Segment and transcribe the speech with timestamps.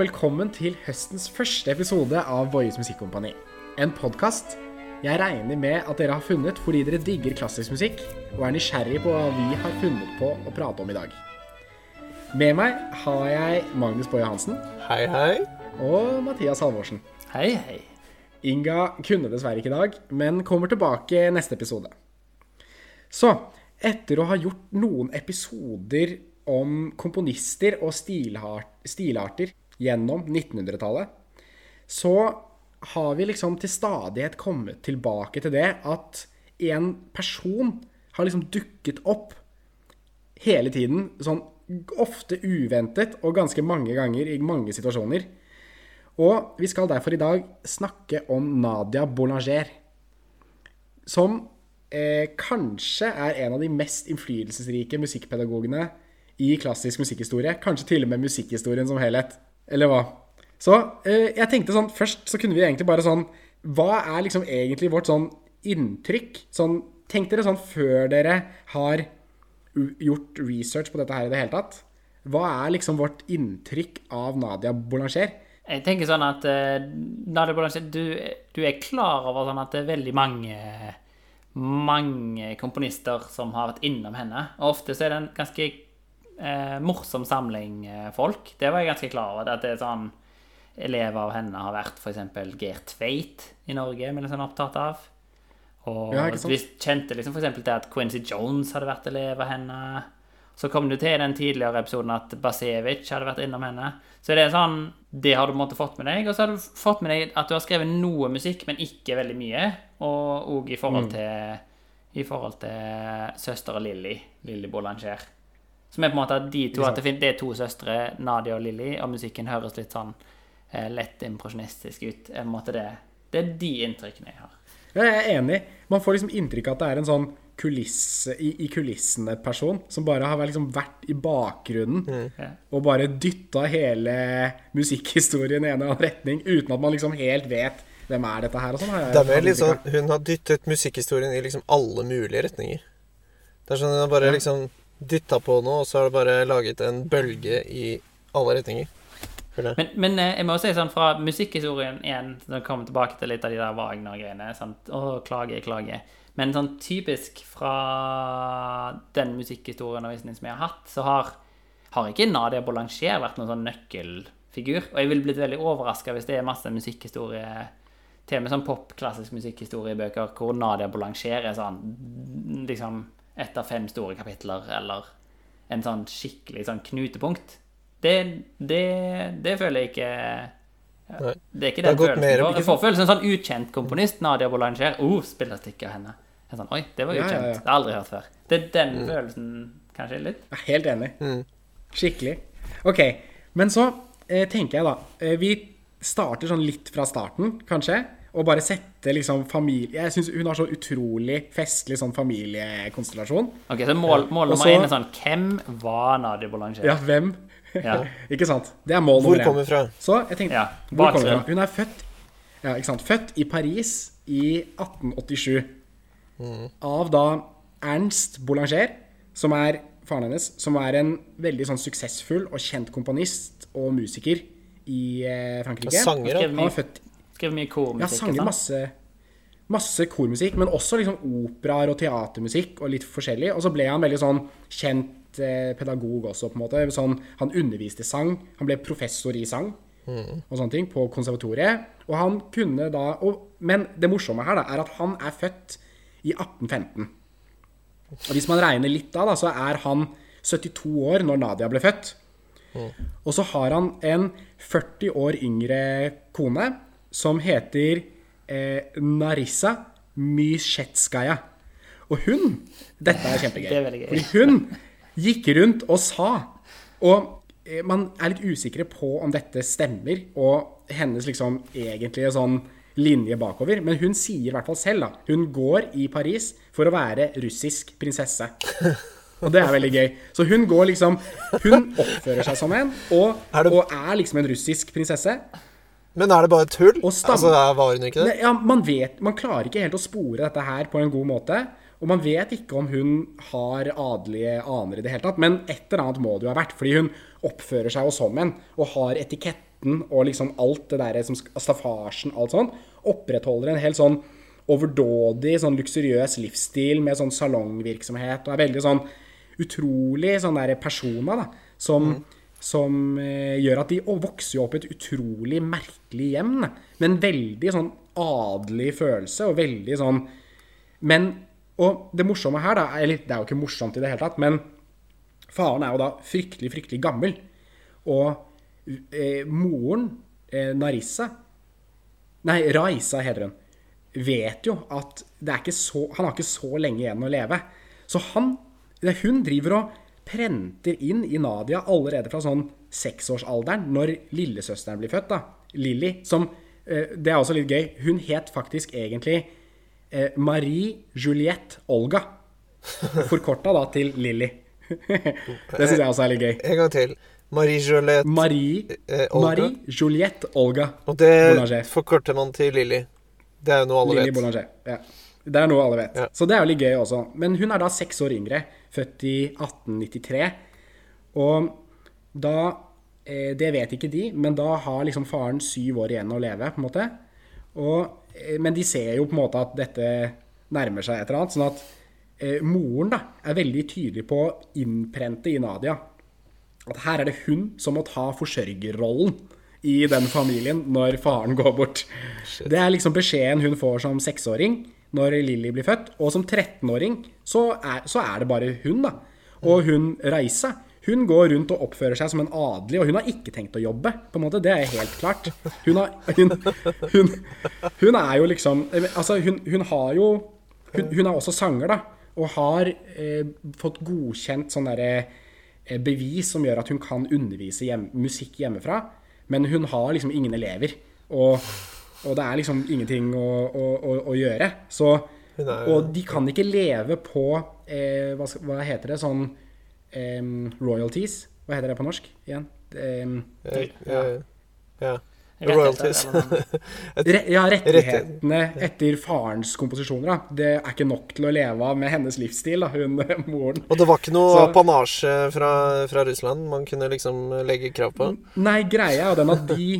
[0.00, 3.34] Og velkommen til høstens første episode av Voies Musikkompani.
[3.76, 4.54] En podkast
[5.04, 8.00] jeg regner med at dere har funnet fordi dere digger klassisk musikk
[8.38, 11.12] og er nysgjerrig på hva vi har funnet på å prate om i dag.
[12.32, 14.56] Med meg har jeg Magnus Boje Hansen
[14.86, 15.44] Hei, hei.
[15.84, 17.04] og Mathias Halvorsen.
[17.34, 17.78] Hei, hei.
[18.40, 21.92] Inga kunne dessverre ikke i dag, men kommer tilbake neste episode.
[23.12, 23.36] Så,
[23.76, 31.10] etter å ha gjort noen episoder om komponister og stilart, stilarter gjennom 1900-tallet,
[31.90, 32.14] så
[32.94, 36.24] har vi liksom til stadighet kommet tilbake til det at
[36.70, 37.78] en person
[38.16, 39.34] har liksom dukket opp
[40.40, 41.42] hele tiden, sånn
[42.00, 45.26] ofte uventet og ganske mange ganger i mange situasjoner.
[46.20, 49.70] Og vi skal derfor i dag snakke om Nadia Boulanger,
[51.06, 51.38] som
[51.90, 55.86] eh, kanskje er en av de mest innflytelsesrike musikkpedagogene
[56.40, 57.56] i klassisk musikkhistorie.
[57.62, 59.36] Kanskje til og med musikkhistorien som helhet.
[59.70, 60.00] Eller hva?
[60.60, 60.76] Så
[61.08, 63.24] eh, jeg tenkte sånn, først så kunne vi egentlig bare sånn
[63.64, 65.28] Hva er liksom egentlig vårt sånn
[65.68, 66.42] inntrykk?
[66.52, 66.80] Sånn,
[67.12, 68.36] tenk dere sånn før dere
[68.74, 69.04] har
[70.00, 71.82] gjort research på dette her i det hele tatt.
[72.30, 75.34] Hva er liksom vårt inntrykk av Nadia Boulanger?
[75.70, 78.16] Jeg tenker sånn at uh, Nadia Boulanger, du,
[78.56, 80.56] du er klar over sånn at det er veldig mange
[81.60, 84.44] mange komponister som har vært innom henne.
[84.60, 85.66] Og ofte så er det en ganske
[86.40, 88.54] eh, morsom samling eh, folk.
[88.58, 89.52] Det var jeg ganske klar over.
[89.52, 90.10] At det er sånn
[90.80, 92.20] Elever av henne har vært f.eks.
[92.56, 95.02] Geir Tveit i Norge, er vi sånn opptatt av.
[95.90, 97.58] Og Ja, vi kjente liksom f.eks.
[97.58, 99.80] til at Quincy Jones hadde vært elev av henne.
[100.56, 103.94] Så kom du til i den tidligere episoden at Basevic hadde vært innom henne.
[104.20, 104.78] Så det er sånn,
[105.10, 106.28] det har du på fått med deg.
[106.28, 109.18] Og så har du fått med deg at du har skrevet noe musikk, men ikke
[109.20, 109.66] veldig mye.
[110.04, 111.66] Og òg i forhold til
[112.10, 114.16] i forhold til søstera Lilly,
[114.48, 115.22] Lilly Boulanger.
[115.90, 118.62] Som er på en måte at de to, at det, er to søstre, Nadia og
[118.62, 120.12] Lilly, og musikken høres litt sånn
[120.70, 122.30] eh, lett impresjonistisk ut.
[122.30, 122.86] Er på en måte det,
[123.34, 124.56] det er de inntrykkene jeg har.
[124.94, 125.60] Ja, jeg er enig.
[125.90, 127.28] Man får liksom inntrykk av at det er en sånn
[127.60, 132.54] kulisse, i, i kulissene-person som bare har liksom vært i bakgrunnen mm.
[132.72, 134.14] og bare dytta hele
[134.76, 138.62] musikkhistorien i en eller annen retning uten at man liksom helt vet hvem er dette
[138.62, 138.92] her og sånn.
[138.94, 139.90] har Det er mer hatt litt sånn.
[139.94, 142.86] Hun har dyttet musikkhistorien i liksom alle mulige retninger.
[143.66, 144.64] Det er sånn Hun har bare liksom
[145.00, 147.84] dytta på noe, og så har det bare laget en bølge i
[148.36, 148.96] alle retninger.
[149.60, 153.32] Men, men eh, jeg må også si sånn fra musikkhistorien igjen, så kommer tilbake til
[153.32, 154.50] litt av de der Wagner-greiene.
[154.94, 156.00] Å, klage, klage.
[156.38, 157.74] Men sånn typisk fra
[159.16, 161.34] den musikkhistorieundervisningen som jeg har hatt, så har,
[161.96, 164.92] har ikke Nadia Boulanger vært noen sånn nøkkelfigur.
[164.92, 167.44] Og jeg ville blitt veldig overraska hvis det er masse musikkhistorie
[168.30, 171.80] til med sånn pop-klassisk musikkhistoriebøker hvor Nadia Boulanger er sånn
[172.68, 173.02] liksom
[173.40, 175.08] ett av fem store kapitler, eller
[175.70, 177.56] en sånn skikkelig sånn knutepunkt.
[178.02, 178.14] Det,
[178.58, 178.84] det,
[179.44, 180.10] det føler jeg ikke
[181.10, 181.32] Nei.
[181.50, 182.20] Det er ikke den følelsen.
[182.22, 182.76] mer- jeg får.
[182.80, 184.94] følelsen av en sånn ukjent komponist, Nadia Boulanger.
[185.02, 186.12] Oh, spiller stykke av henne.
[186.54, 187.42] Sånn, Oi, det var Ja, ukjent.
[187.42, 187.54] ja, ja.
[187.54, 188.24] Det har jeg aldri hørt før.
[188.48, 189.08] Det er den Mm.
[189.08, 189.48] følelsen,
[189.96, 190.40] kanskje, litt.
[190.50, 191.10] Jeg er helt enig.
[191.20, 191.44] Mm.
[191.92, 192.36] Skikkelig.
[192.84, 193.00] Ok,
[193.54, 193.88] men så
[194.28, 195.50] eh, tenker jeg da eh, Vi
[196.00, 198.06] starter sånn litt fra starten, kanskje.
[198.30, 203.48] Og bare sette liksom familie Jeg syns hun har så utrolig festlig sånn familiekonstellasjon.
[203.74, 205.48] Ok, Så mål, mål Og nummer én er sånn Hvem
[205.82, 206.86] var Nadia Boulanger?
[206.86, 207.32] Ja, hvem?
[207.74, 207.98] Ja.
[208.32, 208.70] ikke sant?
[208.86, 209.48] Det er mål Hvor nummer én.
[209.48, 209.82] kommer hun fra?
[209.98, 211.50] Så jeg tenkte Ja, Hvor kommer hun fra?
[211.50, 212.06] Hun er født
[212.62, 213.02] Ja, ikke sant.
[213.02, 213.92] Født i Paris
[214.30, 214.42] i
[214.78, 215.62] 1887.
[216.84, 217.24] Av da
[217.82, 218.92] Ernst Boulanger,
[219.36, 224.42] som er faren hennes, som er en veldig sånn suksessfull og kjent komponist og musiker
[224.90, 225.94] i eh, Frankrike.
[226.04, 226.48] Sanger, da.
[226.50, 227.00] Han er født
[227.40, 228.18] skrev mye Ja, kormusikk.
[228.20, 228.50] sanger sant?
[228.52, 228.80] masse
[229.70, 233.52] Masse kormusikk, men også liksom operaer og teatermusikk og litt forskjellig.
[233.54, 236.80] Og så ble han veldig sånn kjent eh, pedagog også, på en måte.
[236.90, 238.32] Sånn, han underviste sang.
[238.58, 239.68] Han ble professor i sang
[240.10, 241.84] og sånne ting på konservatoriet.
[242.08, 245.76] Og han kunne da og, Men det morsomme her da, er at han er født
[246.26, 247.06] i 1815.
[248.26, 250.08] Og hvis man regner litt da, da, så er han
[250.42, 252.16] 72 år når Nadia ble født.
[252.74, 255.78] Og så har han en 40 år yngre
[256.34, 256.72] kone
[257.10, 258.02] som heter
[258.50, 259.74] eh, Narissa
[260.20, 261.36] Mysjetskaja.
[262.10, 262.56] Og hun
[262.98, 263.68] Dette er kjempegøy.
[263.70, 264.08] Det er.
[264.10, 264.56] Fordi hun
[265.20, 266.32] gikk rundt og sa
[267.06, 272.58] Og eh, man er litt usikre på om dette stemmer, og hennes liksom egentlige sånn
[273.00, 273.80] linje bakover.
[273.84, 275.24] Men hun sier i hvert fall selv, da.
[275.30, 278.50] Hun går i Paris for å være russisk prinsesse.
[279.40, 280.08] Og det er veldig gøy.
[280.36, 281.14] Så hun går liksom
[281.62, 285.32] Hun oppfører seg som en, og Er og er liksom en russisk prinsesse.
[286.18, 286.98] Men er det bare tull?
[287.04, 288.40] Altså, Var hun ikke det?
[288.42, 291.60] Ja, man vet Man klarer ikke helt å spore dette her på en god måte.
[292.00, 293.10] Og man vet ikke om hun
[293.50, 296.56] har adelige aner i det hele tatt, men et eller annet må det jo ha
[296.56, 296.72] vært.
[296.78, 297.10] Fordi hun
[297.44, 302.32] oppfører seg jo som en, og har etiketten og liksom alt det derre som staffasjen,
[302.40, 302.70] alt sånn.
[303.12, 304.16] Opprettholder en helt sånn
[304.70, 309.02] overdådig, sånn luksuriøs livsstil med sånn salongvirksomhet, og er veldig sånn
[309.60, 311.46] utrolig sånn derre persona, da,
[311.80, 312.14] som,
[312.60, 317.20] som eh, gjør at de vokser jo opp i et utrolig merkelig hjem, med en
[317.22, 317.88] veldig sånn
[318.20, 320.20] adelig følelse, og veldig sånn
[321.08, 321.30] Men
[321.80, 324.36] Og det morsomme her, da Eller det er jo ikke morsomt i det hele tatt,
[324.42, 324.58] men
[325.50, 327.32] faren er jo da fryktelig, fryktelig gammel.
[328.12, 328.28] Og
[329.10, 330.04] eh, moren,
[330.52, 331.30] eh, Narissa
[332.46, 333.56] Nei, Raisa heter hun.
[334.24, 337.58] Vet jo at det er ikke så, han har ikke så lenge igjen å leve.
[338.08, 338.54] Så han,
[339.22, 339.98] hun driver og
[340.30, 345.40] prenter inn i Nadia allerede fra sånn seksårsalderen, når lillesøsteren blir født, da.
[345.78, 346.48] Lilly, som
[346.86, 347.88] eh, Det er også litt gøy.
[348.04, 349.36] Hun het faktisk egentlig
[350.10, 352.24] eh, Marie Juliette Olga.
[353.30, 354.48] Forkorta da til Lilly.
[355.10, 356.54] det syns jeg også er litt gøy.
[356.72, 357.14] En gang til.
[357.50, 359.46] Marie-Juliette Marie, Eh, Olga.
[359.48, 360.84] Marie Juliette Olga.
[361.10, 361.82] Og det Boulanger.
[361.90, 363.00] forkorter man til Lilly.
[363.60, 364.34] Det er jo noe alle Lily vet.
[364.36, 364.68] Boulanger.
[364.86, 364.98] Ja.
[365.50, 366.14] Det er noe alle vet.
[366.20, 366.28] Ja.
[366.36, 367.24] Så det er jo litt gøy også.
[367.42, 368.62] Men hun er da seks år yngre,
[368.94, 370.50] født i 1893.
[371.40, 371.70] Og
[372.32, 372.56] da
[373.24, 376.70] eh, Det vet ikke de, men da har liksom faren syv år igjen å leve,
[376.70, 377.08] på en måte.
[377.78, 380.06] Og, eh, men de ser jo på en måte at dette
[380.74, 381.56] nærmer seg et eller annet.
[381.56, 381.82] Sånn at
[382.42, 385.98] eh, moren da er veldig tydelig på å innprente i Nadia
[386.90, 389.34] at her er det hun som må ta forsørgerrollen
[389.86, 392.04] i den familien når faren går bort.
[392.60, 394.82] Det er liksom beskjeden hun får som seksåring
[395.16, 396.14] når Lilly blir født.
[396.20, 397.70] Og som 13-åring så
[398.06, 399.16] så er det bare hun, da.
[399.66, 400.74] Og hun Reisa,
[401.06, 403.82] hun går rundt og oppfører seg som en adelig, og hun har ikke tenkt å
[403.82, 404.12] jobbe.
[404.32, 405.48] på en måte, Det er helt klart.
[405.86, 406.52] Hun, har, hun,
[407.14, 407.30] hun,
[408.00, 410.26] hun er jo liksom Altså, hun, har jo
[410.94, 411.98] hun er også sanger, da.
[412.36, 413.46] Og har eh,
[413.78, 415.12] fått godkjent sånn derre
[415.86, 419.00] eh, bevis som gjør at hun kan undervise hjem, musikk hjemmefra.
[419.48, 420.94] Men hun har liksom ingen elever.
[421.30, 421.58] Og,
[422.26, 424.70] og det er liksom ingenting å, å, å, å gjøre.
[424.92, 425.14] Så,
[425.60, 427.46] og de kan ikke leve på
[427.88, 429.20] eh, hva, hva heter det?
[429.22, 429.46] Sånn
[430.12, 430.44] eh,
[430.80, 431.42] royalties.
[431.66, 432.68] Hva heter det på norsk igjen?
[432.94, 433.34] Eh,
[434.10, 434.24] ja.
[435.00, 435.18] Ja.
[435.60, 436.22] Royalties.
[437.54, 440.30] ja, rettighetene etter farens komposisjoner.
[440.30, 440.54] Da.
[440.56, 443.18] Det er ikke nok til å leve av med hennes livsstil, da, hun
[443.50, 443.82] moren.
[443.88, 445.72] Og det var ikke noe apanasje fra,
[446.10, 448.32] fra Russland man kunne liksom legge krav på?
[448.60, 449.90] Nei, greia er jo den at de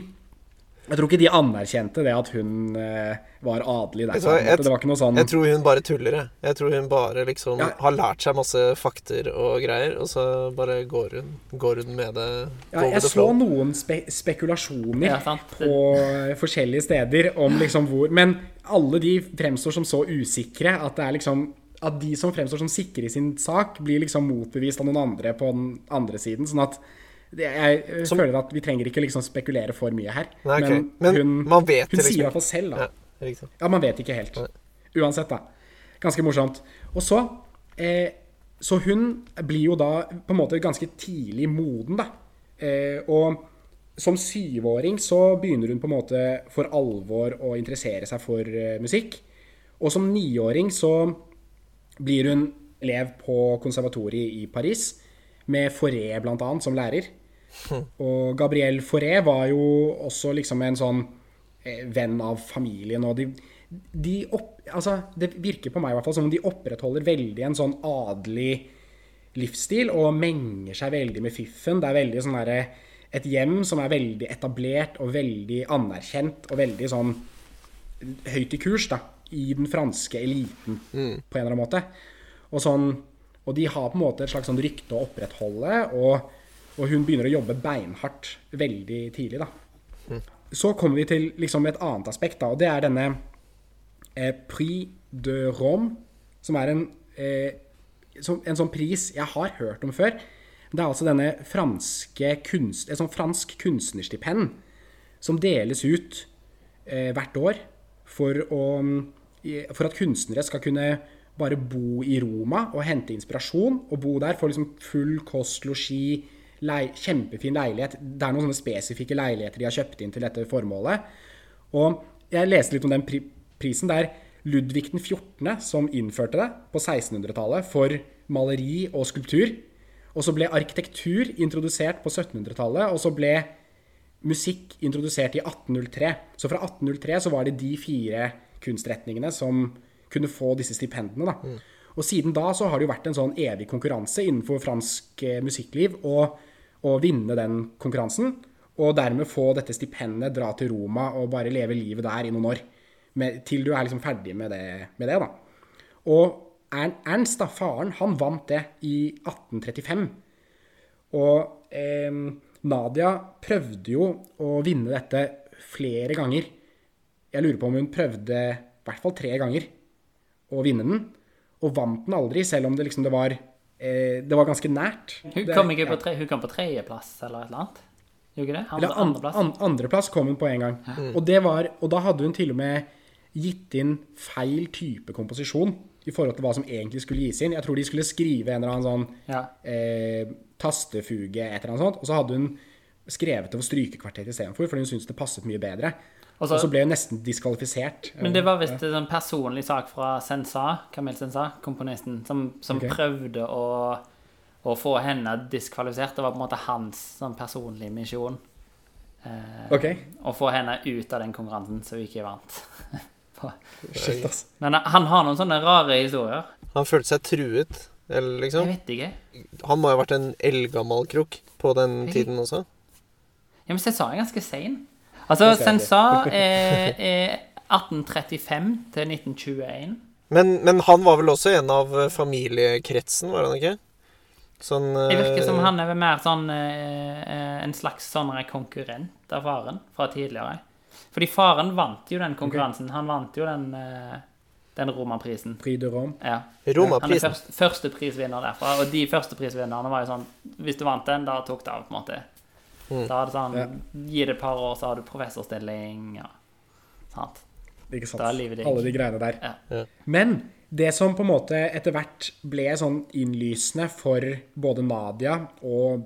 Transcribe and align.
Jeg 0.91 0.99
tror 0.99 1.07
ikke 1.09 1.19
de 1.23 1.29
anerkjente 1.31 2.03
det 2.03 2.13
at 2.13 2.29
hun 2.35 2.77
eh, 2.77 3.17
var 3.47 3.63
adelig 3.63 4.09
der. 4.11 4.17
En 4.19 4.47
jeg- 4.47 4.59
Det 4.59 4.67
var 4.67 4.79
ikke 4.81 4.91
noe 4.91 4.99
sånn 4.99 5.17
Jeg 5.17 5.27
tror 5.31 5.47
hun 5.53 5.63
bare 5.63 5.81
tuller, 5.87 6.13
jeg. 6.19 6.29
Jeg 6.43 6.57
tror 6.59 6.75
hun 6.75 6.89
bare 6.91 7.25
liksom 7.25 7.59
Ja. 7.63 7.69
har 7.79 7.93
lært 7.93 8.21
seg 8.27 8.35
masse 8.35 8.65
fakter 8.77 9.31
og 9.33 9.63
greier, 9.63 9.97
og 10.01 10.09
så 10.11 10.25
bare 10.55 10.85
går 10.85 11.11
hun, 11.21 11.29
går 11.57 11.85
hun 11.85 11.95
med 11.97 12.15
det 12.15 12.49
ja, 12.73 12.81
Jeg 12.91 13.03
så 13.03 13.11
flow. 13.15 13.33
noen 13.33 13.73
spe 13.75 14.03
spekulasjoner 14.11 15.07
Ja, 15.07 15.39
på 15.59 16.37
forskjellige 16.41 16.83
steder 16.83 17.31
om 17.39 17.59
liksom 17.59 17.87
hvor 17.89 18.11
Men 18.11 18.37
alle 18.69 18.99
de 19.01 19.21
fremstår 19.21 19.73
som 19.73 19.85
så 19.85 20.05
usikre 20.07 20.75
at 20.81 20.97
det 20.97 21.05
er 21.07 21.13
liksom 21.19 21.53
at 21.83 21.99
de 21.99 22.15
som 22.15 22.31
fremstår 22.31 22.59
som 22.59 22.69
sikre 22.69 23.05
i 23.05 23.09
sin 23.09 23.39
sak, 23.39 23.79
blir 23.79 24.01
liksom 24.03 24.27
motbevist 24.29 24.81
av 24.83 24.87
noen 24.87 24.99
andre 25.01 25.33
på 25.33 25.47
den 25.51 25.79
andre 25.91 26.19
siden. 26.19 26.45
Sånn 26.47 26.61
at 26.63 26.79
jeg 27.37 27.83
eh, 27.87 28.05
Som- 28.05 28.19
føler 28.19 28.39
at 28.39 28.53
vi 28.53 28.61
trenger 28.61 28.87
ikke 28.87 29.03
liksom 29.05 29.23
spekulere 29.23 29.73
for 29.73 29.91
mye 29.91 30.11
her. 30.11 30.27
Nei, 30.45 30.63
okay. 30.63 30.83
Men, 30.99 31.17
hun, 31.17 31.37
man 31.49 31.65
vet 31.65 31.91
hun 31.91 31.99
det 31.99 32.05
liksom 32.05 32.13
sier 32.13 32.21
i 32.21 32.27
hvert 32.27 32.39
fall 32.39 32.43
selv, 32.43 32.71
da. 32.75 32.89
Ja. 32.89 32.89
Ja, 33.61 33.69
man 33.69 33.83
vet 33.83 34.01
ikke 34.01 34.17
helt. 34.17 34.39
Uansett, 34.97 35.29
da. 35.29 35.43
Ganske 36.01 36.23
morsomt. 36.25 36.63
Og 36.95 37.03
så 37.05 37.21
eh, 37.77 38.11
Så 38.61 38.79
hun 38.85 39.23
blir 39.47 39.71
jo 39.71 39.77
da 39.77 40.03
på 40.05 40.35
en 40.35 40.37
måte 40.37 40.59
ganske 40.61 40.87
tidlig 41.01 41.49
moden, 41.49 41.97
da. 41.97 42.11
Eh, 42.61 43.01
og 43.09 43.47
som 44.01 44.17
syvåring 44.17 44.99
så 45.01 45.37
begynner 45.41 45.69
hun 45.69 45.81
på 45.81 45.89
en 45.89 45.95
måte 45.95 46.21
for 46.53 46.69
alvor 46.77 47.37
å 47.41 47.55
interessere 47.57 48.09
seg 48.09 48.21
for 48.21 48.41
eh, 48.45 48.79
musikk. 48.81 49.17
Og 49.81 49.93
som 49.93 50.11
niåring 50.13 50.69
så 50.73 50.93
blir 52.01 52.29
hun 52.29 52.53
elev 52.81 53.15
på 53.21 53.37
konservatoriet 53.63 54.37
i 54.41 54.47
Paris, 54.53 55.01
med 55.47 55.73
Fauré 55.73 56.13
annet 56.17 56.63
som 56.65 56.77
lærer. 56.77 57.09
Og 58.07 58.37
Gabriel 58.39 58.81
Fauré 58.85 59.19
var 59.27 59.47
jo 59.51 59.63
også 60.07 60.35
liksom 60.37 60.63
en 60.67 60.79
sånn 60.79 61.01
eh, 61.65 61.87
venn 61.91 62.21
av 62.23 62.39
familien, 62.43 63.05
og 63.07 63.17
de, 63.19 63.27
de 63.71 64.17
opp, 64.37 64.61
altså, 64.71 65.01
Det 65.15 65.33
virker 65.43 65.75
på 65.75 65.83
meg 65.83 65.95
i 65.95 65.99
hvert 65.99 66.09
fall 66.09 66.17
som 66.19 66.29
om 66.29 66.33
de 66.33 66.43
opprettholder 66.47 67.07
veldig 67.07 67.49
en 67.49 67.59
sånn 67.59 67.75
adelig 67.87 68.53
livsstil, 69.39 69.93
og 69.95 70.15
menger 70.19 70.79
seg 70.79 70.95
veldig 70.95 71.23
med 71.23 71.35
fiffen. 71.35 71.83
Det 71.83 71.91
er 71.91 72.01
veldig 72.01 72.25
sånn 72.27 72.39
derre 72.41 72.63
Et 73.11 73.25
hjem 73.27 73.65
som 73.67 73.81
er 73.83 73.91
veldig 73.91 74.27
etablert 74.31 75.01
og 75.03 75.09
veldig 75.11 75.65
anerkjent, 75.75 76.45
og 76.47 76.59
veldig 76.61 76.91
sånn 76.93 77.09
høyt 78.31 78.55
i 78.55 78.61
kurs 78.63 78.87
da, 78.93 79.01
i 79.35 79.49
den 79.59 79.67
franske 79.67 80.21
eliten 80.21 80.77
på 80.93 80.95
en 80.95 81.41
eller 81.41 81.49
annen 81.49 81.59
måte. 81.59 81.81
Og, 82.53 82.61
sånn, 82.63 82.93
og 83.43 83.57
de 83.59 83.67
har 83.67 83.89
på 83.91 83.99
en 83.99 84.05
måte 84.05 84.23
et 84.23 84.31
slags 84.31 84.47
sånn 84.47 84.63
rykte 84.63 84.95
å 84.95 85.03
opprettholde, 85.09 85.81
og, 85.99 86.31
og 86.81 86.89
hun 86.89 87.05
begynner 87.05 87.29
å 87.29 87.35
jobbe 87.37 87.59
beinhardt 87.61 88.35
veldig 88.57 89.01
tidlig. 89.15 89.41
da. 89.43 90.21
Så 90.51 90.73
kommer 90.79 91.03
vi 91.03 91.07
til 91.11 91.27
liksom 91.39 91.69
et 91.69 91.79
annet 91.85 92.09
aspekt, 92.11 92.41
da, 92.41 92.51
og 92.51 92.59
det 92.59 92.71
er 92.71 92.87
denne 92.87 93.07
eh, 94.17 94.33
Prix 94.49 94.89
de 95.11 95.51
Rome, 95.53 95.93
som 96.43 96.57
er 96.57 96.73
en, 96.73 96.83
eh, 97.21 97.61
som, 98.19 98.41
en 98.47 98.59
sånn 98.59 98.73
pris 98.73 99.11
jeg 99.15 99.29
har 99.35 99.55
hørt 99.61 99.85
om 99.85 99.93
før. 99.95 100.17
Det 100.71 100.81
er 100.81 100.87
altså 100.87 101.07
denne 101.07 101.35
franske 101.47 102.35
kunst, 102.47 102.91
et 102.91 102.99
sånn 102.99 103.13
fransk 103.13 103.57
kunstnerstipend 103.61 104.55
som 105.21 105.39
deles 105.43 105.85
ut 105.85 106.25
eh, 106.87 107.11
hvert 107.15 107.37
år 107.37 107.63
for, 108.09 108.41
å, 108.51 108.63
for 109.77 109.87
at 109.87 109.97
kunstnere 109.99 110.47
skal 110.47 110.63
kunne 110.65 110.93
bare 111.41 111.59
bo 111.59 112.05
i 112.05 112.19
Roma 112.23 112.69
og 112.75 112.85
hente 112.87 113.15
inspirasjon, 113.15 113.85
og 113.91 114.03
bo 114.03 114.19
der, 114.23 114.39
få 114.39 114.51
liksom 114.51 114.73
full 114.83 115.19
kost, 115.29 115.67
losji, 115.69 116.23
lei, 116.67 116.83
kjempefin 116.97 117.57
leilighet. 117.57 117.97
Det 118.01 118.27
er 118.27 118.35
noen 118.35 118.49
sånne 118.49 118.59
spesifikke 118.59 119.17
leiligheter 119.17 119.63
de 119.63 119.69
har 119.69 119.77
kjøpt 119.77 120.03
inn 120.05 120.15
til 120.15 120.25
dette 120.25 120.47
formålet. 120.51 121.07
Og 121.77 122.03
jeg 122.33 122.51
leste 122.51 122.77
litt 122.77 122.87
om 122.89 122.95
den 122.95 123.07
pri 123.07 123.23
prisen. 123.61 123.91
Det 123.91 123.97
er 124.01 124.11
Ludvig 124.49 124.87
den 124.89 125.01
14. 125.01 125.61
som 125.61 125.89
innførte 125.93 126.39
det 126.41 126.47
på 126.73 126.81
1600-tallet 126.81 127.67
for 127.69 127.93
maleri 128.33 128.87
og 128.89 129.05
skulptur. 129.09 129.53
Og 130.17 130.25
så 130.27 130.33
ble 130.35 130.49
arkitektur 130.49 131.29
introdusert 131.37 132.01
på 132.03 132.11
1700-tallet, 132.11 132.89
og 132.89 132.99
så 132.99 133.13
ble 133.15 133.35
musikk 134.27 134.79
introdusert 134.85 135.37
i 135.37 135.43
1803. 135.45 136.15
Så 136.41 136.51
fra 136.51 136.63
1803 136.65 137.21
så 137.27 137.33
var 137.33 137.47
det 137.47 137.59
de 137.61 137.75
fire 137.81 138.31
kunstretningene 138.65 139.31
som 139.33 139.69
kunne 140.11 140.31
få 140.31 140.55
disse 140.59 140.75
stipendene. 140.77 141.29
Da. 141.31 141.55
Og 141.97 142.07
siden 142.07 142.35
da 142.35 142.51
så 142.57 142.69
har 142.71 142.79
det 142.79 142.89
jo 142.89 142.93
vært 142.93 143.09
en 143.11 143.17
sånn 143.17 143.37
evig 143.39 143.69
konkurranse 143.71 144.25
innenfor 144.27 144.61
fransk 144.63 145.25
eh, 145.27 145.41
musikkliv 145.45 145.99
å, 146.07 146.31
å 146.87 146.97
vinne 147.03 147.37
den 147.39 147.63
konkurransen. 147.81 148.37
Og 148.81 148.95
dermed 148.97 149.29
få 149.29 149.51
dette 149.57 149.75
stipendet, 149.77 150.33
dra 150.37 150.53
til 150.57 150.71
Roma 150.73 151.11
og 151.21 151.31
bare 151.33 151.53
leve 151.53 151.77
livet 151.77 152.07
der 152.07 152.29
i 152.29 152.33
noen 152.33 152.51
år. 152.53 152.63
Med, 153.21 153.41
til 153.47 153.65
du 153.67 153.73
er 153.75 153.85
liksom 153.85 154.01
ferdig 154.03 154.37
med 154.39 154.53
det, 154.55 154.65
med 155.01 155.11
det 155.11 155.19
da. 155.21 155.29
Og 156.15 156.47
Ernst, 156.71 157.41
da, 157.41 157.49
faren, 157.51 157.91
han 157.99 158.15
vant 158.19 158.47
det 158.49 158.61
i 158.87 159.11
1835. 159.27 160.05
Og 161.19 161.75
eh, 161.75 162.21
Nadia 162.71 163.13
prøvde 163.43 163.95
jo 163.97 164.07
å 164.39 164.61
vinne 164.65 164.93
dette 164.95 165.25
flere 165.73 166.15
ganger. 166.17 166.47
Jeg 167.31 167.45
lurer 167.45 167.59
på 167.61 167.71
om 167.71 167.79
hun 167.79 167.91
prøvde 167.93 168.39
i 168.55 168.87
hvert 168.87 169.03
fall 169.03 169.17
tre 169.19 169.35
ganger 169.39 169.67
å 170.55 170.63
vinne 170.67 170.87
den, 170.87 171.03
og 171.61 171.75
vant 171.77 172.07
den 172.07 172.17
aldri, 172.17 172.43
selv 172.47 172.71
om 172.71 172.77
det 172.79 172.87
liksom 172.89 173.05
det 173.07 173.13
var 173.15 173.35
Det 173.81 174.37
var 174.37 174.45
ganske 174.45 174.69
nært. 174.69 175.15
Hun 175.23 175.33
Det- 175.47 175.55
kom 175.57 175.71
ikke 175.71 175.87
på 175.89 175.97
ja. 175.97 176.01
tre, 176.03 176.17
hun 176.17 176.27
kom 176.29 176.41
på 176.43 176.49
tredjeplass 176.53 177.23
eller 177.25 177.43
et 177.43 177.47
eller 177.47 177.59
annet. 177.63 177.79
Gjorde 178.37 178.53
det? 178.53 178.67
Andre, 178.71 178.77
Eller 178.77 178.91
and, 178.91 179.01
andreplass. 179.17 179.37
an, 179.37 179.53
andreplass 179.61 180.09
kom 180.11 180.27
hun 180.27 180.37
på 180.37 180.47
en 180.47 180.61
gang. 180.61 180.77
Og, 181.17 181.25
det 181.27 181.43
var, 181.43 181.69
og 181.81 181.91
da 181.91 181.99
hadde 181.99 182.23
hun 182.23 182.33
til 182.37 182.51
og 182.51 182.57
med 182.57 182.85
gitt 183.35 183.75
inn 183.75 183.99
feil 184.17 184.67
type 184.73 185.13
komposisjon 185.13 185.73
i 186.07 186.11
forhold 186.11 186.37
til 186.37 186.45
hva 186.45 186.53
som 186.55 186.65
egentlig 186.65 187.01
skulle 187.03 187.21
gis 187.27 187.41
inn. 187.43 187.53
Jeg 187.53 187.63
tror 187.65 187.77
de 187.77 187.85
skulle 187.85 188.05
skrive 188.05 188.49
en 188.55 188.63
eller 188.65 188.75
annen 188.75 188.87
sånn 188.87 189.09
Ja. 189.29 189.43
eh, 189.65 190.27
tastefuge, 190.59 191.37
et 191.43 191.65
eller 191.65 191.75
annet 191.75 191.81
sånt. 191.87 191.97
Og 192.01 192.07
så 192.07 192.15
hadde 192.21 192.37
hun 192.37 192.59
skrevet 193.09 193.51
det 193.51 193.59
for 193.59 193.67
strykekvartett 193.67 194.29
istedenfor, 194.29 194.69
fordi 194.69 194.85
hun 194.85 194.87
syntes 194.93 195.07
det 195.07 195.17
passet 195.17 195.45
mye 195.45 195.59
bedre. 195.59 195.95
Og 196.41 196.47
Og 196.47 196.49
så- 196.49 196.59
så 196.63 196.71
ble 196.73 196.81
hun 196.81 196.89
nesten 196.89 197.19
diskvalifisert. 197.23 198.13
Men 198.23 198.33
det 198.33 198.43
var 198.45 198.57
visst 198.59 198.83
en 198.83 198.93
sånn 198.95 199.09
personlig 199.09 199.65
sak 199.65 199.89
fra 199.89 200.21
Sensa, 200.21 200.79
Camille 200.91 201.19
Sensa, 201.19 201.53
komponisten, 201.63 202.25
som, 202.27 202.55
som 202.63 202.79
okay. 202.79 202.89
prøvde 202.89 203.45
å, 203.47 203.99
å 204.65 204.77
få 204.77 204.95
henne 205.05 205.49
diskvalifisert. 205.51 206.17
Det 206.17 206.23
var 206.25 206.33
på 206.33 206.37
en 206.41 206.49
måte 206.49 206.57
hans 206.67 206.97
sånn 207.21 207.37
personlig 207.37 207.91
misjon. 207.93 208.39
Eh, 209.25 209.69
Ok, 209.71 209.85
Å 210.25 210.33
få 210.35 210.51
henne 210.51 210.79
ut 210.87 211.13
av 211.13 211.21
den 211.21 211.33
konkurransen 211.33 211.83
så 211.85 211.97
hun 211.99 212.07
ikke 212.07 212.23
vant. 212.25 212.63
Shit 213.95 214.25
ass. 214.25 214.47
Men 214.59 214.75
han 214.75 215.07
har 215.07 215.25
noen 215.25 215.37
sånne 215.37 215.61
rare 215.63 216.03
historier. 216.03 216.45
Han 216.75 216.85
følte 216.89 217.07
seg 217.15 217.23
truet, 217.23 217.89
eller 218.09 218.41
liksom? 218.41 218.67
Jeg 218.69 218.81
vet 218.81 218.93
ikke. 218.97 219.13
Han 219.69 219.81
må 219.81 219.91
jo 219.91 219.97
ha 219.97 220.03
vært 220.03 220.17
en 220.17 220.35
eldgammel 220.41 221.07
krok 221.07 221.41
på 221.61 221.75
den 221.77 222.07
tiden 222.13 222.41
også. 222.41 222.65
Ja, 223.67 223.75
men 223.75 223.79
Sensa 223.79 224.09
er 224.11 224.21
ganske 224.23 224.43
sein. 224.43 224.87
Altså, 225.31 225.53
Sensa 225.61 226.05
er, 226.27 226.97
er 226.99 227.35
1835 227.71 228.71
til 228.95 229.13
1921. 229.15 229.99
Men, 230.35 230.57
men 230.65 230.81
han 230.87 231.05
var 231.07 231.19
vel 231.19 231.33
også 231.33 231.53
en 231.59 231.71
av 231.75 231.95
eh, 231.99 232.11
familiekretsen, 232.15 233.33
var 233.35 233.49
han 233.49 233.57
ikke? 233.59 233.77
Sånn 234.61 234.91
Det 234.95 235.17
virker 235.17 235.43
som 235.47 235.59
eh, 235.59 235.65
han 235.65 235.83
er 235.83 235.93
mer 235.99 236.21
sånn 236.23 236.45
eh, 236.55 237.63
en 237.65 237.75
slags 237.75 238.07
sånn 238.13 238.31
konkurrent 238.51 239.35
av 239.35 239.47
faren 239.47 239.81
fra 239.97 240.07
tidligere. 240.13 240.61
Fordi 241.15 241.31
faren 241.31 241.73
vant 241.79 242.11
jo 242.11 242.21
den 242.23 242.37
konkurransen. 242.39 242.91
Han 242.95 243.11
vant 243.11 243.35
jo 243.39 243.47
den, 243.47 243.73
den 244.79 244.93
romaprisen. 244.95 245.57
Prix 245.59 245.81
de 245.83 245.91
Rome. 245.91 246.15
Ja. 246.23 246.41
Han 246.63 246.71
er 246.71 246.79
Romaprisen. 246.79 247.27
først, 247.27 247.51
førsteprisvinner 247.57 248.47
derfra, 248.47 248.77
og 248.83 248.91
de 248.93 249.03
førsteprisvinnerne 249.11 249.91
var 249.91 250.05
jo 250.05 250.13
sånn 250.13 250.27
Hvis 250.63 250.79
du 250.79 250.87
vant 250.87 251.07
den, 251.11 251.27
da 251.27 251.41
tok 251.47 251.65
det 251.67 251.75
av, 251.75 251.87
på 251.89 251.95
en 251.95 251.99
måte. 251.99 252.21
Mm. 252.91 253.07
Da 253.07 253.23
er 253.23 253.27
det 253.27 253.35
sånn 253.35 253.55
Ja. 253.57 253.67
Gi 253.95 254.25
det 254.25 254.35
et 254.37 254.41
par 254.41 254.57
år, 254.59 254.75
så 254.77 254.89
har 254.91 254.97
du 254.97 255.03
professorstilling 255.03 256.17
Ja. 256.17 256.27
sant. 257.15 257.41
Ikke 257.93 258.07
sant? 258.07 258.23
Da 258.23 258.29
er 258.31 258.39
livet 258.39 258.59
digg. 258.59 258.67
Alle 258.67 258.83
de 258.83 258.93
greiene 258.93 259.19
der. 259.19 259.39
Ja. 259.43 259.55
Ja. 259.71 259.85
Men 260.07 260.51
det 260.73 260.93
som 260.95 261.15
på 261.17 261.21
en 261.25 261.31
måte 261.33 261.59
etter 261.75 261.93
hvert 261.93 262.31
ble 262.47 262.69
sånn 262.79 263.05
innlysende 263.19 263.89
for 263.91 264.21
både 264.55 264.85
Nadia 264.87 265.49
og 265.63 266.05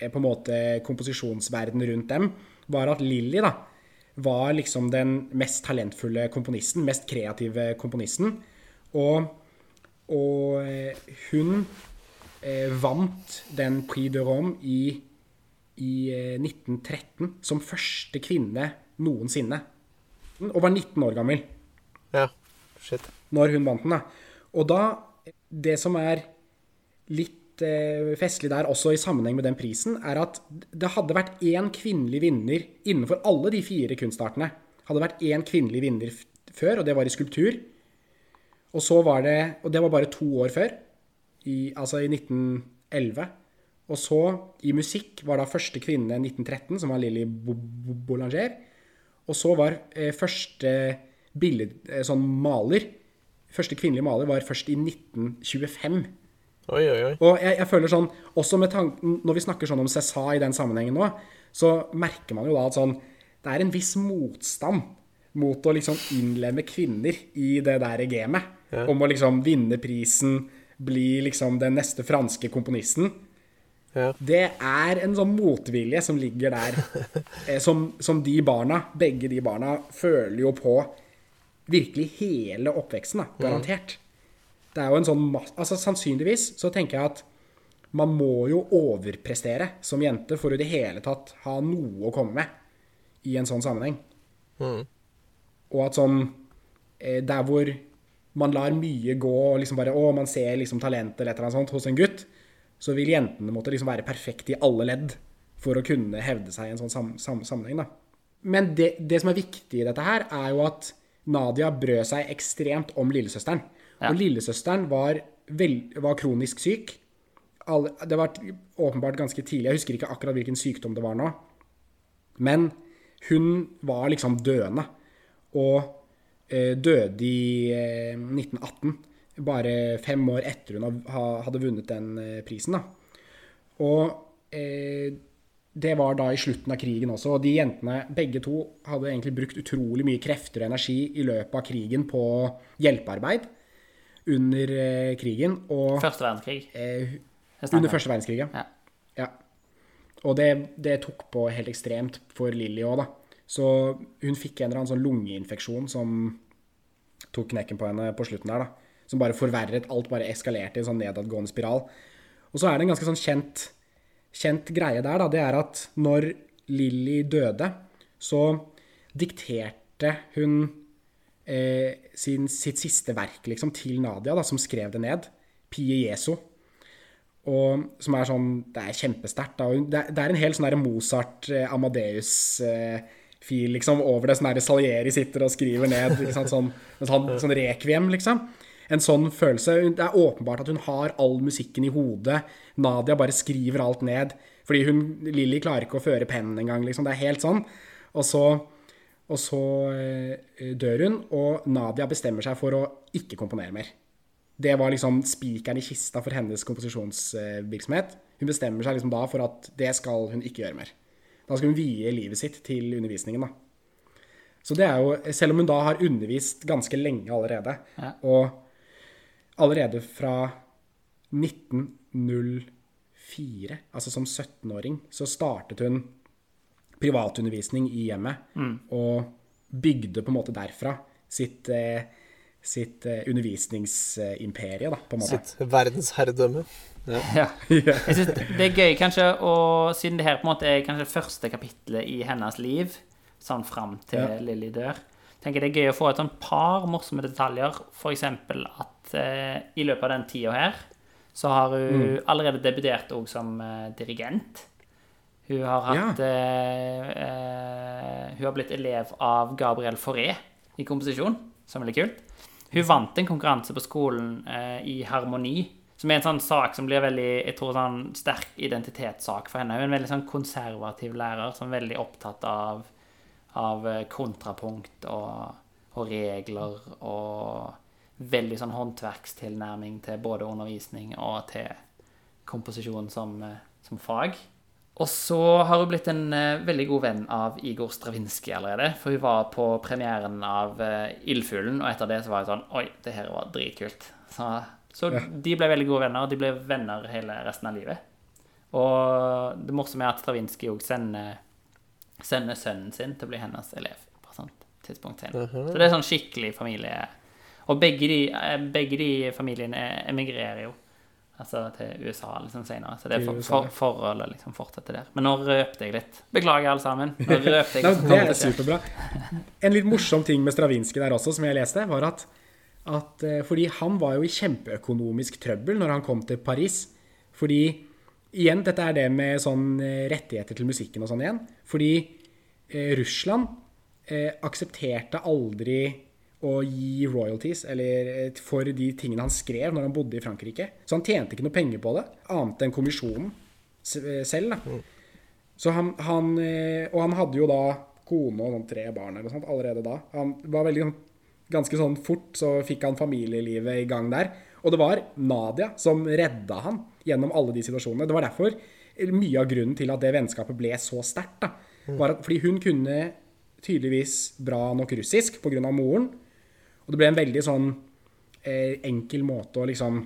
eh, 0.00 0.08
på 0.10 0.16
en 0.18 0.26
måte 0.26 0.82
komposisjonsverdenen 0.82 1.86
rundt 1.92 2.08
dem, 2.08 2.32
var 2.68 2.88
at 2.88 3.00
Lilly 3.00 3.40
da, 3.44 3.52
var 4.16 4.52
liksom 4.54 4.90
den 4.90 5.28
mest 5.34 5.64
talentfulle 5.66 6.28
komponisten, 6.30 6.84
mest 6.86 7.06
kreative 7.10 7.74
komponisten. 7.78 8.36
Og, 8.94 9.26
og 10.08 10.60
eh, 10.66 10.94
hun 11.30 11.64
eh, 12.42 12.70
vant 12.82 13.42
den 13.54 13.82
Prix 13.86 14.12
de 14.14 14.22
Rome 14.26 14.56
i, 14.62 15.00
i 15.82 16.10
eh, 16.14 16.34
1913 16.38 17.34
som 17.44 17.60
første 17.62 18.20
kvinne 18.22 18.72
noensinne. 19.02 19.60
Og 20.50 20.60
var 20.62 20.70
19 20.74 21.02
år 21.06 21.14
gammel 21.16 21.42
Ja. 22.14 22.28
Shit. 22.80 23.00
når 23.32 23.54
hun 23.54 23.64
vant 23.64 23.82
den. 23.82 23.90
da. 23.90 24.00
Og 24.54 24.68
da 24.68 24.80
Det 25.54 25.78
som 25.78 25.94
er 25.96 26.24
litt 27.14 27.62
eh, 27.62 28.14
festlig 28.18 28.50
der, 28.50 28.66
også 28.66 28.92
i 28.92 28.98
sammenheng 28.98 29.36
med 29.36 29.44
den 29.46 29.54
prisen, 29.54 29.96
er 30.02 30.18
at 30.18 30.40
det 30.50 30.90
hadde 30.96 31.14
vært 31.14 31.38
én 31.42 31.70
kvinnelig 31.70 32.20
vinner 32.24 32.64
innenfor 32.84 33.20
alle 33.24 33.50
de 33.54 33.62
fire 33.62 33.94
kunstartene. 33.94 34.50
Hadde 34.88 35.00
vært 35.04 35.22
én 35.22 35.44
kvinnelig 35.46 35.80
vinner 35.84 36.10
før, 36.52 36.80
og 36.80 36.84
det 36.88 36.96
var 36.96 37.06
i 37.06 37.12
skulptur. 37.14 37.60
Og 38.74 38.82
så 38.82 38.98
var 39.06 39.22
det 39.22 39.56
Og 39.62 39.70
det 39.70 39.80
var 39.82 39.90
bare 39.90 40.10
to 40.10 40.26
år 40.42 40.50
før, 40.50 40.74
i, 41.46 41.72
altså 41.76 42.02
i 42.02 42.08
1911. 42.10 43.28
Og 43.92 43.98
så, 44.00 44.18
i 44.64 44.72
musikk, 44.72 45.20
var 45.28 45.36
da 45.36 45.44
første 45.44 45.80
kvinne 45.82 46.16
1913, 46.16 46.78
som 46.80 46.88
var 46.94 46.98
Lilly 47.02 47.24
Bo- 47.28 47.52
Bo- 47.54 47.94
Boulanger. 48.08 48.54
Og 49.28 49.36
så 49.36 49.52
var 49.56 49.76
eh, 49.92 50.12
første 50.16 50.70
billed, 51.36 51.80
eh, 51.88 52.02
sånn 52.06 52.22
maler 52.44 52.90
Første 53.54 53.76
kvinnelige 53.78 54.02
maler 54.02 54.26
var 54.26 54.42
først 54.42 54.66
i 54.72 54.74
1925. 54.74 55.98
Oi, 56.74 56.80
oi, 56.90 56.96
oi. 57.06 57.12
Og 57.22 57.36
jeg, 57.38 57.54
jeg 57.60 57.68
føler 57.70 57.90
sånn, 57.92 58.08
også 58.40 58.58
med 58.58 58.72
tanken, 58.72 59.20
Når 59.22 59.36
vi 59.36 59.42
snakker 59.44 59.70
sånn 59.70 59.78
om 59.84 59.90
César 59.92 60.32
i 60.34 60.40
den 60.42 60.52
sammenhengen 60.56 60.96
nå, 60.98 61.06
så 61.54 61.70
merker 61.94 62.34
man 62.34 62.48
jo 62.48 62.56
da 62.56 62.64
at 62.66 62.74
sånn 62.74 62.96
Det 63.44 63.52
er 63.52 63.62
en 63.62 63.70
viss 63.70 63.92
motstand 64.00 64.82
mot 65.38 65.66
å 65.70 65.74
liksom 65.76 65.94
innlemme 66.16 66.64
kvinner 66.66 67.14
i 67.38 67.60
det 67.62 67.76
der 67.82 68.02
gamet. 68.10 68.42
Om 68.90 69.02
å 69.02 69.08
liksom 69.10 69.38
vinne 69.46 69.78
prisen, 69.82 70.48
bli 70.82 71.20
liksom 71.28 71.60
den 71.62 71.74
neste 71.78 72.02
franske 72.06 72.50
komponisten. 72.50 73.12
Ja. 73.94 74.08
Det 74.18 74.44
er 74.58 75.00
en 75.04 75.14
sånn 75.14 75.34
motvilje 75.36 76.00
som 76.02 76.18
ligger 76.18 76.54
der, 76.54 76.78
eh, 77.48 77.60
som, 77.62 77.92
som 78.02 78.22
de 78.26 78.36
barna, 78.46 78.80
begge 78.98 79.30
de 79.30 79.40
barna, 79.44 79.76
føler 79.94 80.40
jo 80.42 80.54
på 80.58 80.78
virkelig 81.70 82.08
hele 82.18 82.74
oppveksten, 82.74 83.22
da, 83.22 83.28
garantert. 83.40 83.98
Det 84.74 84.82
er 84.82 84.90
jo 84.90 84.98
en 84.98 85.06
sånn 85.06 85.22
Altså 85.38 85.78
sannsynligvis 85.78 86.48
så 86.58 86.68
tenker 86.74 86.98
jeg 86.98 87.12
at 87.12 87.22
man 87.94 88.10
må 88.10 88.48
jo 88.50 88.64
overprestere 88.74 89.76
som 89.86 90.02
jente 90.02 90.36
for 90.40 90.50
å 90.50 90.58
i 90.58 90.60
det 90.60 90.66
hele 90.66 91.02
tatt 91.02 91.30
ha 91.44 91.60
noe 91.62 92.08
å 92.08 92.12
komme 92.14 92.34
med 92.40 93.30
i 93.30 93.36
en 93.38 93.46
sånn 93.46 93.62
sammenheng. 93.62 93.94
Og 95.74 95.80
at 95.82 95.96
sånn 95.98 96.20
eh, 96.98 97.20
Der 97.26 97.42
hvor 97.46 97.70
man 98.38 98.52
lar 98.54 98.74
mye 98.76 99.16
gå 99.18 99.32
og 99.52 99.58
liksom 99.62 99.78
bare 99.78 99.94
Å, 99.94 100.04
man 100.14 100.28
ser 100.30 100.56
liksom 100.60 100.78
talent 100.82 101.18
eller 101.18 101.32
et 101.32 101.38
eller 101.38 101.48
annet 101.48 101.58
sånt 101.58 101.72
hos 101.74 101.88
en 101.90 101.98
gutt, 101.98 102.26
så 102.78 102.94
vil 102.96 103.12
jentene 103.14 103.54
måtte 103.54 103.72
liksom 103.72 103.88
være 103.90 104.06
perfekte 104.06 104.54
i 104.54 104.60
alle 104.64 104.88
ledd 104.88 105.14
for 105.60 105.78
å 105.78 105.84
kunne 105.86 106.20
hevde 106.24 106.52
seg 106.52 106.68
i 106.68 106.74
en 106.74 106.80
sånn 106.80 106.92
sam 106.92 107.12
sam 107.20 107.44
sammenheng, 107.46 107.84
da. 107.84 107.88
Men 108.44 108.74
det, 108.76 108.96
det 109.00 109.22
som 109.22 109.30
er 109.32 109.38
viktig 109.38 109.80
i 109.80 109.86
dette 109.86 110.04
her, 110.04 110.26
er 110.28 110.50
jo 110.52 110.64
at 110.66 110.90
Nadia 111.32 111.70
brød 111.72 112.04
seg 112.10 112.28
ekstremt 112.32 112.92
om 113.00 113.12
lillesøsteren. 113.14 113.62
Ja. 114.02 114.10
Og 114.10 114.18
lillesøsteren 114.20 114.84
var, 114.90 115.22
vel, 115.48 115.78
var 116.04 116.18
kronisk 116.20 116.60
syk. 116.60 116.92
Alle, 117.72 117.94
det 118.04 118.18
var 118.20 118.34
åpenbart 118.76 119.16
ganske 119.16 119.40
tidlig. 119.40 119.70
Jeg 119.70 119.80
husker 119.80 119.96
ikke 119.96 120.10
akkurat 120.12 120.36
hvilken 120.36 120.58
sykdom 120.60 120.96
det 120.96 121.04
var 121.04 121.16
nå. 121.16 121.30
Men 122.44 122.68
hun 123.30 123.48
var 123.88 124.10
liksom 124.12 124.36
døende. 124.44 124.84
Og 125.56 125.78
eh, 126.52 126.74
døde 126.76 127.24
i 127.24 127.72
eh, 127.72 128.20
1918. 128.20 128.98
Bare 129.34 129.98
fem 129.98 130.22
år 130.30 130.44
etter 130.46 130.78
hun 130.78 131.00
hadde 131.10 131.62
vunnet 131.62 131.88
den 131.90 132.18
eh, 132.22 132.42
prisen. 132.46 132.76
da. 132.76 132.82
Og 133.82 134.54
eh, 134.54 135.14
det 135.74 135.96
var 135.98 136.14
da 136.14 136.28
i 136.30 136.38
slutten 136.38 136.70
av 136.70 136.78
krigen 136.78 137.10
også. 137.10 137.32
Og 137.34 137.42
de 137.42 137.56
jentene, 137.56 138.04
begge 138.14 138.38
to, 138.44 138.60
hadde 138.86 139.10
egentlig 139.10 139.34
brukt 139.34 139.58
utrolig 139.58 140.06
mye 140.06 140.22
krefter 140.22 140.62
og 140.62 140.70
energi 140.70 140.98
i 141.18 141.24
løpet 141.26 141.58
av 141.58 141.64
krigen 141.66 142.06
på 142.10 142.22
hjelpearbeid 142.84 143.48
under 144.30 144.74
eh, 144.76 145.16
krigen. 145.20 145.58
Og 145.74 145.98
Første 146.04 146.24
verdenskrig. 146.28 146.60
eh, 146.78 147.18
under 147.72 147.90
første 147.90 148.12
verdenskrig, 148.12 148.38
ja. 148.44 148.48
Ja. 148.54 148.64
ja. 149.18 149.28
Og 150.24 150.38
det, 150.38 150.48
det 150.78 151.00
tok 151.04 151.26
på 151.34 151.48
helt 151.52 151.68
ekstremt 151.68 152.20
for 152.32 152.54
Lilly 152.54 152.86
òg, 152.86 153.02
da. 153.02 153.10
Så 153.44 153.66
hun 154.22 154.38
fikk 154.40 154.62
en 154.62 154.70
eller 154.70 154.80
annen 154.84 154.92
sånn 154.94 155.02
lungeinfeksjon 155.04 155.90
som 155.90 156.14
tok 157.34 157.50
knekken 157.50 157.76
på 157.80 157.90
henne 157.90 158.12
på 158.16 158.24
slutten 158.30 158.54
der, 158.54 158.64
da. 158.64 158.83
Som 159.10 159.22
bare 159.22 159.36
forverret. 159.36 159.88
Alt 159.92 160.10
bare 160.12 160.28
eskalerte 160.32 160.80
i 160.80 160.84
en 160.84 160.90
sånn 160.90 161.02
nedadgående 161.02 161.52
spiral. 161.52 161.84
Og 162.54 162.60
så 162.60 162.70
er 162.70 162.78
det 162.78 162.86
en 162.86 162.92
ganske 162.94 163.08
sånn 163.08 163.18
kjent, 163.18 163.56
kjent 164.34 164.70
greie 164.76 165.02
der, 165.04 165.18
da. 165.20 165.26
Det 165.30 165.42
er 165.42 165.54
at 165.58 165.88
når 165.98 166.30
Lilly 166.72 167.22
døde, 167.28 167.68
så 168.22 168.42
dikterte 169.14 170.10
hun 170.38 170.52
eh, 171.44 171.90
sin, 172.16 172.48
sitt 172.48 172.78
siste 172.80 173.14
verk 173.16 173.46
liksom, 173.50 173.70
til 173.76 174.00
Nadia, 174.02 174.34
da, 174.36 174.42
som 174.46 174.58
skrev 174.60 174.90
det 174.94 175.00
ned. 175.04 175.20
Pie 175.74 175.96
Jesu. 176.06 176.34
Og 177.44 177.68
som 178.00 178.14
er 178.16 178.24
sånn 178.24 178.64
Det 178.72 178.80
er 178.80 178.96
kjempesterkt. 178.96 179.60
Det, 179.92 180.00
det 180.16 180.22
er 180.22 180.32
en 180.32 180.40
hel 180.40 180.56
sånn 180.56 180.80
Mozart-Amadeus-fil 180.80 183.70
liksom, 183.76 184.00
over 184.00 184.26
det. 184.30 184.36
Sånn 184.38 184.48
der 184.48 184.64
Salieri 184.64 185.12
sitter 185.12 185.44
og 185.44 185.52
skriver 185.52 185.84
ned 185.90 186.16
Liksom, 186.22 186.44
sånn, 186.48 186.72
sånn, 187.02 187.26
sånn 187.42 187.56
rekviem, 187.58 188.08
liksom. 188.14 188.36
En 188.92 189.00
sånn 189.00 189.30
følelse. 189.32 189.76
Det 189.96 190.04
er 190.04 190.16
åpenbart 190.20 190.60
at 190.64 190.68
hun 190.68 190.80
har 190.86 191.14
all 191.18 191.38
musikken 191.40 191.84
i 191.84 191.92
hodet. 191.94 192.42
Nadia 192.76 193.16
bare 193.16 193.32
skriver 193.32 193.80
alt 193.80 194.02
ned. 194.04 194.34
Fordi 194.64 194.84
hun, 194.88 195.00
Lilly 195.24 195.60
klarer 195.60 195.86
ikke 195.86 195.98
å 196.00 196.04
føre 196.04 196.26
pennen 196.28 196.58
engang. 196.60 196.84
Liksom. 196.84 197.04
Det 197.04 197.12
er 197.14 197.22
helt 197.26 197.40
sånn. 197.44 197.64
Og 198.14 198.24
så, 198.24 198.42
og 199.28 199.38
så 199.40 199.60
eh, 199.92 200.72
dør 200.76 201.04
hun, 201.06 201.18
og 201.36 201.66
Nadia 201.68 202.06
bestemmer 202.10 202.44
seg 202.44 202.56
for 202.60 202.76
å 202.76 202.82
ikke 203.16 203.38
komponere 203.40 203.72
mer. 203.74 203.88
Det 204.56 204.76
var 204.78 204.92
liksom 204.94 205.22
spikeren 205.26 205.80
i 205.80 205.82
kista 205.82 206.20
for 206.22 206.30
hennes 206.36 206.62
komposisjonsvirksomhet. 206.64 208.14
Hun 208.40 208.50
bestemmer 208.50 208.86
seg 208.86 208.96
liksom 208.98 209.10
da 209.12 209.24
for 209.30 209.42
at 209.44 209.70
det 209.78 209.90
skal 209.98 210.28
hun 210.32 210.44
ikke 210.46 210.62
gjøre 210.64 210.78
mer. 210.78 210.92
Da 211.48 211.56
skal 211.58 211.72
hun 211.72 211.76
vie 211.76 212.12
livet 212.14 212.38
sitt 212.40 212.60
til 212.64 212.94
undervisningen, 212.96 213.44
da. 213.44 213.50
Så 214.64 214.76
det 214.78 214.86
er 214.86 215.02
jo, 215.02 215.16
selv 215.36 215.52
om 215.52 215.60
hun 215.60 215.68
da 215.68 215.80
har 215.90 215.98
undervist 216.00 216.62
ganske 216.68 216.96
lenge 216.96 217.28
allerede, 217.34 217.74
Ja. 218.00 218.14
og 218.24 218.62
allerede 219.62 220.00
fra 220.02 220.34
1904, 221.34 223.76
altså 223.92 224.10
som 224.10 224.24
17-åring, 224.26 225.00
så 225.10 225.26
startet 225.28 225.80
hun 225.84 226.02
privatundervisning 227.02 227.88
i 227.90 228.06
hjemmet, 228.08 228.36
og 228.94 229.24
bygde 229.74 230.22
på 230.22 230.30
en 230.30 230.36
måte 230.38 230.52
derfra 230.54 230.94
sitt, 231.34 231.68
eh, 231.68 232.02
sitt 232.64 233.06
eh, 233.10 233.24
undervisningsimperie, 233.28 234.90
da, 234.90 234.96
på 234.96 235.16
en 235.16 235.20
måte. 235.24 235.40
Sitt 235.42 235.56
verdensherredømme. 235.60 236.64
Ja. 236.64 236.70
Ja. 237.74 237.88
Jeg 238.06 238.14
synes 238.14 238.30
det 238.34 238.64
er 238.64 238.72
gøy, 238.78 238.94
kanskje, 238.96 239.26
og 239.44 239.94
siden 239.98 240.16
det 240.20 240.26
her 240.28 240.36
på 240.40 240.46
en 240.46 240.52
måte 240.54 240.66
er 240.70 240.84
kanskje 240.86 241.04
det 241.04 241.12
første 241.12 241.50
kapitlet 241.52 242.04
i 242.08 242.22
hennes 242.24 242.56
liv, 242.62 242.88
sånn 243.42 243.64
fram 243.68 243.98
til 244.08 244.20
Ja. 244.22 244.38
Lilly 244.40 244.70
dør, 244.72 244.96
tenker 245.44 245.60
jeg 245.60 245.74
det 245.74 245.74
er 245.74 245.80
gøy 245.82 245.90
å 245.92 245.98
få 245.98 246.06
et 246.10 246.16
sånn 246.22 246.32
par 246.40 246.86
morsomme 246.88 247.22
detaljer. 247.26 247.72
For 247.92 248.10
eksempel 248.14 248.64
at 249.04 249.14
eh, 249.20 249.56
i 249.76 249.84
løpet 249.84 250.06
av 250.06 250.14
den 250.14 250.26
tida 250.30 250.54
her, 250.54 250.78
så 251.34 251.50
har 251.50 251.74
hun 251.74 252.20
allerede 252.30 252.62
debutert 252.62 253.12
òg 253.12 253.26
som 253.28 253.58
eh, 253.60 253.90
dirigent. 253.98 254.64
Hun 255.46 255.62
har 255.66 255.82
hatt 255.90 256.20
eh, 256.24 257.08
eh, 257.10 258.28
Hun 258.38 258.46
har 258.46 258.54
blitt 258.56 258.72
elev 258.72 259.12
av 259.20 259.56
Gabriel 259.58 259.98
Fauré 260.00 260.30
i 260.76 260.86
komposisjon, 260.88 261.36
som 261.66 261.82
er 261.82 261.86
veldig 261.86 261.96
kult. 261.98 262.22
Hun 262.74 262.86
vant 262.88 263.18
en 263.18 263.28
konkurranse 263.28 263.74
på 263.76 263.82
skolen 263.84 264.30
eh, 264.48 264.80
i 264.88 264.96
harmoni, 265.06 265.68
som 266.00 266.10
er 266.10 266.18
en 266.18 266.26
sånn 266.28 266.42
sak 266.42 266.74
som 266.74 266.88
blir 266.88 267.04
veldig 267.04 267.28
jeg 267.44 267.54
tror 267.58 267.76
sånn 267.76 268.00
sterk 268.18 268.56
identitetssak 268.56 269.52
for 269.52 269.60
henne. 269.60 269.76
Hun 269.76 269.84
er 269.84 269.90
en 269.90 269.98
veldig 269.98 270.10
sånn 270.10 270.26
konservativ 270.30 271.14
lærer 271.18 271.52
som 271.54 271.68
er 271.68 271.80
veldig 271.80 272.00
opptatt 272.00 272.48
av, 272.48 272.82
av 273.60 273.86
kontrapunkt 274.10 275.06
og, 275.12 275.60
og 275.94 276.10
regler 276.10 276.80
og 277.04 277.83
veldig 278.16 278.58
sånn 278.60 278.74
håndverkstilnærming 278.74 279.98
til 280.04 280.20
både 280.22 280.46
undervisning 280.46 281.14
og 281.18 281.48
til 281.50 281.70
komposisjon 282.48 283.10
som, 283.10 283.42
eh, 283.42 283.62
som 283.82 283.98
fag. 283.98 284.36
Og 284.94 285.08
så 285.10 285.40
har 285.66 285.80
hun 285.80 285.88
blitt 285.90 286.06
en 286.08 286.32
eh, 286.32 286.62
veldig 286.62 286.86
god 286.86 287.02
venn 287.02 287.24
av 287.34 287.58
Igor 287.66 287.90
Stravinskij 287.90 288.54
allerede. 288.54 288.92
For 289.00 289.10
hun 289.10 289.24
var 289.24 289.48
på 289.54 289.66
premieren 289.82 290.38
av 290.46 290.78
uh, 290.78 291.10
Ildfuglen, 291.26 291.80
og 291.82 291.88
etter 291.90 292.10
det 292.10 292.20
så 292.22 292.30
var 292.30 292.44
hun 292.44 292.52
sånn 292.52 292.66
Oi, 292.78 292.86
det 293.02 293.16
her 293.16 293.32
var 293.34 293.50
dritkult. 293.54 294.06
Så, 294.30 294.50
så 294.94 295.10
de 295.10 295.56
ble 295.58 295.70
veldig 295.72 295.88
gode 295.88 296.06
venner, 296.06 296.22
og 296.22 296.30
de 296.30 296.38
ble 296.38 296.52
venner 296.68 297.08
hele 297.10 297.40
resten 297.46 297.70
av 297.70 297.74
livet. 297.74 298.10
Og 298.74 299.58
det 299.66 299.74
morsomme 299.74 300.06
er 300.06 300.14
at 300.14 300.22
Stravinskij 300.22 300.70
òg 300.70 300.82
sender, 300.82 301.42
sender 302.22 302.58
sønnen 302.58 302.94
sin 302.94 303.18
til 303.18 303.26
å 303.26 303.34
bli 303.34 303.42
hennes 303.42 303.74
elev 303.78 304.06
på 304.22 304.30
et 304.30 304.38
sånt 304.38 304.64
tidspunkt 304.86 305.26
senere. 305.26 305.50
Så 305.50 305.74
det 305.74 305.86
er 305.88 305.94
sånn 305.94 306.06
skikkelig 306.06 306.54
familie. 306.54 307.02
Og 307.72 307.80
begge 307.80 308.08
de, 308.10 308.20
eh, 308.30 308.56
begge 308.72 308.98
de 309.00 309.10
familiene 309.36 309.84
emigrerer 310.10 310.66
jo. 310.66 310.72
Altså 311.34 311.64
til 311.74 312.04
USA 312.06 312.36
liksom 312.44 312.62
senere. 312.62 312.94
Så 313.00 313.10
det 313.10 313.16
er 313.16 313.24
for, 313.26 313.40
for, 313.42 313.70
forholdet 313.74 314.30
liksom 314.36 314.54
fortsetter 314.54 315.00
der. 315.00 315.08
Men 315.16 315.26
nå 315.26 315.32
røpte 315.42 315.82
jeg 315.82 315.96
litt. 315.96 316.20
Beklager, 316.34 316.70
alle 316.70 316.84
sammen. 316.84 317.16
Nå 317.18 317.38
røpte 317.56 317.80
jeg 317.80 317.88
Nei, 317.88 317.94
det 318.06 318.20
er 318.20 318.38
superbra. 318.38 318.78
En 319.66 319.74
litt 319.74 319.88
morsom 319.88 320.22
ting 320.26 320.44
med 320.44 320.54
Stravinskij 320.54 321.02
der 321.02 321.16
også, 321.16 321.34
som 321.34 321.48
jeg 321.48 321.58
leste, 321.58 321.88
var 321.90 322.06
at, 322.12 322.22
at 322.86 323.26
eh, 323.26 323.40
Fordi 323.48 323.66
han 323.80 323.98
var 324.02 324.20
jo 324.20 324.28
i 324.28 324.30
kjempeøkonomisk 324.30 325.40
trøbbel 325.42 325.82
når 325.82 325.96
han 325.96 326.06
kom 326.06 326.22
til 326.28 326.38
Paris. 326.38 326.84
Fordi 327.34 327.62
igjen, 328.34 328.62
dette 328.66 328.86
er 328.86 328.96
det 329.00 329.08
med 329.10 329.42
sånn 329.42 329.74
eh, 329.82 330.06
rettigheter 330.12 330.58
til 330.58 330.70
musikken 330.70 331.02
og 331.02 331.10
sånn 331.10 331.24
igjen. 331.24 331.42
Fordi 331.66 331.92
eh, 331.98 332.94
Russland 332.98 333.50
eh, 334.06 334.30
aksepterte 334.44 335.22
aldri 335.26 335.80
å 336.44 336.58
gi 336.64 337.06
royalties 337.08 337.64
eller, 337.72 338.10
eh, 338.26 338.40
for 338.44 338.64
de 338.68 338.90
tingene 338.98 339.24
han 339.24 339.32
skrev 339.32 339.72
når 339.74 339.86
han 339.88 339.94
bodde 339.96 340.18
i 340.18 340.22
Frankrike. 340.24 340.68
Så 340.84 340.98
han 340.98 341.04
tjente 341.06 341.34
ikke 341.36 341.46
noe 341.46 341.54
penger 341.54 341.80
på 341.82 341.94
det, 341.96 342.04
annet 342.34 342.62
enn 342.66 342.74
kommisjonen 342.74 343.30
eh, 343.30 344.22
selv. 344.28 344.54
da. 344.54 344.78
Så 345.56 345.72
han, 345.72 345.92
han, 346.02 346.32
eh, 346.42 346.88
og 346.92 347.00
han 347.04 347.16
hadde 347.18 347.38
jo 347.40 347.46
da 347.50 347.60
kone 348.04 348.44
og 348.44 348.52
sånn 348.58 348.68
tre 348.68 348.86
barn 348.92 349.16
eller 349.16 349.32
sånt 349.32 349.48
allerede 349.48 349.84
da. 349.86 349.98
Han 350.12 350.34
var 350.52 350.66
veldig 350.68 350.84
sånn- 350.84 351.00
ganske 351.54 351.76
sånn 351.78 351.96
fort 352.04 352.36
så 352.40 352.58
fikk 352.66 352.84
han 352.88 352.96
familielivet 352.96 353.82
i 353.82 353.88
gang 353.88 354.10
der. 354.12 354.32
Og 354.64 354.72
det 354.72 354.80
var 354.80 355.02
Nadia 355.20 355.72
som 355.80 356.04
redda 356.08 356.60
han 356.64 356.80
gjennom 357.04 357.32
alle 357.36 357.52
de 357.52 357.62
situasjonene. 357.62 358.06
Det 358.08 358.16
var 358.16 358.26
derfor 358.28 358.54
mye 359.12 359.40
av 359.40 359.48
grunnen 359.50 359.76
til 359.76 359.90
at 359.92 360.00
det 360.00 360.12
vennskapet 360.14 360.56
ble 360.56 360.72
så 360.80 361.02
sterkt. 361.04 361.40
da, 361.44 361.50
var 361.98 362.14
at 362.14 362.22
Fordi 362.24 362.40
hun 362.40 362.60
kunne 362.60 363.12
tydeligvis 363.64 364.34
bra 364.40 364.72
nok 364.76 364.92
russisk 364.96 365.40
pga. 365.42 365.60
moren. 365.72 366.10
Og 366.84 366.92
det 366.92 367.00
ble 367.00 367.08
en 367.10 367.18
veldig 367.18 367.42
sånn 367.44 367.70
eh, 368.44 368.80
enkel 368.84 369.24
måte 369.26 369.62
å 369.62 369.68
liksom 369.68 370.02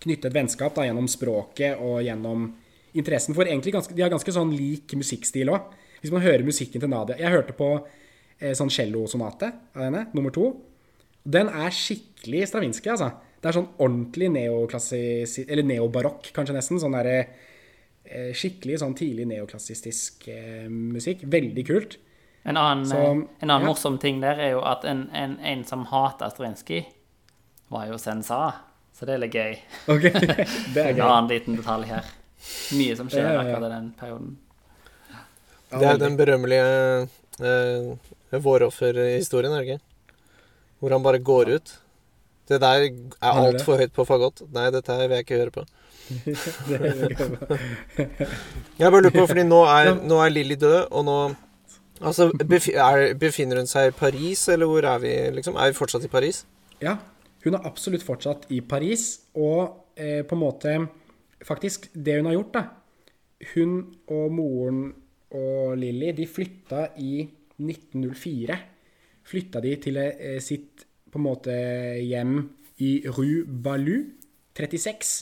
knytte 0.00 0.30
et 0.30 0.36
vennskap 0.36 0.74
da, 0.76 0.86
gjennom 0.88 1.08
språket 1.10 1.80
og 1.84 2.00
gjennom 2.04 2.48
interessen 2.96 3.36
for 3.36 3.46
egentlig 3.46 3.74
ganske, 3.76 3.94
De 3.94 4.02
har 4.02 4.12
ganske 4.12 4.32
sånn 4.34 4.52
lik 4.56 4.96
musikkstil 4.98 5.52
òg. 5.52 5.68
Hvis 6.00 6.12
man 6.14 6.24
hører 6.24 6.46
musikken 6.46 6.80
til 6.80 6.88
Nadia 6.88 7.18
Jeg 7.20 7.34
hørte 7.34 7.54
på 7.56 7.68
eh, 7.76 8.54
sånn 8.56 8.72
cellosonate 8.72 9.52
av 9.76 9.84
henne, 9.84 10.06
nummer 10.16 10.32
to. 10.34 10.54
Den 11.20 11.52
er 11.52 11.74
skikkelig 11.74 12.46
Stravinskij, 12.48 12.94
altså. 12.94 13.10
Det 13.40 13.48
er 13.48 13.56
sånn 13.56 13.70
ordentlig 13.80 14.28
neoklassisk 14.34 15.48
Eller 15.48 15.66
neobarokk, 15.68 16.32
kanskje 16.36 16.56
nesten. 16.56 16.80
Sånn 16.80 16.96
derre 16.96 17.18
eh, 17.20 18.32
Skikkelig 18.36 18.80
sånn 18.82 18.96
tidlig 18.96 19.28
neoklassistisk 19.30 20.28
eh, 20.32 20.68
musikk. 20.68 21.26
Veldig 21.28 21.66
kult. 21.68 22.00
En 22.42 22.56
annen, 22.56 22.86
Så, 22.86 22.96
eh, 22.96 23.10
en 23.10 23.28
annen 23.50 23.62
ja. 23.62 23.68
morsom 23.68 23.98
ting 23.98 24.20
der 24.22 24.38
er 24.40 24.50
jo 24.54 24.60
at 24.64 24.84
en, 24.88 25.10
en, 25.12 25.34
en 25.44 25.64
som 25.68 25.82
hater 25.90 26.30
Strinskij, 26.32 26.86
var 27.68 27.86
jo 27.90 27.98
Sensa. 28.00 28.52
Så 28.96 29.06
det 29.06 29.12
er 29.14 29.18
litt 29.22 29.34
gøy. 29.36 29.58
Okay. 29.88 30.12
Det 30.74 30.82
er 30.82 30.88
En 30.94 31.00
annen 31.06 31.28
liten 31.30 31.56
detalj 31.56 31.84
her. 31.88 32.04
Mye 32.76 32.96
som 32.96 33.08
skjer 33.12 33.28
Ja, 33.28 33.40
akkurat 33.42 33.68
i 33.68 33.74
den 33.74 33.90
perioden. 33.98 34.38
Det 35.70 35.86
er 35.86 35.98
den 36.00 36.16
berømmelige 36.18 36.70
eh, 37.46 38.38
vårofferhistorien, 38.42 39.52
er 39.54 39.62
det 39.62 39.68
ikke? 39.76 39.82
Hvor 40.80 40.90
han 40.96 41.04
bare 41.04 41.20
går 41.22 41.46
ut. 41.56 41.68
Det 42.50 42.58
der 42.60 42.88
er 42.88 42.92
altfor 43.30 43.78
høyt 43.78 43.92
på 43.94 44.04
fagott. 44.08 44.42
Nei, 44.50 44.66
dette 44.74 44.96
her 44.96 45.06
vil 45.06 45.16
jeg 45.20 45.26
ikke 45.28 45.38
høre 45.38 45.54
på. 45.54 45.62
Jeg 48.80 48.90
bare 48.90 49.02
lurer 49.04 49.14
på, 49.14 49.26
fordi 49.30 49.44
nå 49.46 49.60
er, 49.70 49.92
nå 50.02 50.16
er 50.24 50.32
Lilly 50.34 50.56
død, 50.58 50.80
og 50.90 51.04
nå 51.06 51.18
Altså, 52.00 52.30
er, 52.32 53.14
Befinner 53.20 53.60
hun 53.60 53.68
seg 53.68 53.90
i 53.90 53.96
Paris, 53.96 54.46
eller 54.48 54.70
hvor 54.70 54.86
er 54.88 55.02
vi, 55.02 55.12
liksom? 55.36 55.58
Er 55.60 55.72
vi 55.72 55.78
fortsatt 55.78 56.06
i 56.06 56.12
Paris? 56.12 56.44
Ja, 56.80 56.96
hun 57.44 57.56
er 57.56 57.66
absolutt 57.68 58.04
fortsatt 58.04 58.46
i 58.52 58.60
Paris, 58.64 59.26
og 59.36 59.92
eh, 59.96 60.22
på 60.24 60.36
en 60.38 60.44
måte 60.44 60.78
Faktisk, 61.40 61.86
det 61.94 62.18
hun 62.18 62.26
har 62.28 62.34
gjort, 62.36 62.56
da 62.56 62.62
Hun 63.54 63.76
og 64.12 64.32
moren 64.36 64.82
og 65.32 65.78
Lilly, 65.80 66.10
de 66.12 66.26
flytta 66.28 66.90
i 67.00 67.22
1904. 67.56 68.56
Flytta 69.24 69.62
de 69.64 69.72
til 69.80 70.00
eh, 70.02 70.36
sitt 70.42 70.84
på 71.10 71.16
en 71.16 71.24
måte 71.24 71.54
hjem 72.02 72.34
i 72.84 72.90
Rue 73.08 73.46
Balou 73.46 74.02
36. 74.58 75.14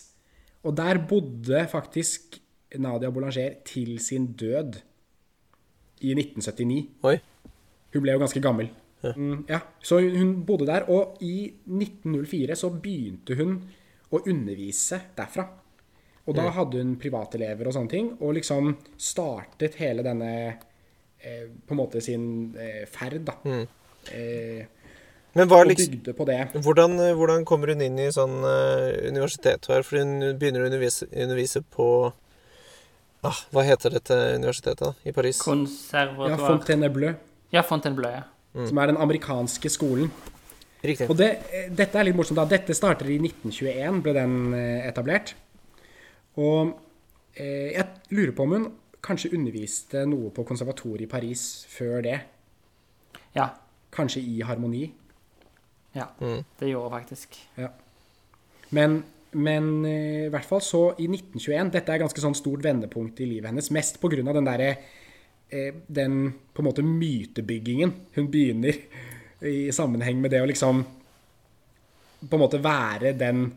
Og 0.66 0.74
der 0.76 0.98
bodde 1.06 1.62
faktisk 1.70 2.40
Nadia 2.82 3.10
Boulanger 3.14 3.60
til 3.68 3.98
sin 4.02 4.32
død 4.32 4.80
i 6.02 6.14
1979. 6.14 6.84
Oi. 7.08 7.16
Hun 7.94 8.04
ble 8.04 8.14
jo 8.14 8.22
ganske 8.22 8.42
gammel. 8.44 8.70
Mm, 9.02 9.44
ja, 9.46 9.60
Så 9.82 10.00
hun 10.00 10.44
bodde 10.44 10.66
der, 10.66 10.88
og 10.90 11.20
i 11.22 11.52
1904 11.66 12.56
så 12.58 12.70
begynte 12.74 13.36
hun 13.38 13.60
å 14.10 14.22
undervise 14.26 15.00
derfra. 15.16 15.46
Og 16.28 16.36
da 16.36 16.50
hadde 16.52 16.82
hun 16.82 16.96
privatelever 17.00 17.68
og 17.68 17.76
sånne 17.76 17.92
ting, 17.92 18.08
og 18.20 18.34
liksom 18.36 18.74
startet 19.00 19.78
hele 19.80 20.04
denne 20.04 20.32
eh, 20.44 21.46
På 21.64 21.72
en 21.72 21.80
måte 21.80 22.02
sin 22.04 22.54
eh, 22.58 22.84
ferd, 22.90 23.22
da. 23.24 23.38
Eh, 24.12 24.66
Men 25.32 25.48
hva 25.48 25.62
og 25.62 25.70
liksom 25.70 25.94
bygde 25.94 26.14
på 26.18 26.26
det. 26.28 26.40
hvordan, 26.52 26.98
hvordan 27.16 27.46
kommer 27.48 27.72
hun 27.72 27.84
inn 27.84 27.98
i 28.00 28.10
sånn 28.12 28.42
uh, 28.44 28.92
universitet 29.08 29.68
her? 29.70 29.84
For 29.86 30.02
hun 30.02 30.36
begynner 30.40 30.64
å 30.64 30.68
undervise, 30.68 31.08
undervise 31.12 31.62
på 31.62 31.88
ah, 33.26 33.38
Hva 33.52 33.64
heter 33.66 33.90
dette 33.98 34.16
universitetet 34.36 34.80
da, 34.84 34.92
i 35.04 35.12
Paris? 35.12 35.38
Ja, 35.38 35.44
Fontainebleu. 35.50 36.36
Fontainebleau, 36.46 37.14
Ja, 37.52 37.62
Fontainebleau, 37.62 38.10
ja. 38.12 38.66
som 38.68 38.78
er 38.78 38.86
den 38.92 38.96
amerikanske 39.00 39.70
skolen. 39.72 40.10
Riktig. 40.84 41.08
Og 41.10 41.16
det, 41.18 41.30
eh, 41.50 41.70
dette 41.74 41.98
er 41.98 42.04
litt 42.06 42.16
morsomt. 42.16 42.36
da. 42.38 42.44
Dette 42.46 42.74
starter 42.74 43.08
i 43.10 43.18
1921, 43.18 44.02
ble 44.02 44.12
den 44.14 44.54
eh, 44.54 44.86
etablert. 44.88 45.34
Og 46.38 46.74
eh, 47.34 47.72
jeg 47.74 47.86
lurer 48.14 48.32
på 48.36 48.42
om 48.46 48.52
hun 48.54 48.68
kanskje 49.02 49.32
underviste 49.34 50.04
noe 50.06 50.30
på 50.34 50.44
konservatoriet 50.46 51.06
i 51.06 51.10
Paris 51.10 51.66
før 51.70 52.02
det. 52.02 52.20
Ja. 53.34 53.48
Kanskje 53.94 54.20
i 54.22 54.40
harmoni. 54.42 54.92
ja. 55.94 56.06
Mm. 56.20 56.44
Det 56.60 56.68
gjorde 56.68 56.90
hun 56.90 56.98
faktisk. 57.00 57.38
Ja. 57.56 57.68
Men, 58.70 59.04
men 59.36 59.84
eh, 59.84 60.26
i 60.26 60.32
hvert 60.32 60.48
fall 60.48 60.62
så 60.64 60.82
i 60.96 61.08
1921 61.10 61.72
Dette 61.74 61.92
er 61.92 62.00
ganske 62.00 62.22
sånn 62.22 62.36
stort 62.38 62.64
vendepunkt 62.64 63.20
i 63.20 63.28
livet 63.28 63.50
hennes. 63.50 63.70
Mest 63.74 64.00
pga. 64.00 64.22
den 64.24 64.48
derre 64.48 64.70
eh, 65.50 65.74
Den 65.86 66.32
på 66.54 66.62
en 66.62 66.68
måte 66.70 66.84
mytebyggingen 66.86 67.92
hun 68.16 68.30
begynner 68.32 68.80
i 69.44 69.68
sammenheng 69.70 70.18
med 70.18 70.32
det 70.34 70.40
å 70.42 70.48
liksom 70.50 70.80
På 72.24 72.38
en 72.38 72.42
måte 72.42 72.62
være 72.62 73.12
den 73.14 73.50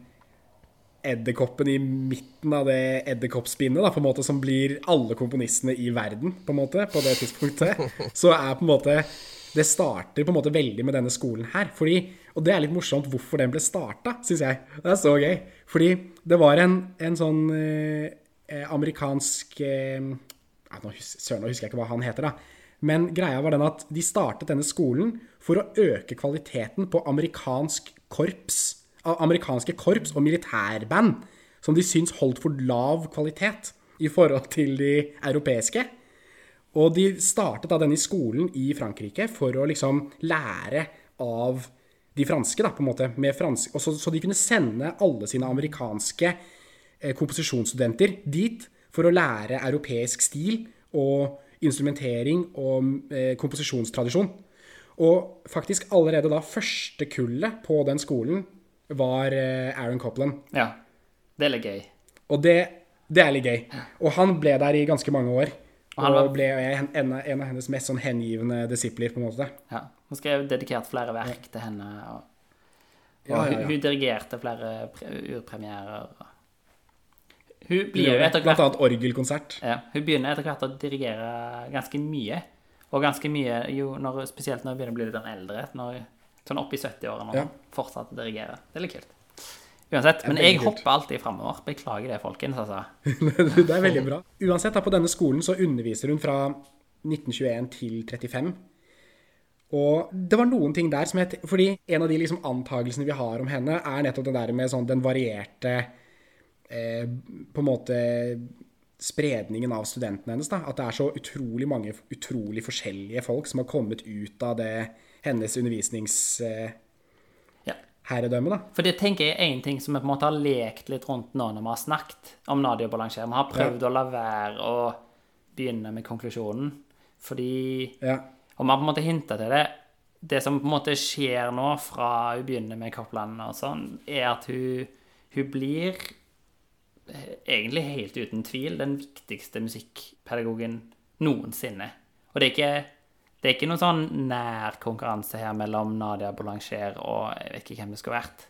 edderkoppen 1.02 1.70
i 1.72 1.80
midten 1.82 2.54
av 2.54 2.68
det 2.70 3.04
edderkoppspinnet, 3.10 3.82
da, 3.82 3.90
på 3.90 3.98
en 3.98 4.06
måte, 4.06 4.22
som 4.22 4.38
blir 4.42 4.76
alle 4.92 5.16
komponistene 5.18 5.74
i 5.74 5.88
verden, 5.94 6.36
på 6.46 6.54
en 6.54 6.60
måte, 6.60 6.86
på 6.94 7.02
det 7.02 7.16
tidspunktet, 7.18 7.82
så 8.22 8.36
er 8.36 8.54
på 8.60 8.68
en 8.68 8.70
måte 8.70 8.98
Det 9.52 9.66
starter 9.68 10.24
på 10.24 10.32
en 10.32 10.38
måte 10.38 10.54
veldig 10.54 10.86
med 10.86 10.96
denne 10.96 11.12
skolen 11.12 11.50
her. 11.52 11.74
Fordi, 11.76 11.98
og 12.36 12.46
det 12.46 12.54
er 12.54 12.64
litt 12.64 12.74
morsomt 12.74 13.10
hvorfor 13.12 13.42
den 13.42 13.52
ble 13.52 13.62
starta, 13.64 14.16
syns 14.26 14.44
jeg. 14.46 14.60
Det 14.80 14.92
er 14.94 15.00
så 15.00 15.16
gøy. 15.20 15.36
Fordi 15.72 15.90
det 16.28 16.40
var 16.40 16.62
en, 16.64 16.78
en 17.02 17.18
sånn 17.20 17.42
eh, 17.56 18.08
eh, 18.48 18.66
amerikansk 18.72 19.60
eh, 19.66 20.00
nå, 20.06 20.94
hus 20.96 21.16
Søren, 21.20 21.44
nå 21.44 21.52
husker 21.52 21.68
jeg 21.68 21.74
ikke 21.74 21.82
hva 21.82 21.90
han 21.92 22.06
heter, 22.06 22.30
da. 22.30 22.60
Men 22.88 23.12
greia 23.14 23.42
var 23.44 23.54
den 23.54 23.66
at 23.66 23.84
de 23.94 24.04
startet 24.06 24.50
denne 24.50 24.66
skolen 24.66 25.14
for 25.42 25.60
å 25.60 25.68
øke 25.78 26.18
kvaliteten 26.18 26.88
på 26.90 27.04
amerikansk 27.10 27.92
korps, 28.12 28.62
amerikanske 29.06 29.76
korps 29.78 30.16
og 30.16 30.26
militærband, 30.26 31.20
som 31.62 31.78
de 31.78 31.86
syns 31.86 32.16
holdt 32.18 32.42
for 32.42 32.58
lav 32.66 33.06
kvalitet 33.14 33.74
i 34.02 34.10
forhold 34.10 34.50
til 34.54 34.74
de 34.80 34.96
europeiske. 35.20 35.84
Og 36.80 36.96
de 36.96 37.06
startet 37.22 37.70
da 37.70 37.78
denne 37.82 38.00
skolen 38.00 38.50
i 38.58 38.72
Frankrike 38.78 39.28
for 39.30 39.54
å 39.60 39.68
liksom 39.70 40.06
lære 40.26 40.88
av 41.22 41.68
de 42.18 42.28
franske, 42.28 42.64
da, 42.64 42.74
på 42.76 42.84
en 42.84 42.90
måte, 42.90 43.08
med 43.22 43.36
fransk, 43.38 43.76
og 43.76 43.84
så, 43.84 43.94
så 43.96 44.12
de 44.12 44.22
kunne 44.24 44.38
sende 44.38 44.96
alle 45.04 45.30
sine 45.32 45.48
amerikanske 45.48 46.32
eh, 46.32 47.14
komposisjonsstudenter 47.18 48.20
dit 48.26 48.66
for 48.92 49.08
å 49.08 49.14
lære 49.14 49.62
europeisk 49.62 50.24
stil 50.26 50.66
og 51.00 51.40
instrumentering 51.64 52.50
og 52.60 53.14
eh, 53.14 53.34
komposisjonstradisjon. 53.40 54.28
Og 55.02 55.48
faktisk 55.50 55.88
allerede 55.96 56.30
da 56.30 56.42
første 56.44 57.08
kullet 57.10 57.62
på 57.66 57.80
den 57.88 58.02
skolen 58.02 58.44
var 58.98 59.32
eh, 59.32 59.72
Aaron 59.72 60.02
Copland. 60.02 60.44
Ja. 60.56 60.74
Det 61.40 61.48
er 61.48 61.54
litt 61.56 61.66
gøy. 61.66 61.80
Og 62.36 62.44
det, 62.44 62.58
det 63.10 63.24
er 63.24 63.32
litt 63.34 63.48
gøy. 63.48 63.64
Og 64.04 64.14
han 64.20 64.36
ble 64.44 64.58
der 64.62 64.78
i 64.78 64.84
ganske 64.90 65.14
mange 65.16 65.32
år. 65.32 65.54
Og 65.96 66.04
han 66.06 66.18
Og 66.20 66.30
ble 66.36 66.46
en, 66.52 66.92
en 66.94 67.16
av 67.16 67.48
hennes 67.48 67.70
mest 67.72 67.90
sånn 67.90 68.00
hengivne 68.04 68.66
disipler, 68.70 69.12
på 69.14 69.20
en 69.20 69.26
måte. 69.26 69.48
Ja. 69.72 69.88
Hun 70.12 70.20
skrev 70.20 70.44
dedikert 70.52 70.90
flere 70.92 71.14
verk 71.16 71.46
til 71.54 71.64
henne. 71.64 71.88
Og, 72.12 72.22
og 72.22 73.32
Ja, 73.32 73.46
ja, 73.48 73.60
ja. 73.62 73.68
hun 73.70 73.80
dirigerte 73.86 74.38
flere 74.42 74.72
urpremierer. 75.38 76.10
Hun 77.70 77.92
blir 77.94 78.10
jo 78.18 78.24
etter 78.26 78.42
Blant 78.44 78.60
annet 78.60 78.80
orgelkonsert. 78.82 79.60
ja, 79.64 79.78
Hun 79.94 80.04
begynner 80.04 80.34
etter 80.34 80.44
hvert 80.50 80.64
å 80.66 80.72
dirigere 80.82 81.30
ganske 81.72 82.02
mye. 82.02 82.42
Og 82.92 83.06
ganske 83.06 83.30
mye 83.32 83.62
jo 83.72 83.94
når, 84.02 84.26
spesielt 84.28 84.66
når 84.66 84.74
hun 84.74 84.80
begynner 84.82 84.92
å 84.92 84.98
bli 84.98 85.06
litt 85.08 85.16
sånn 85.16 85.30
eldre. 85.32 85.62
Når, 85.80 86.02
sånn 86.50 86.60
opp 86.60 86.74
i 86.76 86.80
70-årene 86.82 87.30
og 87.32 87.38
Ja. 87.40 87.46
fortsatt 87.72 88.12
dirigere. 88.18 88.58
Det 88.74 88.82
er 88.82 88.86
litt 88.88 88.96
kult. 88.98 89.14
Uansett. 89.92 90.26
Men 90.28 90.38
jeg 90.42 90.58
hopper 90.64 90.88
alltid 90.92 91.22
framover. 91.22 91.62
Beklager 91.66 92.08
det, 92.14 92.20
folkens. 92.24 92.58
altså. 92.58 92.82
det 93.06 93.70
er 93.78 93.82
veldig 93.88 94.04
bra. 94.10 94.20
Uansett, 94.42 94.74
da, 94.74 94.82
på 94.84 94.92
denne 94.92 95.08
skolen 95.12 95.42
så 95.46 95.56
underviser 95.56 96.10
hun 96.12 96.20
fra 96.20 96.36
1921 97.06 97.70
til 97.78 98.04
35. 98.10 98.54
Og 99.72 100.10
det 100.12 100.36
var 100.40 100.50
noen 100.50 100.74
ting 100.76 100.90
der 100.92 101.08
som 101.08 101.22
het 101.22 101.38
Fordi 101.48 101.70
en 101.88 102.04
av 102.04 102.10
de 102.12 102.18
liksom 102.20 102.42
antagelsene 102.44 103.06
vi 103.08 103.16
har 103.16 103.40
om 103.40 103.48
henne, 103.48 103.78
er 103.80 104.04
nettopp 104.04 104.28
det 104.28 104.36
der 104.36 104.52
med 104.56 104.72
sånn 104.72 104.88
den 104.90 105.04
varierte 105.04 105.76
eh, 106.68 107.06
På 107.54 107.64
en 107.64 107.70
måte 107.70 108.02
spredningen 109.02 109.72
av 109.74 109.88
studentene 109.90 110.36
hennes. 110.36 110.50
da, 110.52 110.62
At 110.68 110.78
det 110.78 110.86
er 110.86 110.98
så 111.00 111.08
utrolig 111.18 111.68
mange 111.68 111.96
utrolig 112.14 112.62
forskjellige 112.68 113.24
folk 113.26 113.48
som 113.50 113.64
har 113.64 113.70
kommet 113.72 114.04
ut 114.06 114.44
av 114.46 114.60
det 114.60 114.76
hennes 115.26 115.58
undervisningsherredømme. 115.58 116.78
Ja. 117.66 118.54
da. 118.54 118.60
For 118.78 118.86
det 118.86 119.00
tenker 119.00 119.26
jeg 119.26 119.40
er 119.40 119.48
en 119.48 119.64
ting 119.66 119.80
som 119.82 119.96
vi 119.96 120.04
på 120.04 120.06
en 120.06 120.12
måte 120.12 120.30
har 120.30 120.38
lekt 120.38 120.92
litt 120.94 121.08
rundt 121.10 121.34
nå 121.34 121.48
når 121.50 121.66
vi 121.66 121.72
har 121.72 121.82
snakket 121.82 122.36
om 122.54 122.62
Nadia 122.62 122.92
Boulanger. 122.92 123.26
Vi 123.26 123.40
har 123.40 123.50
prøvd 123.50 123.88
å 123.88 123.94
la 123.96 124.06
være 124.12 124.70
å 124.70 124.76
begynne 125.58 125.94
med 125.96 126.06
konklusjonen. 126.06 126.72
Fordi 127.22 127.98
Ja. 128.02 128.20
Og 128.58 128.66
vi 128.66 128.70
har 128.70 128.78
på 128.78 128.86
en 128.86 128.90
måte 128.92 129.06
hinta 129.06 129.38
til 129.40 129.50
det. 129.54 129.64
Det 130.22 130.42
som 130.44 130.60
på 130.62 130.68
en 130.68 130.74
måte 130.76 130.94
skjer 131.00 131.50
nå, 131.56 131.70
fra 131.82 132.10
hun 132.38 132.46
begynner 132.46 132.78
med 132.78 132.94
Copland 132.94 133.40
og 133.42 133.56
sånn, 133.58 133.86
er 134.06 134.28
at 134.36 134.46
hun, 134.52 134.86
hun 135.34 135.48
blir 135.54 135.96
eh, 137.10 137.32
egentlig 137.48 137.84
helt 137.88 138.20
uten 138.22 138.44
tvil 138.46 138.78
den 138.78 138.98
viktigste 139.02 139.64
musikkpedagogen 139.66 140.78
noensinne. 141.26 141.90
Og 142.34 142.40
det 142.42 142.52
er 142.52 142.54
ikke, 142.54 142.72
det 143.42 143.50
er 143.50 143.56
ikke 143.58 143.72
noen 143.72 143.82
sånn 143.82 144.04
nær 144.30 144.78
konkurranse 144.84 145.42
her 145.42 145.58
mellom 145.58 145.98
Nadia 146.00 146.30
Boulanger 146.38 147.00
og 147.02 147.34
jeg 147.42 147.52
vet 147.58 147.72
ikke 147.74 147.82
hvem 147.82 147.96
det 147.98 148.00
skulle 148.04 148.20
vært. 148.22 148.48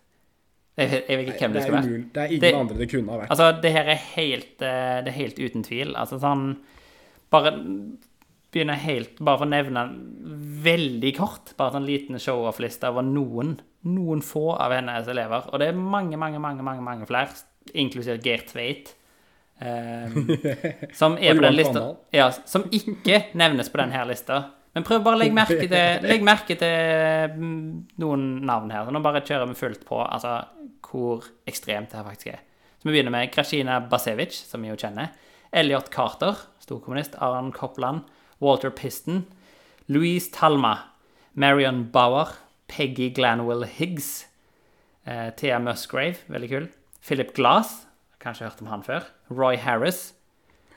Jeg 0.81 0.87
vet, 0.91 1.07
jeg 1.11 1.17
vet 1.19 1.27
ikke 1.33 1.41
hvem 1.45 1.53
det 1.55 1.59
Det 1.61 1.63
skulle 1.65 1.81
vært. 1.81 2.13
det 2.13 2.21
er 2.21 2.27
ingen 2.31 2.41
Det- 2.41 2.53
andre 2.59 2.77
det 2.77 2.89
kunne 2.91 3.11
ha 3.11 3.17
vært. 3.21 3.31
Altså, 3.31 3.61
det 3.61 3.71
her 3.71 3.87
er 3.91 3.99
helt, 4.15 4.61
eh, 4.61 5.01
det 5.03 5.07
er 5.11 5.17
helt 5.21 5.39
uten 5.39 5.63
tvil. 5.63 5.95
Altså 5.95 6.19
sånn 6.19 6.45
Bare 7.31 7.51
begynne 8.51 8.75
helt 8.79 9.19
Bare 9.23 9.41
for 9.41 9.47
å 9.47 9.51
nevne 9.51 9.85
veldig 10.61 11.11
kort, 11.17 11.53
bare 11.57 11.75
sånn 11.77 11.87
liten 11.87 12.19
show-off-liste 12.21 12.89
over 12.91 13.05
noen, 13.07 13.55
noen 13.89 14.21
få 14.25 14.51
av 14.53 14.75
hennes 14.75 15.07
elever. 15.09 15.47
Og 15.49 15.61
det 15.61 15.71
er 15.71 15.77
mange, 15.77 16.19
mange, 16.21 16.41
mange, 16.43 16.65
mange, 16.65 16.83
mange 16.85 17.07
flere, 17.09 17.33
inklusiv 17.73 18.21
Geir 18.21 18.43
Tveit. 18.49 18.93
Um, 19.61 20.25
som 20.99 21.19
er 21.21 21.35
på 21.37 21.43
den 21.43 21.53
lista 21.53 21.81
Ja, 22.09 22.31
som 22.49 22.63
ikke 22.73 23.27
nevnes 23.37 23.69
på 23.69 23.81
denne 23.81 24.05
lista. 24.09 24.43
Men 24.71 24.85
prøv 24.87 25.01
bare 25.03 25.17
å 25.17 25.19
legge 25.19 25.35
merke 25.35 25.65
til, 25.67 26.05
legg 26.07 26.23
merke 26.23 26.55
til 26.59 27.33
mm, 27.35 27.65
noen 28.01 28.29
navn 28.47 28.71
her. 28.71 28.85
Så 28.87 28.93
nå 28.95 29.01
bare 29.03 29.23
kjører 29.25 29.49
vi 29.49 29.57
fullt 29.59 29.83
på 29.87 29.99
altså, 30.05 30.37
hvor 30.87 31.27
ekstremt 31.49 31.91
det 31.91 31.99
her 31.99 32.07
faktisk 32.07 32.31
er. 32.31 32.45
Så 32.79 32.87
vi 32.87 32.95
begynner 32.95 33.13
med 33.13 33.33
Krasjina 33.33 33.81
Basevic, 33.91 34.37
som 34.47 34.63
vi 34.63 34.71
jo 34.71 34.79
kjenner. 34.79 35.11
Elliot 35.51 35.91
Carter, 35.93 36.39
storkommunist. 36.63 37.19
Aron 37.19 37.51
Copland. 37.53 38.07
Walter 38.41 38.71
Piston. 38.71 39.25
Louise 39.87 40.29
Talma. 40.33 40.77
Marion 41.33 41.85
Bauer. 41.91 42.35
Peggy 42.67 43.09
Glanwell 43.09 43.63
Higgs. 43.63 44.25
Eh, 45.03 45.29
Thea 45.35 45.59
Musgrave, 45.59 46.21
veldig 46.31 46.49
kul. 46.49 46.67
Philip 47.01 47.33
Glass, 47.35 47.85
kanskje 48.21 48.47
hørt 48.47 48.61
om 48.61 48.69
han 48.71 48.85
før. 48.85 49.11
Roy 49.29 49.59
Harris. 49.61 50.11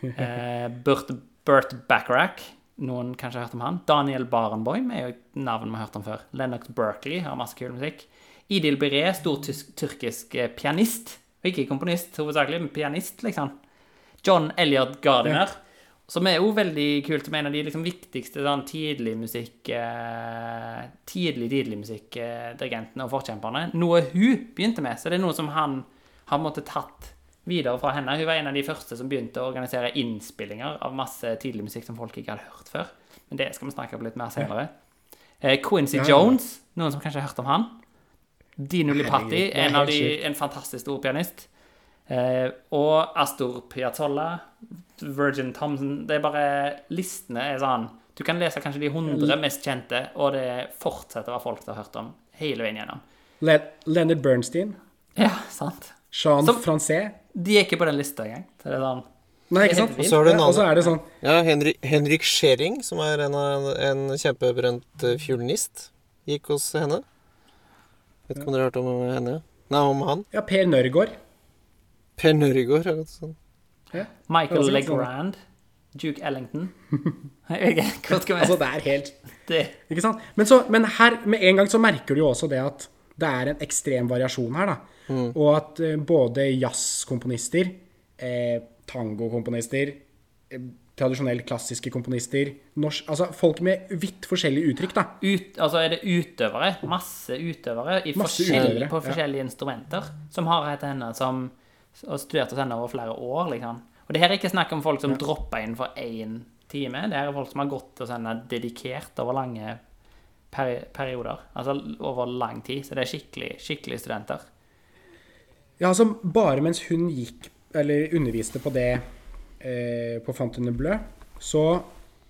Eh, 0.04 0.66
Burt, 0.84 1.08
Burt 1.48 1.70
Bacharach, 1.88 2.42
noen 2.84 3.14
kanskje 3.16 3.40
hørt 3.40 3.54
om 3.56 3.62
han. 3.64 3.78
Daniel 3.88 4.26
Barenboim 4.28 4.90
er 4.92 5.00
jo 5.00 5.12
et 5.14 5.22
navn 5.46 5.70
vi 5.70 5.78
har 5.78 5.86
hørt 5.86 5.96
om 5.96 6.04
før. 6.04 6.26
Lennox 6.36 6.68
Berkeley 6.76 7.22
har 7.24 7.38
masse 7.40 7.56
kul 7.56 7.72
musikk. 7.72 8.02
Idil 8.52 8.76
Biré, 8.76 9.00
stor 9.16 9.38
tyrkisk 9.40 10.36
eh, 10.36 10.50
pianist. 10.52 11.14
Og 11.40 11.48
ikke 11.48 11.64
komponist 11.70 12.20
hovedsakelig, 12.20 12.60
men 12.66 12.74
pianist, 12.74 13.24
liksom. 13.24 13.54
John 14.26 14.50
Elliot 14.60 14.98
Gardiner, 15.04 15.54
som 16.10 16.26
er 16.28 16.36
jo 16.36 16.50
veldig 16.52 16.88
kult, 17.06 17.24
som 17.26 17.34
en 17.38 17.48
av 17.48 17.54
de 17.54 17.62
liksom, 17.64 17.84
viktigste 17.86 18.42
sånn, 18.44 18.64
tidlig 18.68 19.14
musikk 19.16 19.70
eh, 19.72 20.82
Tidlig, 21.08 21.48
tidlig 21.52 21.78
musikkdirigentene 21.80 23.06
og 23.06 23.12
forkjemperne. 23.12 23.68
Noe 23.78 24.02
hun 24.10 24.48
begynte 24.56 24.84
med, 24.84 24.98
så 25.00 25.08
det 25.08 25.18
er 25.18 25.24
noe 25.24 25.36
som 25.36 25.48
han 25.54 25.78
har 26.28 26.40
måttet 26.42 26.68
tatt 26.68 27.12
videre 27.48 27.78
fra 27.80 27.92
henne. 27.96 28.16
Hun 28.18 28.28
var 28.28 28.40
en 28.40 28.50
av 28.50 28.56
de 28.56 28.64
første 28.66 28.98
som 28.98 29.08
begynte 29.08 29.40
å 29.40 29.48
organisere 29.50 29.92
innspillinger 30.00 30.80
av 30.84 30.96
masse 30.96 31.34
tidlig 31.40 31.68
musikk 31.68 31.86
som 31.88 31.96
folk 31.96 32.16
ikke 32.20 32.34
hadde 32.34 32.48
hørt 32.50 32.72
før. 32.72 32.92
Men 33.30 33.40
det 33.40 33.50
skal 33.56 33.68
vi 33.68 33.76
snakke 33.76 33.98
om 33.98 34.04
litt 34.04 34.18
mer 34.20 34.32
senere. 34.34 34.68
Eh, 35.40 35.58
Quincy 35.64 35.98
Ja, 36.00 36.04
ja. 36.04 36.10
Jones, 36.14 36.50
noen 36.80 36.92
som 36.92 37.02
kanskje 37.04 37.20
har 37.20 37.28
hørt 37.28 37.40
om 37.42 37.50
han. 37.50 37.66
Dino 38.54 38.94
Lipatti, 38.96 39.48
en 39.56 39.76
de, 39.88 40.00
en 40.24 40.36
fantastisk 40.38 40.84
stor 40.84 41.00
pianist. 41.02 41.48
Eh, 42.12 42.50
og 42.76 43.14
Astor 43.16 43.62
Piazzolla, 43.72 44.40
Virgin 45.00 45.54
Thompson 45.56 46.02
Det 46.06 46.18
er 46.18 46.20
bare 46.22 46.42
Listene 46.92 47.40
er 47.54 47.56
sånn 47.62 47.86
Du 48.14 48.20
kan 48.28 48.36
lese 48.38 48.60
kanskje 48.60 48.82
de 48.82 48.90
100 48.92 49.38
mest 49.40 49.64
kjente, 49.64 50.02
og 50.14 50.34
det 50.36 50.74
fortsetter 50.82 51.32
hva 51.32 51.40
folk 51.42 51.64
har 51.66 51.78
hørt 51.80 51.96
om 51.96 52.10
hele 52.38 52.62
veien 52.66 52.76
gjennom. 52.78 53.00
Le 53.40 53.56
Leonard 53.88 54.20
Bernstein. 54.22 54.74
Ja, 55.16 55.30
sant. 55.50 55.88
Jean 56.12 56.44
Som- 56.46 56.60
Francais. 56.62 57.10
De 57.34 57.56
er 57.58 57.64
ikke 57.64 57.78
på 57.80 57.86
den 57.88 57.96
lista 57.98 58.22
engang. 58.28 58.44
Så 58.62 58.68
det 58.70 58.76
er 58.78 58.84
sånn 58.84 59.02
Nei, 59.54 59.64
ikke 59.68 59.76
sant? 59.76 59.98
Og 59.98 60.54
så 60.54 60.62
er 60.68 60.74
det 60.78 60.84
sånn 60.86 61.00
Ja, 61.22 61.40
Henrik, 61.42 61.76
Henrik 61.84 62.22
Schering, 62.22 62.82
som 62.84 63.00
er 63.00 63.24
en, 63.26 63.34
en 63.34 64.06
kjempebrent 64.20 65.04
eh, 65.04 65.16
fiolinist, 65.18 65.88
gikk 66.28 66.52
hos 66.54 66.70
henne. 66.76 67.02
Vet 68.28 68.38
ikke 68.38 68.46
om 68.48 68.54
dere 68.54 68.62
har 68.62 68.70
hørt 68.70 68.78
om 68.80 68.88
henne? 69.10 69.34
Nei, 69.74 69.80
om 69.80 70.00
han. 70.08 70.24
Ja, 70.32 70.40
Per 70.46 70.64
Nørgaard. 70.70 71.12
Per 72.20 72.36
Nørgaard. 72.36 72.86
eller 72.86 73.02
noe 73.02 73.10
sånt. 73.10 73.36
Ja. 73.94 74.06
Michael 74.32 74.72
Legrand. 74.74 75.36
Duke 75.94 76.24
Ellington. 76.26 76.72
Jeg 77.48 77.76
vet 77.76 78.24
ikke, 78.24 78.36
Altså, 78.40 78.56
det 78.58 78.66
er 78.66 78.84
helt 78.88 79.12
det? 79.46 79.62
Ikke 79.92 80.02
sant? 80.02 80.22
Men, 80.34 80.48
så, 80.48 80.64
men 80.72 80.88
her, 80.98 81.20
med 81.28 81.44
en 81.44 81.60
gang 81.60 81.70
så 81.70 81.78
merker 81.78 82.16
du 82.16 82.24
jo 82.24 82.30
også 82.32 82.48
det 82.50 82.58
at 82.62 82.88
det 83.14 83.30
er 83.30 83.52
en 83.52 83.60
ekstrem 83.62 84.08
variasjon 84.10 84.56
her, 84.58 84.72
da. 84.72 84.78
Og 85.14 85.50
at 85.52 85.82
uh, 85.84 85.92
både 86.02 86.48
jazzkomponister, 86.56 87.68
eh, 88.18 88.56
tangokomponister, 88.90 89.92
eh, 90.50 90.64
tradisjonelt 90.98 91.44
klassiske 91.46 91.90
komponister, 91.94 92.50
norsk, 92.82 93.06
altså 93.10 93.28
folk 93.34 93.60
med 93.66 93.92
vidt 94.00 94.26
forskjellige 94.30 94.72
uttrykk, 94.72 94.94
da. 94.96 95.04
Ut, 95.22 95.58
altså 95.58 95.82
er 95.82 95.94
det 95.94 96.00
utøvere, 96.02 96.72
masse 96.90 97.38
utøvere, 97.38 98.00
i 98.02 98.14
Masse 98.18 98.42
forskjell, 98.42 98.70
utøvere, 98.70 98.90
på 98.90 99.00
ja. 99.00 99.06
forskjellige 99.08 99.46
instrumenter, 99.46 100.10
som 100.34 100.50
har 100.50 100.68
hatt 100.70 100.86
henne 100.88 101.10
som 101.18 101.44
og 102.02 102.20
studerte 102.20 102.56
hos 102.56 102.62
henne 102.62 102.76
over 102.78 102.90
flere 102.92 103.14
år, 103.14 103.50
liksom. 103.54 103.80
Og 104.04 104.12
det 104.12 104.20
her 104.20 104.32
er 104.32 104.38
ikke 104.38 104.52
snakk 104.52 104.72
om 104.74 104.82
folk 104.84 105.00
som 105.00 105.14
dropper 105.18 105.64
inn 105.64 105.76
for 105.78 105.96
én 106.00 106.40
time. 106.68 107.06
Det 107.08 107.16
her 107.16 107.30
er 107.30 107.36
folk 107.36 107.52
som 107.52 107.62
har 107.62 107.70
gått 107.72 108.02
hos 108.02 108.12
henne 108.12 108.34
dedikert 108.50 109.20
over 109.22 109.36
lange 109.38 109.78
peri 110.54 110.76
perioder. 110.94 111.46
Altså 111.56 111.76
over 112.04 112.28
lang 112.28 112.60
tid. 112.66 112.84
Så 112.84 112.96
det 112.96 113.04
er 113.04 113.12
skikkelig, 113.14 113.50
skikkelig 113.62 114.00
studenter. 114.02 114.44
Ja, 115.80 115.88
altså 115.90 116.06
bare 116.22 116.62
mens 116.62 116.84
hun 116.90 117.08
gikk, 117.10 117.48
eller 117.74 118.12
underviste 118.14 118.60
på 118.62 118.70
det 118.74 118.90
eh, 118.94 120.20
på 120.22 120.34
Fontainebleau, 120.36 121.00
så, 121.42 121.64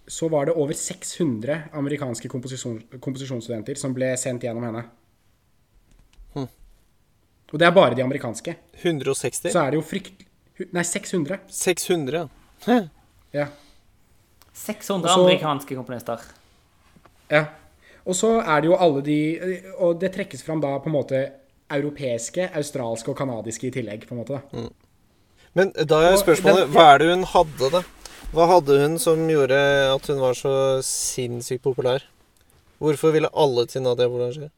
så 0.06 0.30
var 0.32 0.48
det 0.48 0.56
over 0.56 0.72
600 0.78 1.74
amerikanske 1.76 2.30
komposisjon, 2.32 2.78
komposisjonsstudenter 2.96 3.76
som 3.80 3.92
ble 3.96 4.14
sendt 4.20 4.46
gjennom 4.46 4.64
henne. 4.70 4.86
Og 7.54 7.60
det 7.62 7.66
er 7.68 7.74
bare 7.74 7.94
de 7.94 8.02
amerikanske. 8.02 8.56
160? 8.82 9.52
Så 9.54 9.60
er 9.62 9.70
det 9.74 9.78
jo 9.78 9.84
fryktelig 9.86 10.26
Nei, 10.70 10.84
600. 10.86 11.40
600, 11.50 12.28
ja. 12.68 12.74
Ja. 13.34 13.46
600 14.54 15.10
Også, 15.10 15.24
amerikanske 15.24 15.74
komponister. 15.74 16.20
ja. 17.30 17.44
Og 18.04 18.14
så 18.14 18.36
er 18.42 18.60
det 18.60 18.68
jo 18.68 18.76
alle 18.76 19.00
de 19.02 19.16
Og 19.78 19.98
det 20.00 20.12
trekkes 20.14 20.42
fram 20.44 20.60
da 20.60 20.76
på 20.78 20.90
en 20.90 20.94
måte 20.94 21.20
europeiske, 21.72 22.50
australske 22.54 23.10
og 23.10 23.16
canadiske 23.18 23.66
i 23.66 23.70
tillegg, 23.74 24.06
på 24.06 24.14
en 24.14 24.20
måte. 24.20 24.38
da. 24.52 24.68
Men 25.54 25.72
da 25.72 26.02
er 26.04 26.18
spørsmålet 26.20 26.68
Hva 26.74 26.94
er 26.94 26.98
det 26.98 27.10
hun 27.10 27.24
hadde, 27.24 27.70
da? 27.70 27.82
Hva 28.34 28.46
hadde 28.50 28.78
hun 28.82 28.98
som 28.98 29.26
gjorde 29.30 29.58
at 29.94 30.06
hun 30.10 30.20
var 30.20 30.34
så 30.38 30.82
sinnssykt 30.82 31.62
populær? 31.62 32.02
Hvorfor 32.78 33.14
ville 33.14 33.30
alle 33.34 33.66
til 33.66 33.82
Nadia 33.82 34.06
Boulanger? 34.10 34.50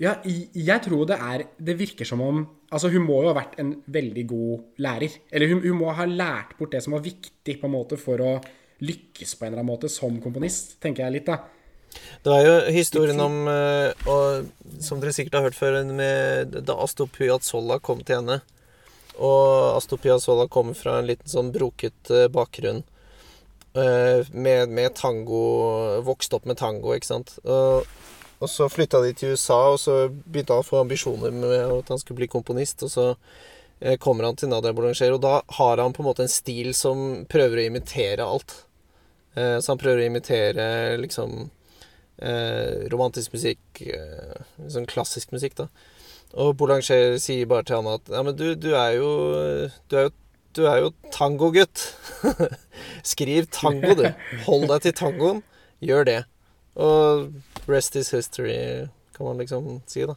Ja, 0.00 0.16
jeg 0.24 0.82
tror 0.82 1.04
det 1.06 1.18
er 1.20 1.44
Det 1.60 1.76
virker 1.78 2.08
som 2.08 2.22
om 2.24 2.42
Altså, 2.72 2.88
hun 2.88 3.04
må 3.04 3.18
jo 3.20 3.28
ha 3.28 3.36
vært 3.36 3.58
en 3.60 3.74
veldig 3.92 4.22
god 4.30 4.60
lærer. 4.80 5.18
Eller 5.28 5.50
hun, 5.50 5.58
hun 5.60 5.76
må 5.76 5.90
ha 5.92 6.06
lært 6.08 6.54
bort 6.56 6.72
det 6.72 6.80
som 6.80 6.94
var 6.96 7.02
viktig 7.04 7.58
på 7.60 7.68
en 7.68 7.74
måte 7.74 7.98
for 8.00 8.22
å 8.24 8.30
lykkes 8.82 9.34
på 9.36 9.44
en 9.44 9.52
eller 9.52 9.60
annen 9.60 9.70
måte 9.74 9.90
som 9.92 10.16
komponist, 10.24 10.78
tenker 10.82 11.04
jeg 11.04 11.18
litt, 11.18 11.28
da. 11.28 11.36
Det 12.24 12.32
er 12.32 12.46
jo 12.46 12.54
historien 12.72 13.20
om 13.20 13.34
eh, 13.50 14.08
og, 14.08 14.46
Som 14.80 15.02
dere 15.02 15.12
sikkert 15.12 15.36
har 15.36 15.46
hørt 15.50 15.58
før, 15.58 15.82
med 15.84 16.56
da 16.64 16.78
Astor 16.80 17.10
Piazzolla 17.12 17.76
kom 17.84 18.00
til 18.00 18.22
henne. 18.22 18.40
Og 19.20 19.76
Astor 19.76 20.00
Piazzolla 20.00 20.48
kommer 20.48 20.78
fra 20.78 20.96
en 20.98 21.10
liten 21.10 21.28
sånn 21.28 21.52
broket 21.52 22.08
eh, 22.10 22.30
bakgrunn. 22.32 22.82
eh, 23.76 24.24
med, 24.32 24.72
med 24.72 24.94
tango 24.96 26.00
Vokst 26.08 26.32
opp 26.32 26.48
med 26.48 26.56
tango, 26.56 26.94
ikke 26.96 27.12
sant. 27.12 27.36
Og, 27.44 27.84
og 28.42 28.50
så 28.50 28.66
flytta 28.70 29.00
de 29.04 29.12
til 29.14 29.36
USA, 29.36 29.60
og 29.70 29.78
så 29.78 29.96
begynte 30.10 30.56
han 30.56 30.64
å 30.64 30.66
få 30.66 30.80
ambisjoner 30.82 31.34
med 31.34 31.60
at 31.62 31.92
han 31.92 32.00
skulle 32.00 32.22
bli 32.22 32.30
komponist. 32.32 32.82
Og 32.82 32.90
så 32.90 33.06
eh, 33.78 33.94
kommer 34.02 34.26
han 34.26 34.38
til 34.38 34.50
Nadia 34.50 34.74
Boulanger, 34.74 35.14
og 35.14 35.22
da 35.22 35.36
har 35.58 35.82
han 35.82 35.94
på 35.94 36.02
en 36.02 36.08
måte 36.10 36.26
en 36.26 36.32
stil 36.32 36.72
som 36.74 37.22
prøver 37.30 37.62
å 37.62 37.66
imitere 37.70 38.26
alt. 38.26 38.56
Eh, 39.36 39.58
så 39.62 39.72
han 39.72 39.82
prøver 39.82 40.02
å 40.02 40.08
imitere 40.10 40.66
liksom 40.98 41.36
eh, 42.18 42.88
romantisk 42.90 43.36
musikk, 43.36 43.84
sånn 44.66 44.90
klassisk 44.90 45.34
musikk, 45.34 45.60
da. 45.62 45.70
Og 46.42 46.56
Boulanger 46.58 47.18
sier 47.20 47.46
bare 47.46 47.66
til 47.68 47.76
han 47.76 47.90
at 47.92 48.06
Ja, 48.08 48.22
men 48.24 48.32
du, 48.38 48.54
du 48.56 48.70
er 48.72 48.94
jo 48.96 49.08
Du 49.92 49.98
er 50.00 50.06
jo, 50.06 50.12
du 50.56 50.62
er 50.64 50.78
jo 50.80 50.90
tangogutt. 51.12 51.84
Skriv 53.12 53.50
tango, 53.52 53.92
du. 53.98 54.06
Hold 54.46 54.66
deg 54.72 54.86
til 54.86 54.94
tangoen. 54.96 55.42
Gjør 55.84 56.08
det. 56.08 56.18
Og 56.80 57.28
rest 57.70 57.96
is 57.96 58.10
history, 58.14 58.88
kan 59.16 59.26
man 59.26 59.42
liksom 59.42 59.80
si, 59.86 60.06
da. 60.08 60.16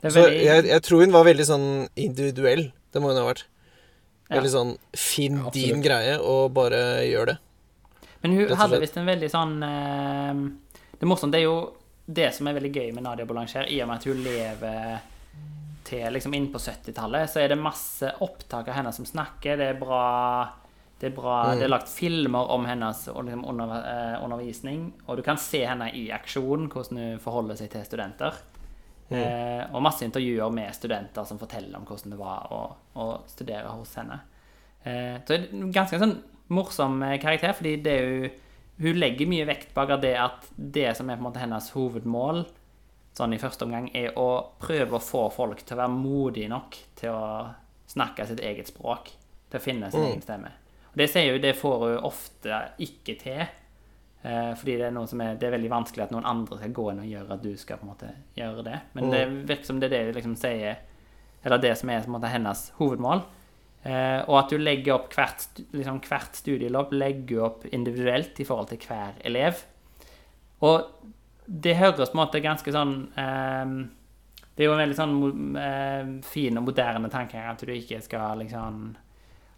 Er 0.00 0.12
Så 0.14 0.26
jeg, 0.32 0.64
jeg 0.68 0.82
tror 0.86 1.04
hun 1.04 1.12
var 1.12 1.26
veldig 1.28 1.46
sånn 1.46 1.68
individuell. 2.00 2.70
Det 2.90 3.02
må 3.02 3.12
hun 3.12 3.20
ha 3.20 3.26
vært. 3.28 3.44
Ja. 4.30 4.38
Veldig 4.38 4.52
sånn 4.52 4.72
Finn 4.96 5.40
Ja, 5.42 5.52
din 5.54 5.82
greie, 5.84 6.16
og 6.22 6.52
bare 6.56 7.02
gjør 7.08 7.32
det. 7.32 7.36
Men 8.22 8.36
hun 8.36 8.56
hadde 8.56 8.80
visst 8.82 8.98
en 9.00 9.08
veldig 9.08 9.30
sånn 9.32 9.54
eh, 9.64 10.40
Det 10.92 11.06
er 11.06 11.08
morsomt, 11.08 11.32
det 11.32 11.40
er 11.40 11.46
jo 11.46 11.60
det 12.10 12.28
som 12.36 12.48
er 12.50 12.56
veldig 12.56 12.72
gøy 12.74 12.90
med 12.96 13.06
Nadia 13.06 13.26
Boulanger, 13.28 13.68
i 13.70 13.78
og 13.82 13.88
med 13.88 14.00
at 14.00 14.06
hun 14.10 14.22
lever 14.24 15.00
til 15.86 16.14
liksom 16.14 16.34
inn 16.36 16.48
på 16.52 16.60
70-tallet, 16.62 17.30
så 17.30 17.42
er 17.42 17.52
det 17.52 17.58
masse 17.58 18.10
opptak 18.22 18.68
av 18.70 18.76
henne 18.76 18.92
som 18.94 19.06
snakker. 19.06 19.58
Det 19.58 19.68
er 19.72 19.78
bra 19.78 20.04
Det 21.00 21.08
er 21.08 21.14
bra, 21.16 21.54
det 21.56 21.64
er 21.64 21.72
lagt 21.72 21.88
filmer 21.88 22.50
om 22.52 22.66
hennes 22.68 23.06
liksom 23.08 23.44
under, 23.48 23.70
eh, 23.78 24.16
undervisning, 24.20 24.90
og 25.06 25.16
du 25.16 25.22
kan 25.24 25.40
se 25.40 25.62
henne 25.64 25.88
i 25.96 26.10
aksjon, 26.12 26.68
hvordan 26.68 27.00
hun 27.00 27.22
forholder 27.22 27.56
seg 27.56 27.70
til 27.72 27.86
studenter. 27.88 28.36
Eh, 29.10 29.64
og 29.72 29.82
masse 29.82 30.04
intervjuer 30.06 30.52
med 30.54 30.74
studenter 30.76 31.24
som 31.26 31.40
forteller 31.40 31.80
om 31.80 31.86
hvordan 31.88 32.12
det 32.12 32.20
var 32.20 32.52
å, 32.54 32.60
å 33.00 33.06
studere 33.26 33.72
hos 33.72 33.96
henne. 33.98 34.20
Eh, 34.84 35.16
så 35.24 35.32
det 35.32 35.40
er 35.40 35.56
en 35.56 35.72
ganske 35.74 35.98
sånn 35.98 36.14
morsom 36.52 37.00
karakter, 37.22 37.56
fordi 37.56 37.74
det 37.82 37.96
er 37.96 38.06
jo 38.12 38.30
hun 38.80 39.00
legger 39.00 39.28
mye 39.28 39.48
vekt 39.48 39.74
på 39.76 39.84
det 40.00 40.14
at 40.16 40.46
det 40.56 40.92
som 40.96 41.10
er 41.10 41.18
på 41.18 41.24
en 41.24 41.28
måte 41.28 41.42
hennes 41.42 41.72
hovedmål 41.74 42.44
sånn 43.16 43.34
i 43.34 43.40
første 43.40 43.66
omgang, 43.66 43.90
er 43.96 44.14
å 44.18 44.28
prøve 44.62 44.96
å 44.96 45.02
få 45.02 45.26
folk 45.34 45.64
til 45.64 45.76
å 45.76 45.82
være 45.82 45.96
modige 45.96 46.50
nok 46.52 46.78
til 46.98 47.12
å 47.12 47.24
snakke 47.90 48.26
sitt 48.28 48.42
eget 48.44 48.70
språk. 48.70 49.10
Til 49.50 49.58
å 49.58 49.64
finne 49.64 49.90
sin 49.90 50.06
egen 50.06 50.22
stemme. 50.22 50.52
Og 50.90 51.00
det 51.00 51.08
sier 51.12 51.34
hun, 51.34 51.42
det 51.42 51.56
får 51.58 51.82
hun 51.84 52.06
ofte 52.10 52.60
ikke 52.82 53.16
til. 53.20 53.42
Eh, 54.22 54.52
fordi 54.58 54.76
det 54.76 54.86
er 54.90 54.92
er 55.20 55.34
Det 55.34 55.46
er 55.48 55.56
veldig 55.56 55.70
vanskelig 55.70 56.04
at 56.04 56.10
noen 56.12 56.26
andre 56.26 56.58
skal 56.58 56.72
gå 56.72 56.90
inn 56.90 57.00
og 57.00 57.06
gjøre 57.06 57.32
at 57.34 57.42
du 57.42 57.56
skal 57.56 57.78
på 57.78 57.86
en 57.86 57.92
måte 57.92 58.12
gjøre 58.36 58.64
det. 58.64 58.80
Men 58.94 59.10
det 59.10 59.26
virker 59.48 59.64
som 59.64 59.80
det 59.80 59.92
er 59.92 59.96
det 59.96 60.06
hun 60.06 60.14
liksom 60.14 60.36
sier 60.36 60.76
Eller 61.44 61.58
det 61.58 61.78
som 61.78 61.88
er 61.88 62.02
måte 62.12 62.28
hennes 62.28 62.72
hovedmål. 62.76 63.22
Eh, 63.82 64.20
og 64.28 64.34
at 64.42 64.50
du 64.52 64.58
legger 64.60 64.98
opp 64.98 65.14
hvert, 65.16 65.46
liksom 65.72 66.02
hvert 66.04 66.36
studieløp 66.36 66.92
legger 66.92 67.46
opp 67.46 67.64
individuelt 67.72 68.36
i 68.40 68.44
forhold 68.44 68.68
til 68.68 68.82
hver 68.84 69.16
elev. 69.24 69.62
Og 70.60 70.84
det 71.46 71.78
høres 71.78 72.10
på 72.10 72.18
en 72.18 72.20
måte 72.20 72.42
ganske 72.44 72.72
sånn 72.74 72.92
eh, 73.16 73.72
Det 74.54 74.62
er 74.62 74.68
jo 74.68 74.74
en 74.74 74.82
veldig 74.82 74.98
sånn 74.98 75.56
eh, 75.56 76.10
fin 76.28 76.60
og 76.60 76.66
moderne 76.68 77.08
tanke 77.08 77.40
at 77.40 77.64
du 77.64 77.72
ikke 77.72 78.02
skal 78.04 78.44
liksom 78.44 78.90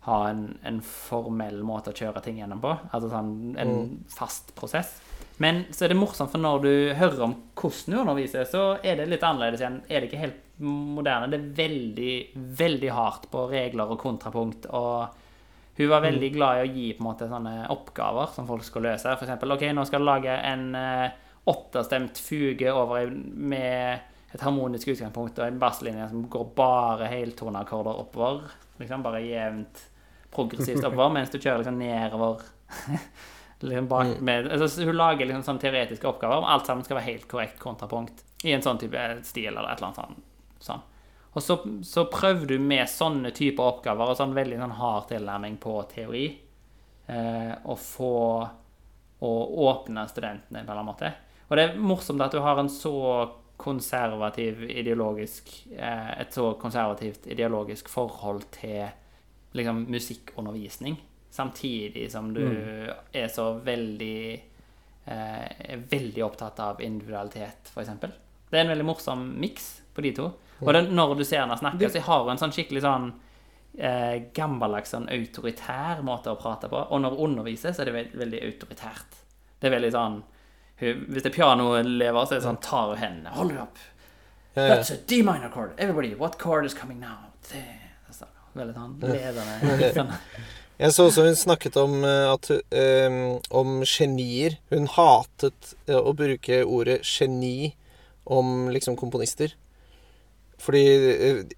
ha 0.02 0.18
en, 0.28 0.46
en 0.66 0.80
formell 0.82 1.60
måte 1.62 1.92
å 1.92 1.96
kjøre 1.96 2.22
ting 2.24 2.40
gjennom 2.40 2.62
på. 2.62 2.74
Altså 2.90 3.10
sånn 3.12 3.56
en 3.62 3.74
fast 4.10 4.50
prosess. 4.58 4.96
Men 5.42 5.64
så 5.70 5.86
er 5.86 5.92
det 5.92 5.98
morsomt, 5.98 6.30
for 6.30 6.42
når 6.42 6.62
du 6.62 6.72
hører 6.98 7.24
om 7.24 7.34
hvordan 7.58 7.94
du 7.94 8.00
underviser, 8.02 8.46
så 8.50 8.64
er 8.82 8.98
det 8.98 9.08
litt 9.10 9.24
annerledes 9.26 9.62
igjen. 9.62 9.80
Er 9.88 10.02
det 10.02 10.10
ikke 10.10 10.22
helt 10.24 10.40
moderne? 10.62 11.30
Det 11.30 11.38
er 11.38 11.52
veldig, 11.62 12.14
veldig 12.58 12.90
hardt 12.94 13.28
på 13.32 13.46
regler 13.50 13.94
og 13.94 14.00
kontrapunkt. 14.02 14.68
Og 14.74 15.78
hun 15.78 15.90
var 15.90 16.04
veldig 16.04 16.30
glad 16.34 16.58
i 16.58 16.64
å 16.64 16.72
gi 16.72 16.88
på 16.94 17.02
en 17.02 17.08
måte 17.08 17.30
sånne 17.30 17.54
oppgaver 17.72 18.34
som 18.34 18.48
folk 18.50 18.66
skulle 18.66 18.92
løse. 18.92 19.14
For 19.16 19.26
eksempel, 19.26 19.54
ok, 19.54 19.68
nå 19.74 19.86
skal 19.88 20.02
du 20.02 20.08
lage 20.10 20.34
en 20.50 20.66
eh, 20.78 21.14
åtterstemt 21.50 22.20
fuge 22.22 22.74
over 22.74 23.08
med 23.10 24.10
et 24.32 24.44
harmonisk 24.44 24.92
utgangspunkt 24.92 25.38
og 25.40 25.46
en 25.46 25.62
basslinje 25.62 26.10
som 26.10 26.26
går 26.32 26.52
bare 26.56 27.08
heltoneakkorder 27.12 28.04
oppover. 28.04 28.52
Liksom 28.80 29.02
bare 29.04 29.24
jevnt 29.24 29.88
progressivt 30.32 30.84
oppover, 30.84 31.12
mens 31.18 31.32
du 31.32 31.38
kjører 31.38 31.62
liksom 31.62 31.78
nedover 31.80 32.42
liksom 33.68 33.88
bak 33.90 34.20
med, 34.20 34.48
altså, 34.52 34.84
Hun 34.86 34.96
lager 34.98 35.28
liksom 35.28 35.44
sånn 35.46 35.60
teoretiske 35.62 36.08
oppgaver, 36.08 36.42
om 36.42 36.48
alt 36.50 36.66
sammen 36.66 36.86
skal 36.86 36.98
være 36.98 37.10
helt 37.10 37.28
korrekt 37.30 37.60
kontrapunkt 37.62 38.24
i 38.44 38.54
en 38.56 38.64
sånn 38.64 38.80
type 38.82 39.04
stil 39.26 39.52
eller 39.52 39.70
et 39.70 39.82
eller 39.82 39.92
annet 39.92 40.00
sånn. 40.00 40.24
sånn. 40.70 40.88
Og 41.32 41.44
så, 41.44 41.56
så 41.86 42.04
prøver 42.12 42.50
du 42.50 42.56
med 42.60 42.90
sånne 42.90 43.30
typer 43.32 43.64
oppgaver 43.64 44.12
og 44.12 44.18
sånn 44.18 44.34
veldig 44.36 44.58
sånn 44.60 44.74
hard 44.76 45.06
tilnærming 45.12 45.56
på 45.62 45.76
teori 45.92 46.26
eh, 47.06 47.52
å 47.64 47.76
få 47.78 48.16
å 49.22 49.30
åpne 49.68 50.02
studentene 50.10 50.58
på 50.58 50.58
en 50.58 50.66
eller 50.66 50.80
annen 50.80 50.90
måte. 50.90 51.12
Og 51.48 51.56
det 51.56 51.64
er 51.64 51.78
morsomt 51.78 52.24
at 52.24 52.34
du 52.34 52.40
har 52.42 52.58
en 52.58 52.70
så 52.72 52.96
konservativ 53.62 54.64
ideologisk 54.66 55.52
eh, 55.76 56.20
Et 56.24 56.34
så 56.34 56.54
konservativt 56.58 57.28
ideologisk 57.30 57.88
forhold 57.92 58.48
til 58.56 58.88
liksom 59.52 59.84
musikkundervisning, 59.92 60.96
samtidig 61.30 62.06
som 62.12 62.32
du 62.34 62.44
er 63.12 63.28
så 63.32 63.52
veldig 63.64 64.18
eh, 64.32 65.46
er 65.72 65.84
veldig 65.90 66.24
opptatt 66.24 66.60
av 66.60 66.80
individualitet, 66.84 67.72
f.eks. 67.72 67.92
Det 68.52 68.58
er 68.58 68.64
en 68.64 68.72
veldig 68.74 68.86
morsom 68.86 69.26
miks 69.40 69.82
på 69.94 70.04
de 70.04 70.12
to. 70.16 70.30
Og 70.62 70.72
det, 70.74 70.82
når 70.94 71.14
du 71.18 71.24
ser 71.24 71.42
henne 71.42 71.58
snakke, 71.58 71.88
så 71.90 72.02
har 72.06 72.24
hun 72.24 72.34
en 72.34 72.40
sånn 72.40 72.54
skikkelig 72.54 72.84
sånn 72.84 73.08
eh, 73.78 74.28
gammeldags 74.36 74.92
sånn 74.94 75.08
autoritær 75.10 76.04
måte 76.06 76.32
å 76.32 76.38
prate 76.38 76.70
på. 76.70 76.84
Og 76.92 77.02
når 77.02 77.16
hun 77.16 77.32
underviser, 77.32 77.74
så 77.74 77.82
er 77.82 77.90
det 77.90 77.96
veld, 77.96 78.14
veldig 78.22 78.42
autoritært. 78.48 79.18
Det 79.58 79.70
er 79.70 79.76
veldig 79.76 79.92
sånn 79.94 80.20
hun, 80.82 81.02
Hvis 81.08 81.24
det 81.24 81.30
er 81.32 81.36
pianoelever, 81.36 82.24
så 82.24 82.36
er 82.36 82.40
det 82.40 82.46
sånn 82.46 82.62
tar 82.64 82.92
hun 82.92 83.02
hendene. 83.02 83.34
Hold. 83.36 83.56
Ja, 83.56 83.66
ja. 84.54 84.68
That's 84.74 84.92
a 84.94 84.98
D 85.08 85.22
minor 85.26 85.50
chord. 85.50 85.74
Everybody, 85.78 86.14
what 86.14 86.38
chord 86.38 86.66
is 86.66 86.74
coming 86.74 87.00
now? 87.00 87.32
Er 87.52 87.81
veldig 88.58 88.74
sånn 88.76 88.96
ledende. 89.06 89.92
Sånn. 89.96 90.12
Jeg 90.82 90.94
så 90.96 91.06
også 91.06 91.24
hun 91.28 91.36
snakket 91.38 91.76
om 91.78 91.98
eh, 92.04 92.26
at 92.32 92.48
um, 92.50 93.18
om 93.54 93.82
genier. 93.86 94.56
Hun 94.72 94.88
hatet 94.90 95.74
eh, 95.86 95.98
å 95.98 96.14
bruke 96.16 96.62
ordet 96.64 97.00
geni 97.06 97.74
om 98.24 98.70
liksom 98.72 98.96
komponister. 98.98 99.54
Fordi 100.62 100.82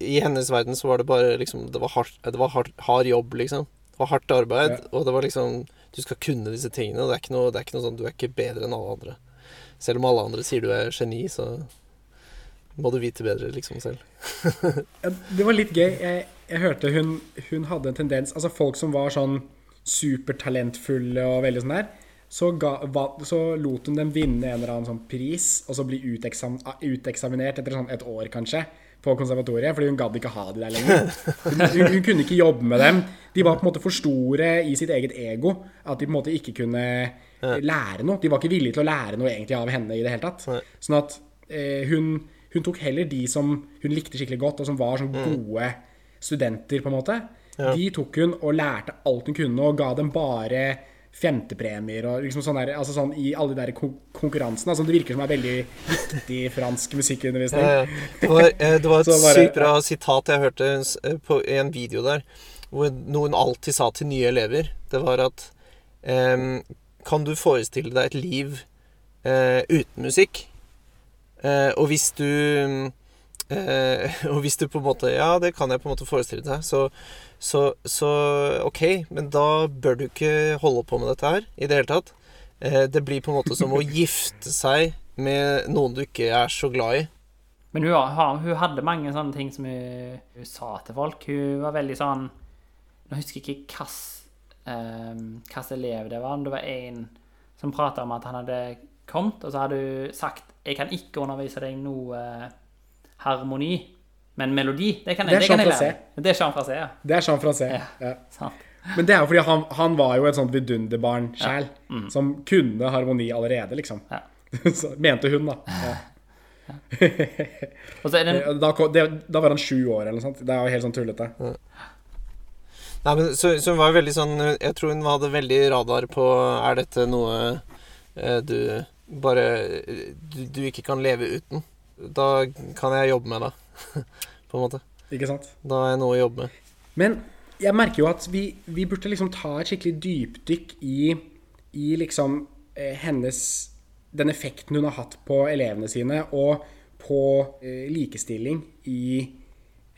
i 0.01 0.19
hennes 0.23 0.49
verden 0.49 0.77
så 0.77 0.89
var 0.89 0.97
det 0.97 1.05
bare 1.05 1.35
liksom 1.37 1.67
Det 1.69 1.77
var, 1.77 1.91
hardt, 1.93 2.15
det 2.25 2.39
var 2.41 2.49
hard, 2.55 2.71
hard 2.87 3.05
jobb, 3.05 3.35
liksom. 3.37 3.67
Det 3.93 4.01
var 4.01 4.09
hardt 4.15 4.31
arbeid, 4.33 4.71
Ja. 4.71 4.87
og 4.91 5.05
det 5.05 5.13
var 5.13 5.21
liksom 5.21 5.65
Du 5.93 6.01
skal 6.01 6.17
kunne 6.17 6.51
disse 6.51 6.69
tingene, 6.73 7.03
og 7.03 7.09
det 7.11 7.15
er 7.15 7.21
ikke 7.21 7.35
noe, 7.35 7.51
det 7.53 7.59
er 7.59 7.65
ikke 7.67 7.77
noe 7.77 7.85
sånn 7.85 7.99
Du 7.99 8.05
er 8.05 8.15
ikke 8.15 8.33
bedre 8.33 8.65
enn 8.65 8.73
alle 8.73 8.95
andre. 8.97 9.17
Selv 9.79 10.01
om 10.01 10.07
alle 10.09 10.25
andre 10.25 10.43
sier 10.43 10.63
du 10.63 10.71
er 10.73 10.89
geni, 10.89 11.25
så 11.29 11.45
må 12.75 12.91
du 12.91 12.97
vite 12.99 13.23
bedre, 13.23 13.51
liksom, 13.55 13.77
selv. 13.79 14.01
Det 15.37 15.45
var 15.47 15.55
litt 15.55 15.71
gøy. 15.71 15.93
Jeg, 16.01 16.25
jeg 16.49 16.61
hørte 16.61 16.91
hun, 16.93 17.19
hun 17.49 17.67
hadde 17.69 17.91
en 17.91 17.97
tendens 17.97 18.33
Altså 18.35 18.51
folk 18.53 18.77
som 18.79 18.93
var 18.95 19.13
sånn 19.13 19.39
supertalentfulle 19.85 21.21
og 21.29 21.43
veldig 21.45 21.61
sånn 21.61 21.75
der, 21.75 21.89
så, 22.35 22.47
ga, 22.57 22.71
så 23.27 23.37
lot 23.61 23.85
hun 23.85 23.99
dem 23.99 24.09
vinne 24.15 24.49
en 24.49 24.57
eller 24.57 24.71
annen 24.73 24.87
sånn 24.87 25.03
pris, 25.05 25.61
og 25.69 25.77
så 25.77 25.85
bli 25.85 25.99
uteksam, 26.15 26.55
uteksaminert 26.81 27.61
etter 27.61 27.75
sånn 27.77 27.91
et 27.93 28.01
år, 28.01 28.31
kanskje, 28.33 28.63
på 29.05 29.13
konservatoriet, 29.19 29.75
fordi 29.77 29.91
hun 29.91 29.99
gadd 29.99 30.17
ikke 30.17 30.33
ha 30.33 30.47
de 30.49 30.63
der 30.63 30.73
lenger. 30.73 31.05
Hun, 31.45 31.61
hun, 31.61 31.93
hun 31.93 32.03
kunne 32.07 32.25
ikke 32.25 32.39
jobbe 32.41 32.65
med 32.73 32.81
dem. 32.81 33.03
De 33.35 33.45
var 33.45 33.59
på 33.59 33.67
en 33.67 33.69
måte 33.69 33.83
for 33.83 33.93
store 33.93 34.51
i 34.65 34.73
sitt 34.79 34.89
eget 34.95 35.13
ego, 35.21 35.53
at 35.85 36.01
de 36.01 36.09
på 36.09 36.15
en 36.15 36.17
måte 36.17 36.33
ikke 36.33 36.57
kunne 36.63 36.85
lære 37.61 38.09
noe. 38.09 38.17
De 38.17 38.31
var 38.33 38.41
ikke 38.41 38.55
villige 38.57 38.79
til 38.79 38.87
å 38.87 38.89
lære 38.89 39.21
noe 39.21 39.29
egentlig 39.29 39.59
av 39.61 39.69
henne 39.77 39.93
i 39.93 40.01
det 40.01 40.15
hele 40.15 40.25
tatt. 40.25 40.49
Sånn 40.81 40.97
at 40.97 41.19
eh, 41.45 41.85
hun, 41.91 42.15
hun 42.55 42.65
tok 42.65 42.81
heller 42.81 43.05
de 43.11 43.27
som 43.29 43.53
hun 43.53 43.93
likte 43.93 44.17
skikkelig 44.17 44.41
godt, 44.41 44.65
og 44.65 44.73
som 44.73 44.81
var 44.81 44.97
sånn 45.03 45.13
gode 45.13 45.75
studenter, 46.25 46.81
på 46.81 46.89
en 46.91 46.97
måte. 46.97 47.19
De 47.55 47.85
tok 47.95 48.17
hun 48.19 48.33
og 48.41 48.51
lærte 48.57 48.97
alt 49.07 49.29
hun 49.29 49.37
kunne, 49.37 49.69
og 49.69 49.77
ga 49.79 49.93
dem 49.95 50.09
bare 50.11 50.65
femtepremier 51.15 52.03
og 52.09 52.25
liksom 52.25 52.43
sånn 52.43 52.57
der, 52.59 52.73
altså 52.75 52.91
sånn 52.97 53.13
i 53.15 53.29
alle 53.39 53.53
de 53.53 53.61
der 53.61 53.71
kon 53.77 53.93
konkurransene. 54.15 54.73
Altså 54.73 54.83
det 54.83 54.97
virker 54.97 55.15
som 55.15 55.23
er 55.23 55.31
veldig 55.31 55.53
viktig 55.87 56.39
fransk 56.51 56.95
musikkundervisning. 56.99 57.63
Ja, 57.63 57.85
ja. 57.85 58.09
Det 58.19 58.31
var, 58.33 58.47
eh, 58.51 58.75
det 58.83 58.91
var 58.91 58.99
et 59.05 59.11
bare- 59.13 59.37
sykt 59.37 59.55
bra 59.55 59.69
sitat 59.85 60.33
jeg 60.33 60.43
hørte 60.43 60.71
eh, 61.07 61.15
på, 61.23 61.37
i 61.47 61.55
en 61.61 61.71
video 61.71 62.03
der, 62.03 62.25
hvor 62.67 62.91
noen 62.91 63.37
alltid 63.37 63.77
sa 63.77 63.87
til 63.95 64.09
nye 64.11 64.27
elever. 64.33 64.73
Det 64.91 64.99
var 65.05 65.23
at 65.29 65.47
ehm, 66.03 66.63
Kan 67.05 67.23
du 67.23 67.35
forestille 67.37 67.93
deg 67.93 68.09
et 68.11 68.15
liv 68.17 68.59
eh, 69.23 69.61
uten 69.69 70.07
musikk? 70.09 70.47
Eh, 71.45 71.71
og 71.77 71.87
hvis 71.91 72.09
du 72.17 72.25
eh, 73.53 74.19
Og 74.33 74.41
hvis 74.43 74.57
du 74.57 74.67
på 74.67 74.79
en 74.81 74.87
måte 74.87 75.11
Ja, 75.13 75.37
det 75.39 75.55
kan 75.57 75.71
jeg 75.71 75.81
på 75.81 75.89
en 75.89 75.95
måte 75.95 76.07
forestille 76.09 76.45
deg. 76.45 76.63
Så, 76.65 76.87
så, 77.39 77.73
så 77.85 78.11
OK, 78.65 79.07
men 79.09 79.31
da 79.33 79.67
bør 79.67 79.99
du 79.99 80.05
ikke 80.07 80.59
holde 80.61 80.85
på 80.87 81.01
med 81.01 81.11
dette 81.13 81.33
her 81.35 81.49
i 81.55 81.69
det 81.69 81.81
hele 81.81 81.91
tatt. 81.91 82.13
Eh, 82.59 82.85
det 82.91 83.03
blir 83.05 83.21
på 83.21 83.33
en 83.33 83.41
måte 83.41 83.57
som 83.57 83.73
å 83.75 83.83
gifte 83.97 84.53
seg 84.53 84.95
med 85.15 85.69
noen 85.71 85.95
du 85.95 86.03
ikke 86.05 86.31
er 86.35 86.51
så 86.51 86.71
glad 86.73 87.01
i. 87.01 87.03
Men 87.75 87.89
hun, 87.89 88.39
hun 88.45 88.55
hadde 88.55 88.87
mange 88.87 89.11
sånne 89.11 89.35
ting 89.35 89.51
som 89.51 89.67
hun, 89.67 90.19
hun 90.35 90.47
sa 90.47 90.77
til 90.85 90.95
folk. 90.95 91.27
Hun 91.27 91.63
var 91.65 91.75
veldig 91.75 91.99
sånn 91.99 92.27
Nå 93.05 93.19
husker 93.19 93.37
jeg 93.37 93.59
ikke 93.61 93.85
hvilken 94.65 95.73
elev 95.75 96.07
det 96.09 96.21
var. 96.23 96.39
Det 96.41 96.53
var 96.55 96.63
en 96.65 97.03
som 97.59 97.71
prata 97.71 98.03
om 98.03 98.13
at 98.15 98.23
han 98.25 98.39
hadde 98.39 98.59
kommet, 99.05 99.43
og 99.43 99.51
så 99.53 99.65
hadde 99.65 99.77
hun 99.77 100.13
sagt 100.13 100.53
'Jeg 100.65 100.75
kan 100.75 100.89
ikke 100.89 101.21
undervise 101.21 101.61
deg 101.61 101.77
noe 101.77 102.49
harmoni, 103.25 103.73
men 104.39 104.53
melodi, 104.55 104.91
det 105.05 105.15
kan 105.17 105.27
jeg, 105.29 105.35
Det 105.39 105.41
det 105.45 105.49
kan 105.49 105.59
jeg 105.63 105.67
lære. 105.73 105.91
Det 106.23 106.31
er 106.31 106.39
Jean 106.39 106.53
Frasé, 106.55 106.75
ja. 106.79 106.87
Det 107.03 107.15
er 107.17 107.21
Jean 107.27 107.39
Francais. 107.43 107.71
Ja. 107.71 108.07
Ja. 108.09 108.13
Sant. 108.35 108.65
Men 108.95 109.05
det 109.07 109.15
er 109.15 109.23
jo 109.23 109.27
fordi 109.31 109.41
han, 109.47 109.63
han 109.79 109.95
var 109.97 110.15
jo 110.19 110.25
et 110.29 110.35
sånt 110.37 110.51
vidunderbarn 110.53 111.31
sjæl, 111.39 111.65
som 112.13 112.33
kunne 112.45 112.91
harmoni 112.93 113.31
allerede, 113.33 113.75
liksom. 113.79 114.01
Ja. 114.11 114.19
Så, 114.81 114.91
mente 115.01 115.31
hun, 115.33 115.47
da. 115.49 115.55
Ja. 115.67 115.95
En 118.05 118.59
Da, 118.59 118.71
kom- 118.77 118.91
det, 118.93 119.05
da 119.27 119.39
var 119.41 119.49
han 119.53 119.57
sju 119.61 119.87
år, 119.87 120.01
eller 120.07 120.19
noe 120.19 120.25
sånt. 120.27 120.39
Det 120.45 120.53
er 120.53 120.65
jo 120.67 120.73
helt 120.75 120.85
sånn 120.85 120.95
tullete. 120.95 121.27
Nei, 123.05 123.15
men 123.15 123.31
så, 123.37 123.55
så 123.61 123.73
hun 123.75 123.77
var 123.81 123.91
veldig 123.93 124.13
sånn 124.15 124.31
Jeg 124.57 124.73
tror 124.77 124.89
hun 124.95 125.03
hadde 125.05 125.27
veldig 125.29 125.59
radar 125.75 126.07
på 126.09 126.23
Er 126.57 126.79
dette 126.79 127.03
noe 127.05 127.35
eh, 128.17 128.39
du 128.41 128.55
bare 129.21 129.43
du, 130.33 130.39
du 130.49 130.61
ikke 130.65 130.81
kan 130.87 131.03
leve 131.05 131.27
uten? 131.37 131.61
Da 131.97 132.45
kan 132.75 132.93
jeg 132.99 133.09
jobbe 133.13 133.31
med 133.31 133.45
det, 133.45 133.51
på 134.49 134.57
en 134.57 134.65
måte. 134.65 134.81
Ikke 135.13 135.29
sant? 135.29 135.47
Da 135.63 135.83
har 135.83 135.93
jeg 135.93 136.01
noe 136.01 136.15
å 136.15 136.19
jobbe 136.19 136.47
med. 136.47 136.59
Men 136.99 137.15
jeg 137.61 137.75
merker 137.75 138.03
jo 138.03 138.09
at 138.09 138.27
vi, 138.31 138.49
vi 138.67 138.85
burde 138.89 139.11
liksom 139.11 139.31
ta 139.33 139.53
et 139.61 139.71
skikkelig 139.71 139.95
dypdykk 140.03 140.75
i, 140.83 141.15
i 141.79 141.95
liksom 141.99 142.41
eh, 142.75 142.95
hennes 143.05 143.39
Den 144.15 144.31
effekten 144.31 144.77
hun 144.77 144.85
har 144.87 144.95
hatt 144.95 145.17
på 145.27 145.41
elevene 145.51 145.89
sine, 145.91 146.21
og 146.31 146.63
på 147.03 147.17
eh, 147.59 147.89
likestilling 147.91 148.61
i 148.87 149.01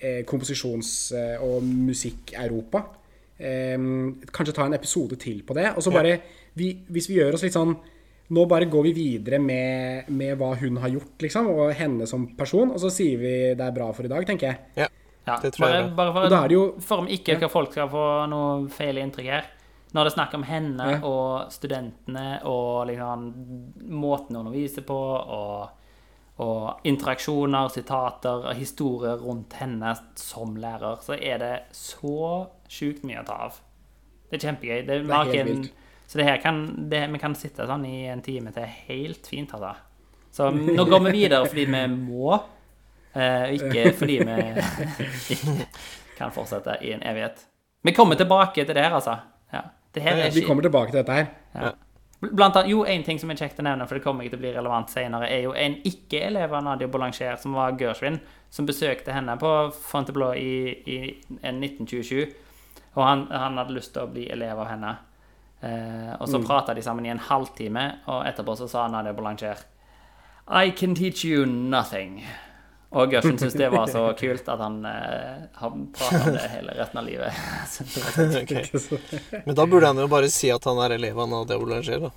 eh, 0.01 0.23
komposisjons- 0.25 1.11
eh, 1.13 1.35
og 1.45 1.61
musikk-Europa. 1.63 2.81
Eh, 3.37 3.77
kanskje 4.33 4.55
ta 4.57 4.65
en 4.65 4.73
episode 4.73 5.19
til 5.21 5.43
på 5.45 5.53
det. 5.53 5.67
Og 5.75 5.85
så 5.85 5.93
bare 5.93 6.15
vi, 6.57 6.71
Hvis 6.89 7.09
vi 7.09 7.19
gjør 7.19 7.37
oss 7.37 7.45
litt 7.45 7.53
sånn 7.53 7.75
Nå 8.29 8.43
bare 8.51 8.65
går 8.67 8.83
vi 8.89 8.91
videre 8.97 9.39
med, 9.39 10.09
med 10.11 10.33
hva 10.37 10.49
hun 10.59 10.77
har 10.83 10.89
gjort, 10.91 11.13
liksom, 11.23 11.47
og 11.47 11.69
henne 11.79 12.05
som 12.09 12.25
person, 12.35 12.71
og 12.75 12.79
så 12.83 12.89
sier 12.91 13.17
vi 13.21 13.33
det 13.55 13.63
er 13.63 13.71
bra 13.75 13.85
for 13.95 14.03
i 14.03 14.11
dag, 14.11 14.25
tenker 14.27 14.47
jeg. 14.51 14.57
Ja. 14.83 14.87
Ja, 15.27 15.37
Det 15.43 15.53
tror 15.55 15.67
jeg 15.67 15.73
bare, 15.73 15.87
er 15.91 15.95
bare 15.95 16.09
Og 16.09 16.13
for, 16.15 16.29
da 16.31 16.37
er 16.43 16.47
det 16.47 16.55
jo 16.55 16.65
for 16.79 17.01
om 17.03 17.07
ikke 17.11 17.33
ja. 17.41 17.47
folk 17.51 17.71
skal 17.75 17.89
få 17.91 18.03
noe 18.31 18.67
feil 18.71 18.99
inntrykk 19.01 19.25
her. 19.31 19.47
Når 19.95 20.03
det 20.03 20.11
er 20.11 20.15
snakk 20.17 20.33
om 20.37 20.43
henne 20.47 20.85
Ja. 20.91 20.99
og 21.07 21.51
studentene 21.51 22.25
og 22.47 22.87
liksom 22.87 23.25
måten 23.91 24.35
hun 24.35 24.45
underviser 24.45 24.83
på, 24.87 24.95
og, 24.95 25.69
og 26.43 26.79
interaksjoner, 26.87 27.67
sitater 27.73 28.47
og 28.51 28.55
historier 28.55 29.17
rundt 29.23 29.53
henne 29.59 29.95
som 30.19 30.55
lærer, 30.55 30.99
så 31.03 31.15
er 31.19 31.37
det 31.43 31.53
så 31.75 32.47
sjukt 32.71 33.03
mye 33.07 33.19
å 33.23 33.25
ta 33.27 33.39
av. 33.47 33.59
Det 34.29 34.39
er 34.41 34.47
kjempegøy. 34.49 34.79
Det, 34.87 34.87
det 34.87 35.11
er 35.11 35.13
helt 35.15 35.33
ikke 35.33 35.39
en- 35.45 35.53
vilt. 35.63 35.73
Så 36.07 36.17
det 36.17 36.23
her 36.23 36.37
kan, 36.37 36.61
det, 36.89 37.01
vi 37.11 37.19
kan 37.19 37.35
sitte 37.35 37.67
sånn 37.67 37.83
i 37.85 38.05
en 38.07 38.21
time 38.23 38.53
til 38.55 38.67
helt 38.87 39.27
fint, 39.27 39.53
altså. 39.57 39.73
Så 40.31 40.51
nå 40.77 40.85
går 40.87 41.03
vi 41.09 41.15
videre 41.17 41.47
fordi 41.47 41.65
vi 41.67 41.81
må, 41.93 42.37
eh, 43.13 43.57
ikke 43.57 43.91
fordi 43.99 44.19
vi 44.23 44.37
kan 46.19 46.31
fortsette 46.35 46.79
i 46.81 46.93
en 46.95 47.03
evighet. 47.03 47.43
Vi 47.83 47.93
kommer 47.95 48.19
tilbake 48.19 48.63
til 48.63 48.75
det 48.75 48.87
her, 48.87 48.95
altså. 48.95 49.17
Ja. 49.53 49.67
Det 49.93 50.03
her 50.03 50.23
er 50.27 50.31
Vi 50.35 50.45
kommer 50.47 50.63
tilbake 50.63 50.91
til 50.93 51.01
dette 51.01 51.19
her. 51.19 51.27
ja. 51.55 51.75
Blant 52.17 52.55
annet, 52.55 52.71
jo, 52.71 52.79
en 52.85 53.03
ting 53.05 53.19
som 53.21 53.29
er 53.29 53.37
kjekt 53.37 53.59
å 53.61 53.63
nevne, 53.65 53.85
for 53.85 53.99
det 53.99 54.01
kommer 54.01 54.25
ikke 54.25 54.33
til 54.33 54.39
å 54.39 54.45
bli 54.47 54.51
relevant 54.55 54.89
senere, 54.89 55.27
er 55.29 55.43
jo 55.43 55.51
en 55.53 55.75
ikke-elev 55.85 56.55
av 56.57 56.63
Nadia 56.65 56.89
Boulanger, 56.89 57.35
som 57.37 57.53
var 57.53 57.75
Gershwin, 57.77 58.17
som 58.49 58.65
besøkte 58.65 59.13
henne 59.13 59.35
på 59.37 59.51
Fontainebleau 59.91 60.33
i, 60.33 60.73
i 60.89 60.97
en 61.45 61.61
1927. 61.61 62.33
Og 62.95 63.03
han, 63.05 63.27
han 63.29 63.61
hadde 63.61 63.75
lyst 63.75 63.93
til 63.93 64.07
å 64.07 64.09
bli 64.09 64.25
elev 64.33 64.63
av 64.63 64.71
henne. 64.71 64.95
Eh, 65.61 66.11
og 66.21 66.27
så 66.29 66.37
prata 66.45 66.73
de 66.77 66.83
sammen 66.85 67.05
i 67.07 67.09
en 67.09 67.19
halvtime, 67.29 67.87
og 68.07 68.25
etterpå 68.29 68.53
så 68.59 68.67
sa 68.69 68.83
Nadia 68.93 69.13
Boulanger 69.17 69.57
I 70.47 70.69
can 70.71 70.93
teach 70.95 71.23
you 71.25 71.45
nothing. 71.49 72.21
Og 72.95 73.09
Gørsen 73.11 73.35
syntes 73.35 73.57
det 73.59 73.67
var 73.73 73.89
så 73.91 74.05
kult 74.21 74.47
at 74.47 74.61
han 74.63 74.77
eh, 74.87 75.47
har 75.59 75.73
prata 75.97 76.21
om 76.29 76.37
det 76.37 76.45
hele 76.53 76.75
resten 76.77 77.01
av 77.01 77.07
livet. 77.09 77.41
Så 77.73 77.83
det 77.83 78.03
var 78.05 78.13
sånn. 78.15 79.01
Ok. 79.01 79.41
Men 79.49 79.57
da 79.59 79.65
burde 79.67 79.89
han 79.91 79.99
jo 79.99 80.05
bare 80.07 80.29
si 80.31 80.47
at 80.53 80.63
han 80.69 80.79
er 80.85 80.95
elev 80.95 81.19
av 81.19 81.27
Nadia 81.33 81.57
Boulanger, 81.59 82.05
da. 82.07 82.13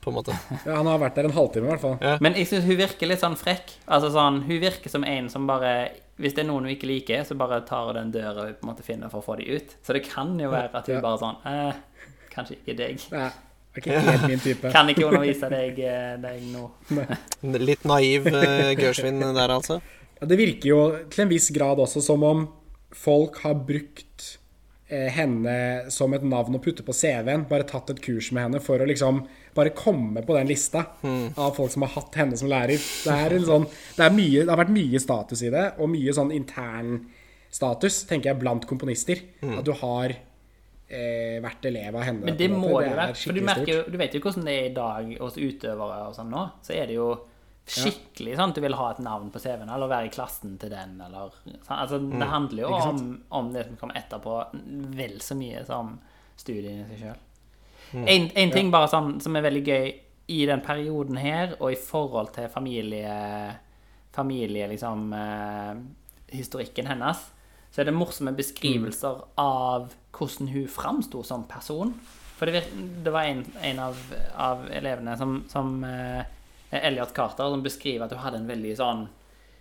På 0.00 0.08
en 0.08 0.16
måte. 0.16 0.32
Ja, 0.64 0.78
han 0.78 0.88
har 0.88 1.02
vært 1.02 1.18
der 1.20 1.28
en 1.28 1.34
halvtime, 1.36 1.66
i 1.68 1.72
hvert 1.74 1.82
fall. 1.84 1.98
Men 2.24 2.38
jeg 2.40 2.48
synes 2.48 2.64
hun 2.70 2.78
virker 2.80 3.10
litt 3.10 3.20
sånn 3.20 3.36
frekk. 3.36 3.74
Altså 3.92 4.08
sånn, 4.14 4.40
Hun 4.46 4.62
virker 4.62 4.88
som 4.94 5.04
en 5.04 5.28
som 5.28 5.44
bare 5.50 5.74
Hvis 6.16 6.32
det 6.38 6.46
er 6.46 6.48
noen 6.48 6.64
hun 6.64 6.72
ikke 6.72 6.88
liker, 6.88 7.26
så 7.28 7.36
bare 7.36 7.60
tar 7.68 7.90
hun 7.90 7.98
den 7.98 8.14
døra 8.16 8.46
hun 8.46 8.56
på 8.56 8.64
en 8.64 8.70
måte 8.72 8.86
finner 8.86 9.12
for 9.12 9.20
å 9.20 9.26
få 9.26 9.36
de 9.42 9.50
ut. 9.58 9.76
Så 9.84 9.92
det 9.98 10.06
kan 10.08 10.32
jo 10.40 10.48
være 10.54 10.72
at 10.80 10.88
hun 10.88 10.96
Ja. 10.96 11.04
bare 11.04 11.20
sånn 11.20 11.44
eh, 11.44 11.84
Kanskje 12.30 12.58
ikke 12.60 12.76
deg. 12.78 13.06
Nei, 13.12 13.30
Det 13.76 13.94
er 13.94 14.06
helt 14.06 14.26
min 14.30 14.42
type. 14.42 14.72
Kan 14.74 14.90
ikke 14.90 15.06
undervise 15.08 15.50
deg, 15.52 15.78
eh, 15.78 16.14
deg 16.22 16.46
nå. 16.50 16.66
Litt 17.70 17.86
naiv 17.88 18.26
uh, 18.30 18.72
Gershwin 18.78 19.22
der, 19.22 19.54
altså. 19.54 19.80
Ja, 20.20 20.28
det 20.28 20.38
virker 20.40 20.68
jo 20.68 20.80
til 21.10 21.24
en 21.24 21.32
viss 21.32 21.48
grad 21.54 21.80
også 21.80 22.02
som 22.04 22.24
om 22.26 22.44
folk 22.90 23.38
har 23.44 23.54
brukt 23.66 24.26
eh, 24.90 25.06
henne 25.14 25.90
som 25.94 26.12
et 26.16 26.24
navn 26.26 26.58
å 26.58 26.62
putte 26.62 26.84
på 26.86 26.94
CV-en. 26.94 27.46
Bare 27.50 27.68
tatt 27.68 27.92
et 27.94 28.02
kurs 28.04 28.32
med 28.34 28.48
henne 28.48 28.62
for 28.64 28.82
å 28.82 28.88
liksom 28.90 29.22
bare 29.56 29.72
komme 29.74 30.22
på 30.26 30.34
den 30.36 30.50
lista 30.50 30.84
av 31.02 31.54
folk 31.56 31.72
som 31.72 31.86
har 31.86 31.94
hatt 31.94 32.18
henne 32.20 32.38
som 32.38 32.50
lærer. 32.50 32.78
Det, 32.78 33.14
er 33.14 33.34
en 33.34 33.46
sånn, 33.46 33.68
det, 33.96 34.04
er 34.06 34.14
mye, 34.14 34.42
det 34.44 34.52
har 34.52 34.60
vært 34.60 34.74
mye 34.74 35.02
status 35.02 35.42
i 35.46 35.50
det, 35.54 35.64
og 35.78 35.90
mye 35.90 36.14
sånn 36.14 36.34
intern 36.34 37.00
status, 37.50 38.04
tenker 38.06 38.30
jeg, 38.30 38.40
blant 38.42 38.66
komponister. 38.70 39.22
At 39.42 39.64
du 39.66 39.72
har 39.80 40.14
eh, 40.90 41.38
vært 41.42 41.64
elev 41.70 41.96
av 41.96 42.02
henne. 42.06 42.26
Men 42.26 42.36
det 42.36 42.48
må 42.52 42.72
det 42.80 42.90
jo 42.90 42.96
være. 42.98 43.14
For 43.22 43.36
du, 43.36 43.42
merker, 43.46 43.82
du 43.90 43.98
vet 44.00 44.14
jo 44.16 44.20
hvordan 44.24 44.46
det 44.48 44.54
er 44.58 44.68
i 44.70 44.74
dag 44.76 45.12
hos 45.20 45.38
utøvere 45.40 46.00
og 46.08 46.16
sånn 46.18 46.32
nå. 46.34 46.44
Så 46.66 46.74
er 46.76 46.90
det 46.90 46.98
jo 46.98 47.10
skikkelig 47.70 48.34
sånn 48.34 48.50
at 48.50 48.58
du 48.58 48.64
vil 48.64 48.74
ha 48.74 48.90
et 48.90 49.02
navn 49.04 49.28
på 49.30 49.38
CV-en, 49.38 49.70
eller 49.70 49.90
være 49.90 50.08
i 50.08 50.12
klassen 50.14 50.56
til 50.58 50.72
den, 50.72 50.96
eller 51.04 51.30
sånn. 51.44 51.76
Altså, 51.76 52.00
det 52.02 52.28
handler 52.32 52.64
jo 52.64 52.70
om, 52.74 53.02
om 53.38 53.50
det 53.54 53.66
som 53.68 53.76
kommer 53.78 54.00
etterpå, 54.00 54.36
vel 54.98 55.20
så 55.22 55.36
mye 55.38 55.62
som 55.68 55.92
studiene 56.40 56.82
i 56.82 56.88
seg 56.90 57.04
sjøl. 57.04 57.20
Mm. 57.92 58.04
En, 58.06 58.28
en 58.42 58.54
ting 58.54 58.70
bare 58.74 58.90
sånn 58.90 59.16
som 59.22 59.36
er 59.38 59.46
veldig 59.46 59.62
gøy 59.66 59.86
i 60.30 60.40
den 60.46 60.62
perioden 60.62 61.18
her, 61.18 61.54
og 61.60 61.72
i 61.74 61.78
forhold 61.78 62.34
til 62.36 62.50
familie 62.50 63.10
Familie, 64.10 64.66
liksom 64.66 65.12
eh, 65.14 65.76
Historikken 66.34 66.88
hennes, 66.90 67.20
så 67.70 67.80
er 67.82 67.86
det 67.86 67.94
morsomme 67.94 68.32
beskrivelser 68.34 69.20
Mm. 69.20 69.28
av 69.38 69.92
hvordan 70.16 70.50
hun 70.54 70.68
framsto 70.68 71.22
som 71.26 71.46
person. 71.48 71.94
For 72.38 72.48
det, 72.48 72.64
det 73.04 73.12
var 73.12 73.28
en, 73.28 73.44
en 73.62 73.80
av, 73.84 73.98
av 74.40 74.68
elevene 74.72 75.16
som, 75.20 75.42
som 75.50 75.74
eh, 75.84 76.22
Elliot 76.70 77.12
Carter 77.16 77.50
som 77.52 77.64
beskriver 77.64 78.06
at 78.06 78.14
hun 78.14 78.22
hadde 78.24 78.40
en 78.40 78.48
veldig 78.50 78.76
sånn 78.78 79.08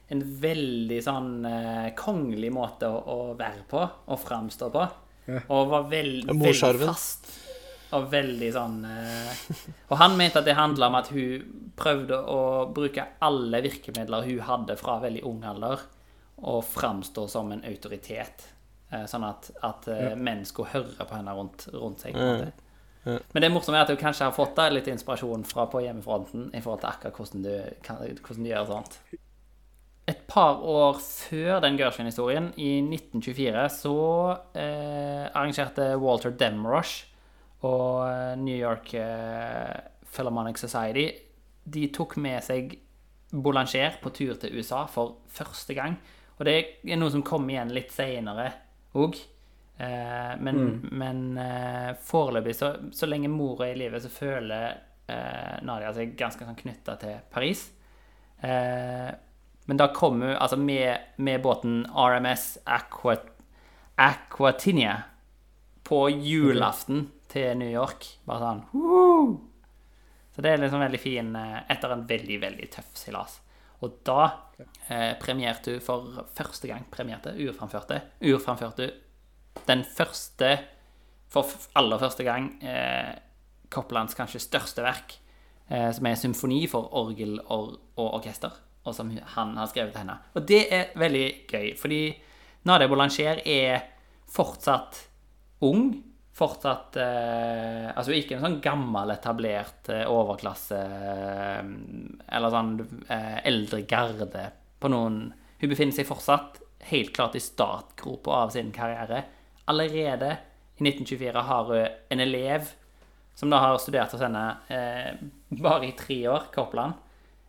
en 0.09 0.23
veldig 0.41 0.97
sånn 1.05 1.33
eh, 1.45 1.89
kongelig 1.97 2.49
måte 2.53 2.89
å, 2.89 2.97
å 2.97 3.19
være 3.37 3.65
på 3.69 3.81
og 3.83 4.17
framstå 4.17 4.69
på. 4.73 4.85
Ja. 5.29 5.43
Og 5.53 5.69
var 5.69 5.85
veld, 5.91 6.31
veldig 6.31 6.87
fast. 6.87 7.29
Og 7.93 8.05
veldig 8.09 8.49
sånn 8.53 8.83
eh, 8.85 9.45
Og 9.89 9.95
han 9.97 10.17
mente 10.17 10.41
at 10.41 10.45
det 10.45 10.57
handla 10.57 10.89
om 10.91 10.97
at 10.99 11.09
hun 11.13 11.71
prøvde 11.77 12.17
å 12.17 12.41
bruke 12.73 13.05
alle 13.25 13.61
virkemidler 13.65 14.25
hun 14.25 14.43
hadde 14.45 14.77
fra 14.77 14.99
veldig 15.01 15.23
ung 15.29 15.43
alder, 15.47 15.85
og 16.39 16.63
framstå 16.65 17.25
som 17.29 17.51
en 17.53 17.65
autoritet. 17.67 18.45
Eh, 18.89 19.05
sånn 19.05 19.25
at, 19.27 19.51
at 19.65 19.85
ja. 19.91 20.15
menn 20.17 20.41
skulle 20.49 20.73
høre 20.73 21.05
på 21.05 21.15
henne 21.15 21.35
rundt, 21.37 21.67
rundt 21.75 22.05
seg. 22.05 22.17
Ja. 22.17 22.49
Ja. 23.07 23.15
Men 23.33 23.45
det 23.45 23.49
morsomme 23.53 23.79
er 23.79 23.85
at 23.85 23.91
du 23.93 23.99
kanskje 23.99 24.27
har 24.27 24.35
fått 24.35 24.57
da 24.57 24.67
litt 24.71 24.89
inspirasjon 24.91 25.45
fra 25.47 25.65
på 25.71 25.81
hjemmefronten 25.85 26.49
i 26.51 26.61
forhold 26.63 26.81
til 26.83 26.89
akkurat 26.91 27.19
hvordan 27.19 27.45
du, 27.45 27.53
hvordan 27.87 28.43
du 28.43 28.49
gjør 28.49 28.71
sånt. 28.73 28.97
Et 30.09 30.21
par 30.27 30.63
år 30.65 30.97
før 31.03 31.61
den 31.63 31.77
Gershwin-historien, 31.77 32.49
i 32.57 32.79
1924, 32.81 33.65
så 33.77 33.95
eh, 34.57 35.25
arrangerte 35.29 35.91
Walter 36.01 36.33
Demrosh 36.33 37.05
og 37.61 38.07
eh, 38.07 38.35
New 38.41 38.57
York 38.57 38.93
eh, 38.97 39.75
Philharmonic 40.09 40.57
Society 40.57 41.11
De 41.69 41.85
tok 41.93 42.15
med 42.17 42.41
seg 42.41 42.73
Boulanger 43.29 43.99
på 44.01 44.09
tur 44.15 44.33
til 44.41 44.55
USA 44.57 44.87
for 44.89 45.19
første 45.29 45.75
gang. 45.77 45.99
Og 46.39 46.47
det 46.47 46.55
er 46.87 46.97
noe 46.97 47.13
som 47.13 47.21
kom 47.21 47.45
igjen 47.51 47.75
litt 47.75 47.93
seinere 47.93 48.47
òg. 48.97 49.17
Eh, 49.79 50.33
men 50.39 50.81
men 50.91 51.37
eh, 51.37 51.91
foreløpig, 52.03 52.55
så, 52.55 52.73
så 52.91 53.07
lenge 53.07 53.31
mor 53.31 53.63
er 53.63 53.75
i 53.75 53.79
livet, 53.83 54.03
så 54.03 54.11
føler 54.11 54.77
eh, 55.07 55.57
Nadia 55.67 55.93
seg 55.95 56.15
ganske 56.19 56.45
sånn 56.45 56.59
knytta 56.59 56.97
til 57.01 57.19
Paris. 57.31 57.67
Eh, 58.41 59.09
men 59.69 59.77
da 59.77 59.91
kommer 59.93 60.33
hun 60.33 60.41
altså 60.41 60.57
med, 60.57 61.13
med 61.21 61.41
båten 61.45 61.83
RMS 61.93 62.57
Aqua, 62.65 63.15
Aquatinia 63.95 64.95
på 65.85 66.07
julaften 66.09 67.09
til 67.29 67.57
New 67.59 67.69
York. 67.69 68.07
Bare 68.25 68.41
sånn 68.45 68.65
«Woo!» 68.73 69.37
Så 70.33 70.43
det 70.45 70.53
er 70.53 70.61
liksom 70.61 70.81
veldig 70.81 71.01
fin 71.01 71.29
eh, 71.35 71.61
etter 71.69 71.93
en 71.93 72.05
veldig, 72.09 72.39
veldig 72.41 72.67
tøff 72.73 72.91
seilas. 72.97 73.39
Og 73.85 74.01
da 74.07 74.23
eh, 74.89 75.13
premierte 75.21 75.77
hun 75.77 75.83
for 75.83 76.25
første 76.35 76.67
gang 76.67 76.87
premierte, 76.91 77.35
urframførte, 77.39 78.01
urframførte 78.27 78.91
den 79.67 79.83
første, 79.83 80.57
for 81.29 81.47
aller 81.77 82.01
første 82.01 82.25
gang, 82.25 82.51
eh, 82.63 83.13
Copplands 83.69 84.17
kanskje 84.17 84.41
største 84.41 84.83
verk, 84.83 85.15
eh, 85.69 85.91
som 85.95 86.09
er 86.09 86.17
symfoni 86.19 86.63
for 86.67 86.89
orgel 86.97 87.37
og, 87.45 87.77
og 87.95 88.17
orkester, 88.19 88.55
og 88.83 88.95
som 88.95 89.11
han 89.35 89.55
har 89.57 89.69
skrevet 89.71 89.93
til 89.93 90.03
henne. 90.03 90.17
Og 90.35 90.47
det 90.49 90.65
er 90.73 90.91
veldig 90.99 91.27
gøy, 91.47 91.71
fordi 91.79 92.01
Nadia 92.67 92.89
Boulanger 92.91 93.43
er 93.45 93.85
fortsatt 94.29 95.05
ung, 95.65 95.93
fortsatt 96.39 96.97
eh, 97.01 97.89
Altså 97.91 98.15
ikke 98.15 98.37
en 98.37 98.45
sånn 98.45 98.57
gammel, 98.63 99.11
etablert 99.13 99.91
eh, 99.93 100.05
overklasse 100.09 100.79
eh, 100.79 101.61
Eller 102.37 102.55
sånn 102.55 102.73
eh, 103.07 103.37
eldre 103.49 103.83
garde 103.89 104.47
på 104.79 104.91
noen 104.91 105.21
Hun 105.59 105.71
befinner 105.71 105.95
seg 105.95 106.07
fortsatt 106.09 106.61
helt 106.89 107.11
klart 107.13 107.35
i 107.35 107.41
startgropa 107.43 108.37
av 108.45 108.53
sin 108.53 108.69
karriere. 108.71 109.25
Allerede 109.67 110.29
i 110.79 110.85
1924 110.87 111.41
har 111.49 111.67
hun 111.67 111.97
en 112.15 112.23
elev 112.23 112.69
som 113.35 113.51
da 113.51 113.59
har 113.63 113.77
studert 113.83 114.11
hos 114.15 114.23
henne 114.23 114.45
eh, 114.71 115.19
bare 115.49 115.89
i 115.89 115.93
tre 115.99 116.21
år, 116.31 116.47
Copland, 116.55 116.93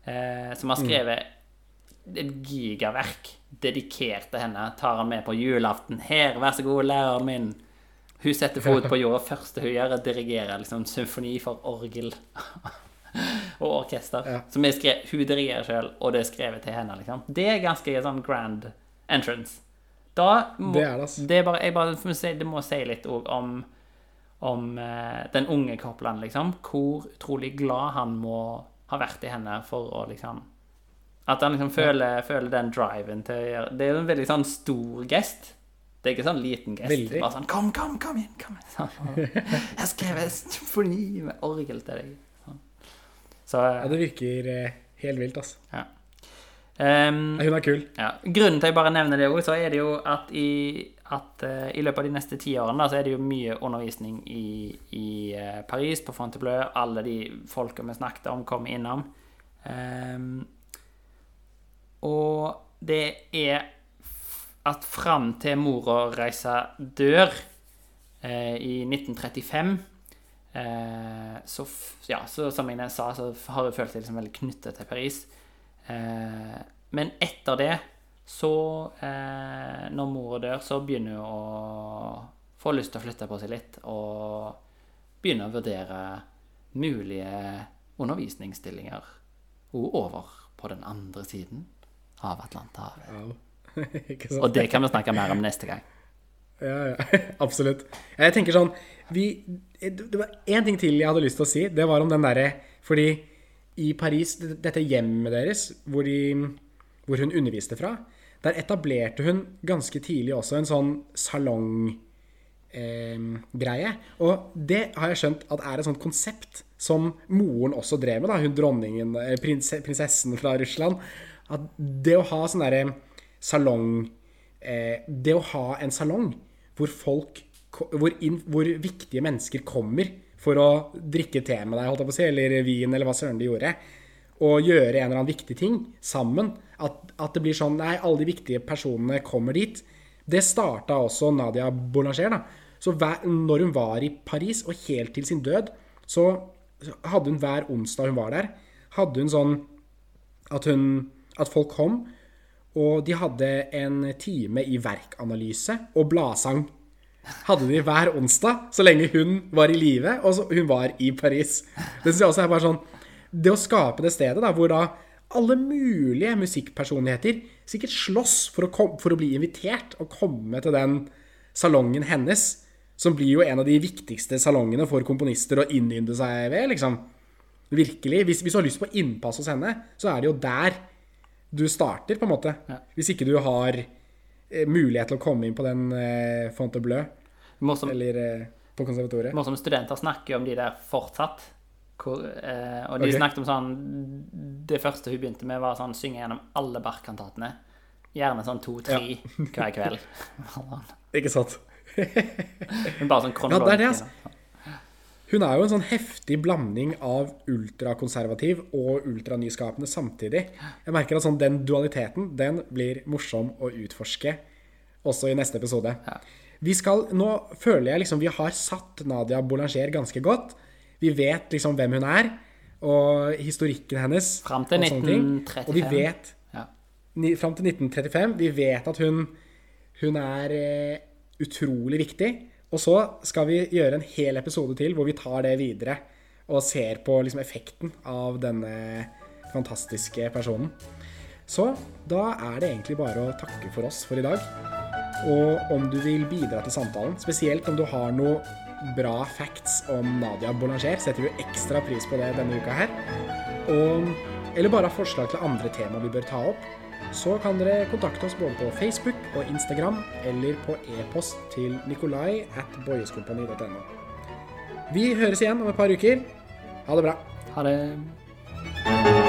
eh, 0.04 0.50
som 0.58 0.70
har 0.70 0.78
skrevet 0.82 2.16
et 2.18 2.50
gigaverk 2.50 3.32
dedikert 3.62 4.30
til 4.30 4.42
henne. 4.44 4.68
Tar 4.78 5.00
han 5.00 5.10
med 5.10 5.24
på 5.26 5.34
julaften. 5.34 5.98
'Her, 6.02 6.38
vær 6.38 6.54
så 6.54 6.66
god, 6.66 6.84
læreren 6.90 7.26
min'. 7.26 7.50
Hun 8.22 8.36
setter 8.36 8.64
fot 8.64 8.88
på 8.88 8.98
jorda. 9.02 9.22
første 9.24 9.64
hun 9.64 9.72
gjør, 9.72 9.94
er 9.94 9.98
å 9.98 10.04
dirigere 10.04 10.58
liksom, 10.60 10.84
symfoni 10.88 11.38
for 11.42 11.62
orgel 11.68 12.12
og 13.64 13.70
orkester. 13.70 14.28
Ja. 14.28 14.44
Som 14.52 14.64
er 14.64 14.76
skrevet, 14.76 15.08
hun 15.10 15.26
dirigerer 15.26 15.66
sjøl, 15.66 15.90
og 15.98 16.14
det 16.14 16.22
er 16.22 16.30
skrevet 16.30 16.64
til 16.66 16.76
henne. 16.76 16.98
Liksom. 17.00 17.26
Det 17.26 17.48
er 17.48 17.64
ganske 17.64 17.96
sånn 18.04 18.22
grand 18.26 18.70
entrance. 19.10 19.60
Da 20.14 20.56
må, 20.58 20.72
Det 20.74 20.82
er 20.84 20.96
det, 20.96 21.02
altså. 21.06 21.26
det 21.26 21.44
bare, 21.46 21.72
bare 21.72 21.94
det 21.94 22.46
må 22.48 22.62
si 22.66 22.80
litt 22.84 23.06
òg 23.06 23.28
om, 23.30 23.52
om 24.46 24.72
eh, 24.78 25.22
den 25.32 25.46
unge 25.46 25.76
Copland, 25.80 26.20
liksom. 26.24 26.56
Hvor 26.66 27.06
utrolig 27.12 27.54
glad 27.58 27.94
han 27.96 28.16
må 28.20 28.40
ha 28.90 28.98
vært 28.98 29.24
i 29.24 29.30
henne 29.30 29.60
for 29.66 29.92
å 29.94 30.06
liksom 30.10 30.42
At 31.30 31.44
han 31.44 31.54
liksom 31.54 31.70
føler, 31.70 32.24
føler 32.26 32.50
den 32.50 32.72
driven 32.74 33.20
til 33.22 33.38
å 33.38 33.50
gjøre 33.52 33.74
Det 33.78 33.86
er 33.86 33.92
jo 33.92 34.00
en 34.00 34.08
veldig 34.08 34.26
sånn 34.26 34.46
stor 34.48 35.04
gest. 35.10 35.52
Det 36.00 36.08
er 36.08 36.14
ikke 36.16 36.24
sånn 36.30 36.40
liten 36.40 36.76
gest. 36.78 36.88
Veldig. 36.88 37.20
Bare 37.20 37.34
sånn 37.34 37.46
Kom, 37.50 37.66
kom, 37.76 37.98
kom 38.00 38.16
inn! 38.16 38.30
Kom 38.40 38.56
inn. 38.56 38.68
Sånn. 38.72 39.16
Jeg 39.20 39.78
har 39.82 39.88
skrevet 39.90 40.32
symfoni 40.32 41.20
med 41.26 41.42
orgel 41.44 41.82
til 41.84 42.00
deg. 42.00 42.12
Sånn. 42.46 42.60
Så 43.50 43.60
Ja, 43.60 43.88
det 43.90 43.98
virker 44.00 44.48
eh, 44.54 44.78
helt 45.04 45.20
vilt, 45.20 45.40
altså. 45.42 45.58
ja. 45.74 45.84
Um, 46.80 47.34
Hun 47.36 47.52
er 47.52 47.60
kul. 47.60 47.82
ja. 47.98 48.06
Grunnen 48.24 48.56
til 48.56 48.70
jeg 48.70 48.74
bare 48.78 48.88
nevner 48.94 49.20
det 49.20 49.26
òg, 49.28 49.42
så 49.44 49.52
er 49.52 49.68
det 49.68 49.82
jo 49.82 49.90
at 50.08 50.30
i, 50.32 50.46
at, 51.12 51.42
uh, 51.44 51.66
i 51.76 51.82
løpet 51.84 52.00
av 52.00 52.06
de 52.08 52.12
neste 52.14 52.38
ti 52.40 52.54
årene 52.56 52.80
da, 52.80 52.86
så 52.88 52.96
er 52.96 53.04
det 53.04 53.12
jo 53.12 53.18
mye 53.20 53.58
undervisning 53.60 54.22
i, 54.32 54.70
i 54.96 55.08
uh, 55.36 55.58
Paris, 55.68 56.00
på 56.06 56.14
Fontainebleau. 56.16 56.70
Alle 56.80 57.04
de 57.04 57.18
folka 57.52 57.84
vi 57.84 57.98
snakket 57.98 58.30
om, 58.32 58.46
kommer 58.48 58.72
innom. 58.72 59.04
Um, 59.68 60.46
og 62.08 62.80
det 62.80 63.02
er 63.36 63.68
at 64.70 64.86
fram 64.86 65.34
til 65.42 65.58
mora 65.60 66.08
reiser 66.14 66.74
dør 66.78 67.32
eh, 68.22 68.56
i 68.56 68.74
1935 68.86 69.72
eh, 70.52 71.36
så, 71.44 71.66
ja, 72.08 72.22
så 72.26 72.50
som 72.54 72.70
jeg 72.70 72.90
sa, 72.90 73.10
så 73.14 73.30
har 73.54 73.68
hun 73.68 73.76
følt 73.76 73.92
seg 73.92 74.04
liksom 74.04 74.20
veldig 74.20 74.34
knyttet 74.40 74.78
til 74.78 74.90
Paris. 74.90 75.22
Eh, 75.90 76.58
men 76.96 77.14
etter 77.22 77.58
det, 77.60 77.72
så 78.30 78.54
eh, 79.02 79.88
Når 79.90 80.10
mora 80.10 80.38
dør, 80.38 80.60
så 80.62 80.78
begynner 80.86 81.18
hun 81.18 81.24
å 81.26 82.20
få 82.60 82.74
lyst 82.76 82.92
til 82.94 83.00
å 83.00 83.04
flytte 83.04 83.26
på 83.26 83.38
seg 83.42 83.50
litt. 83.50 83.80
Og 83.90 85.18
begynne 85.22 85.48
å 85.48 85.54
vurdere 85.54 86.00
mulige 86.78 87.66
undervisningsstillinger 88.00 89.08
og 89.74 89.94
over 89.98 90.30
på 90.60 90.70
den 90.70 90.84
andre 90.86 91.24
siden 91.26 91.66
av 92.26 92.42
Atlanterhavet. 92.44 93.10
Wow. 93.10 93.34
Og 94.42 94.52
det 94.54 94.66
kan 94.72 94.84
vi 94.84 94.92
snakke 94.92 95.14
mer 95.16 95.32
om 95.34 95.42
neste 95.42 95.68
gang. 95.68 95.82
Ja, 96.60 96.76
ja, 96.92 97.20
absolutt. 97.44 97.86
Jeg 98.18 98.34
tenker 98.36 98.52
sånn 98.52 98.68
vi, 99.16 99.24
Det 99.80 100.18
var 100.20 100.34
én 100.44 100.66
ting 100.66 100.76
til 100.80 100.98
jeg 100.98 101.08
hadde 101.08 101.22
lyst 101.24 101.40
til 101.40 101.46
å 101.46 101.50
si. 101.52 101.62
Det 101.72 101.86
var 101.88 102.04
om 102.04 102.10
den 102.10 102.26
derre 102.26 102.50
Fordi 102.84 103.08
i 103.80 103.94
Paris, 103.96 104.34
dette 104.36 104.82
hjemmet 104.82 105.32
deres, 105.32 105.70
hvor, 105.88 106.04
de, 106.04 106.34
hvor 107.06 107.22
hun 107.22 107.32
underviste 107.32 107.78
fra, 107.78 107.94
der 108.44 108.58
etablerte 108.60 109.24
hun 109.24 109.38
ganske 109.64 110.02
tidlig 110.04 110.34
også 110.36 110.58
en 110.58 110.68
sånn 110.68 110.90
salong 111.16 111.70
greie. 112.70 113.94
Og 114.22 114.52
det 114.54 114.82
har 114.96 115.12
jeg 115.12 115.20
skjønt 115.22 115.46
at 115.50 115.64
er 115.66 115.80
et 115.80 115.88
sånt 115.88 116.02
konsept 116.02 116.62
som 116.80 117.10
moren 117.28 117.74
også 117.76 117.98
drev 118.00 118.22
med, 118.22 118.30
da, 118.30 118.38
hun 118.40 118.54
dronningen, 118.56 119.16
eh, 119.20 119.36
prinsessen 119.40 120.36
fra 120.40 120.56
Russland. 120.60 121.00
At 121.50 121.66
det 121.76 122.16
å 122.16 122.26
ha 122.30 122.44
sånn 122.48 122.62
derre 122.62 122.94
salong 123.40 124.04
eh, 124.60 125.06
Det 125.06 125.34
å 125.34 125.44
ha 125.52 125.66
en 125.80 125.92
salong 125.94 126.32
hvor 126.76 126.92
folk 126.92 127.40
hvor, 127.70 128.12
inn, 128.24 128.40
hvor, 128.50 128.66
viktige 128.82 129.22
mennesker 129.24 129.62
kommer 129.66 130.08
for 130.40 130.58
å 130.58 130.68
drikke 130.94 131.42
te 131.44 131.58
med 131.64 131.78
deg, 131.78 131.86
holdt 131.86 132.02
jeg 132.02 132.08
på 132.08 132.14
å 132.14 132.16
si, 132.16 132.26
eller 132.26 132.54
vin, 132.66 132.94
eller 132.94 133.06
hva 133.06 133.14
søren 133.16 133.38
de 133.38 133.46
gjorde, 133.46 133.70
og 134.40 134.64
gjøre 134.64 134.96
en 134.96 135.04
eller 135.04 135.20
annen 135.20 135.28
viktig 135.28 135.56
ting 135.56 135.76
sammen. 136.04 136.54
At, 136.80 137.12
at 137.20 137.36
det 137.36 137.42
blir 137.44 137.56
sånn 137.56 137.76
Nei, 137.78 137.94
alle 138.00 138.22
de 138.22 138.30
viktige 138.30 138.62
personene 138.64 139.20
kommer 139.24 139.56
dit. 139.56 139.82
Det 140.24 140.40
starta 140.44 140.96
også 141.04 141.28
Nadia 141.36 141.68
Boulanger. 141.70 142.32
da. 142.32 142.40
Så 142.80 142.94
hver, 142.96 143.26
når 143.28 143.66
hun 143.66 143.74
var 143.76 144.00
i 144.02 144.10
Paris, 144.24 144.64
og 144.64 144.80
helt 144.86 145.12
til 145.16 145.28
sin 145.28 145.44
død, 145.44 145.68
så 146.08 146.26
hadde 147.04 147.28
hun 147.28 147.40
hver 147.42 147.68
onsdag 147.72 148.08
hun 148.08 148.18
var 148.18 148.32
der, 148.32 148.48
hadde 148.96 149.20
hun 149.20 149.32
sånn 149.32 149.52
at, 150.50 150.64
hun, 150.64 151.10
at 151.36 151.52
folk 151.52 151.74
kom, 151.76 152.00
og 152.78 153.02
de 153.06 153.16
hadde 153.18 153.48
en 153.74 154.04
time 154.20 154.62
i 154.62 154.78
verkanalyse 154.82 155.76
og 155.98 156.10
bladsang. 156.12 156.64
Hadde 157.48 157.68
de 157.68 157.82
hver 157.84 158.12
onsdag, 158.16 158.70
så 158.72 158.84
lenge 158.86 159.10
hun 159.12 159.36
var 159.54 159.72
i 159.72 159.78
live, 159.78 160.16
og 160.24 160.52
hun 160.52 160.68
var 160.70 160.94
i 160.98 161.10
Paris. 161.12 161.60
Det 162.04 162.12
synes 162.12 162.22
jeg 162.22 162.30
også 162.30 162.44
er 162.44 162.50
bare 162.50 162.64
sånn 162.64 162.80
Det 163.30 163.52
å 163.52 163.58
skape 163.58 164.02
det 164.02 164.10
stedet 164.14 164.42
da, 164.42 164.50
hvor 164.54 164.72
da 164.72 164.80
alle 165.38 165.54
mulige 165.54 166.32
musikkpersonligheter 166.40 167.44
sikkert 167.68 167.92
slåss 167.94 168.34
for 168.50 168.66
å, 168.66 168.70
kom, 168.74 168.96
for 168.98 169.14
å 169.14 169.18
bli 169.18 169.36
invitert 169.36 169.94
og 170.02 170.10
komme 170.10 170.58
til 170.64 170.74
den 170.74 170.96
salongen 171.54 172.08
hennes 172.08 172.48
som 173.00 173.14
blir 173.16 173.38
jo 173.38 173.44
en 173.44 173.62
av 173.62 173.68
de 173.68 173.78
viktigste 173.80 174.40
salongene 174.42 174.88
for 174.90 175.06
komponister 175.06 175.62
å 175.62 175.68
innynde 175.72 176.16
seg 176.18 176.50
ved, 176.52 176.66
liksom. 176.74 176.98
Virkelig. 177.70 178.24
Hvis, 178.26 178.42
hvis, 178.42 178.52
du 178.52 178.58
har 178.58 178.66
lyst 178.66 178.82
på 178.82 178.90
innpass 178.98 179.38
hos 179.40 179.48
henne, 179.48 179.76
så 180.00 180.10
er 180.10 180.20
det 180.20 180.28
jo 180.28 180.34
der 180.42 180.74
du 181.50 181.68
starter, 181.68 182.18
på 182.18 182.26
en 182.26 182.30
måte. 182.30 182.54
Ja. 182.70 182.78
Hvis 182.94 183.10
ikke 183.14 183.26
du 183.28 183.34
har 183.42 183.76
eh, 183.76 184.66
mulighet 184.66 185.10
til 185.10 185.18
å 185.18 185.22
komme 185.22 185.48
inn 185.48 185.56
på 185.58 185.66
den 185.66 185.88
eh, 185.96 186.50
Fonte 186.54 186.82
Bleu, 186.82 187.02
eller 187.90 188.20
eh, 188.24 188.44
på 188.76 188.86
konservatoriet. 188.86 189.34
Morsomme 189.36 189.58
studenter 189.60 189.98
snakker 189.98 190.34
jo 190.34 190.40
om 190.40 190.46
de 190.46 190.54
der 190.58 190.76
fortsatt. 190.90 191.42
Hvor, 192.00 192.22
eh, 192.24 192.84
og 192.88 193.02
de 193.02 193.10
okay. 193.10 193.18
snakket 193.18 193.40
om 193.42 193.44
sånn 193.44 193.66
Det 194.64 194.78
første 194.80 195.12
hun 195.12 195.18
begynte 195.20 195.44
med, 195.44 195.60
var 195.60 195.74
sånn 195.76 195.92
synge 195.92 196.22
gjennom 196.22 196.40
alle 196.56 196.80
Bach-kantatene. 196.84 197.50
Gjerne 198.16 198.44
sånn 198.46 198.62
to-tre 198.64 199.00
ja. 199.10 199.18
hver 199.52 199.74
kveld. 199.74 200.06
ikke 201.20 201.32
sant? 201.32 201.58
Men 201.96 203.10
bare 203.10 203.26
sånn 203.26 203.36
kronologisk. 203.36 203.66
Ja, 203.66 203.66
det 203.66 203.74
er 203.74 203.82
det, 203.82 203.90
altså. 203.90 204.38
Hun 205.30 205.44
er 205.46 205.56
jo 205.56 205.64
en 205.64 205.70
sånn 205.70 205.86
heftig 205.86 206.40
blanding 206.42 206.96
av 207.06 207.30
ultrakonservativ 207.50 208.64
og 208.74 209.06
ultranyskapende 209.06 209.86
samtidig. 209.86 210.48
Jeg 210.86 210.94
merker 210.94 211.18
at 211.18 211.26
sånn, 211.26 211.38
den 211.38 211.60
dualiteten 211.68 212.32
den 212.38 212.64
blir 212.74 213.04
morsom 213.10 213.52
å 213.62 213.70
utforske 213.70 214.34
også 215.06 215.30
i 215.30 215.36
neste 215.38 215.60
episode. 215.60 215.94
Ja. 216.06 216.18
Vi 216.60 216.74
skal, 216.76 217.06
Nå 217.16 217.28
føler 217.60 217.94
jeg 217.94 218.02
liksom 218.02 218.20
vi 218.20 218.32
har 218.32 218.56
satt 218.56 219.04
Nadia 219.08 219.40
Boulanger 219.40 219.92
ganske 219.94 220.20
godt. 220.24 220.56
Vi 221.00 221.12
vet 221.16 221.54
liksom 221.54 221.78
hvem 221.78 221.96
hun 221.96 222.04
er, 222.04 222.34
og 222.84 223.38
historikken 223.40 224.02
hennes. 224.02 224.40
Fram 224.44 224.66
til 224.68 224.82
1935. 224.82 225.70
Og 225.70 225.78
vi 225.78 225.84
vet 225.88 226.34
ja. 226.56 226.66
Fram 227.40 227.54
til 227.56 227.70
1935. 227.70 228.36
Vi 228.40 228.50
vet 228.56 228.90
at 228.92 229.00
hun, 229.00 229.24
hun 230.02 230.20
er 230.20 230.56
eh, 230.56 231.00
utrolig 231.40 232.02
viktig. 232.02 232.30
Og 232.70 232.78
så 232.78 232.96
skal 233.26 233.48
vi 233.48 233.60
gjøre 233.74 233.98
en 233.98 234.08
hel 234.14 234.38
episode 234.38 234.76
til 234.78 234.94
hvor 234.94 235.08
vi 235.08 235.16
tar 235.18 235.42
det 235.46 235.56
videre 235.58 235.96
og 236.50 236.62
ser 236.66 237.02
på 237.06 237.16
liksom 237.22 237.42
effekten 237.42 237.92
av 238.10 238.38
denne 238.42 238.72
fantastiske 239.52 240.30
personen. 240.34 240.70
Så 241.50 241.72
da 242.06 242.30
er 242.36 242.60
det 242.62 242.70
egentlig 242.70 242.98
bare 243.00 243.24
å 243.26 243.36
takke 243.38 243.72
for 243.74 243.88
oss 243.88 244.04
for 244.06 244.20
i 244.20 244.24
dag. 244.24 244.38
Og 245.30 245.72
om 245.74 245.88
du 245.90 245.98
vil 246.02 246.22
bidra 246.30 246.62
til 246.62 246.74
samtalen, 246.74 247.16
spesielt 247.22 247.66
om 247.68 247.78
du 247.78 247.82
har 247.90 248.14
noe 248.14 248.38
bra 248.96 249.24
facts 249.36 249.82
om 249.92 250.06
Nadia 250.22 250.54
Boulanger, 250.56 251.00
setter 251.02 251.26
vi 251.26 251.32
ekstra 251.42 251.82
pris 251.84 252.06
på 252.08 252.18
det 252.20 252.30
denne 252.38 252.60
uka 252.62 252.76
her. 252.82 252.94
Og, 253.70 254.06
eller 254.54 254.72
bare 254.72 254.92
forslag 254.94 255.30
til 255.32 255.42
andre 255.46 255.72
tema 255.74 256.00
vi 256.02 256.12
bør 256.14 256.30
ta 256.30 256.44
opp 256.52 256.79
så 257.12 257.38
kan 257.42 257.58
dere 257.60 257.86
kontakte 257.90 258.26
oss 258.26 258.36
både 258.38 258.54
på 258.60 258.70
Facebook 258.78 259.18
og 259.36 259.48
Instagram 259.50 260.02
eller 260.24 260.58
på 260.66 260.76
e-post 260.98 261.38
til 261.54 261.78
nikolai 261.90 262.44
at 262.56 262.78
boyeskompani.no. 262.86 263.82
Vi 264.94 265.12
høres 265.14 265.42
igjen 265.42 265.62
om 265.62 265.70
et 265.70 265.78
par 265.78 265.90
uker. 265.90 266.22
Ha 266.86 266.96
det 266.96 267.06
bra. 267.06 267.18
Ha 267.54 267.66
det. 267.66 269.19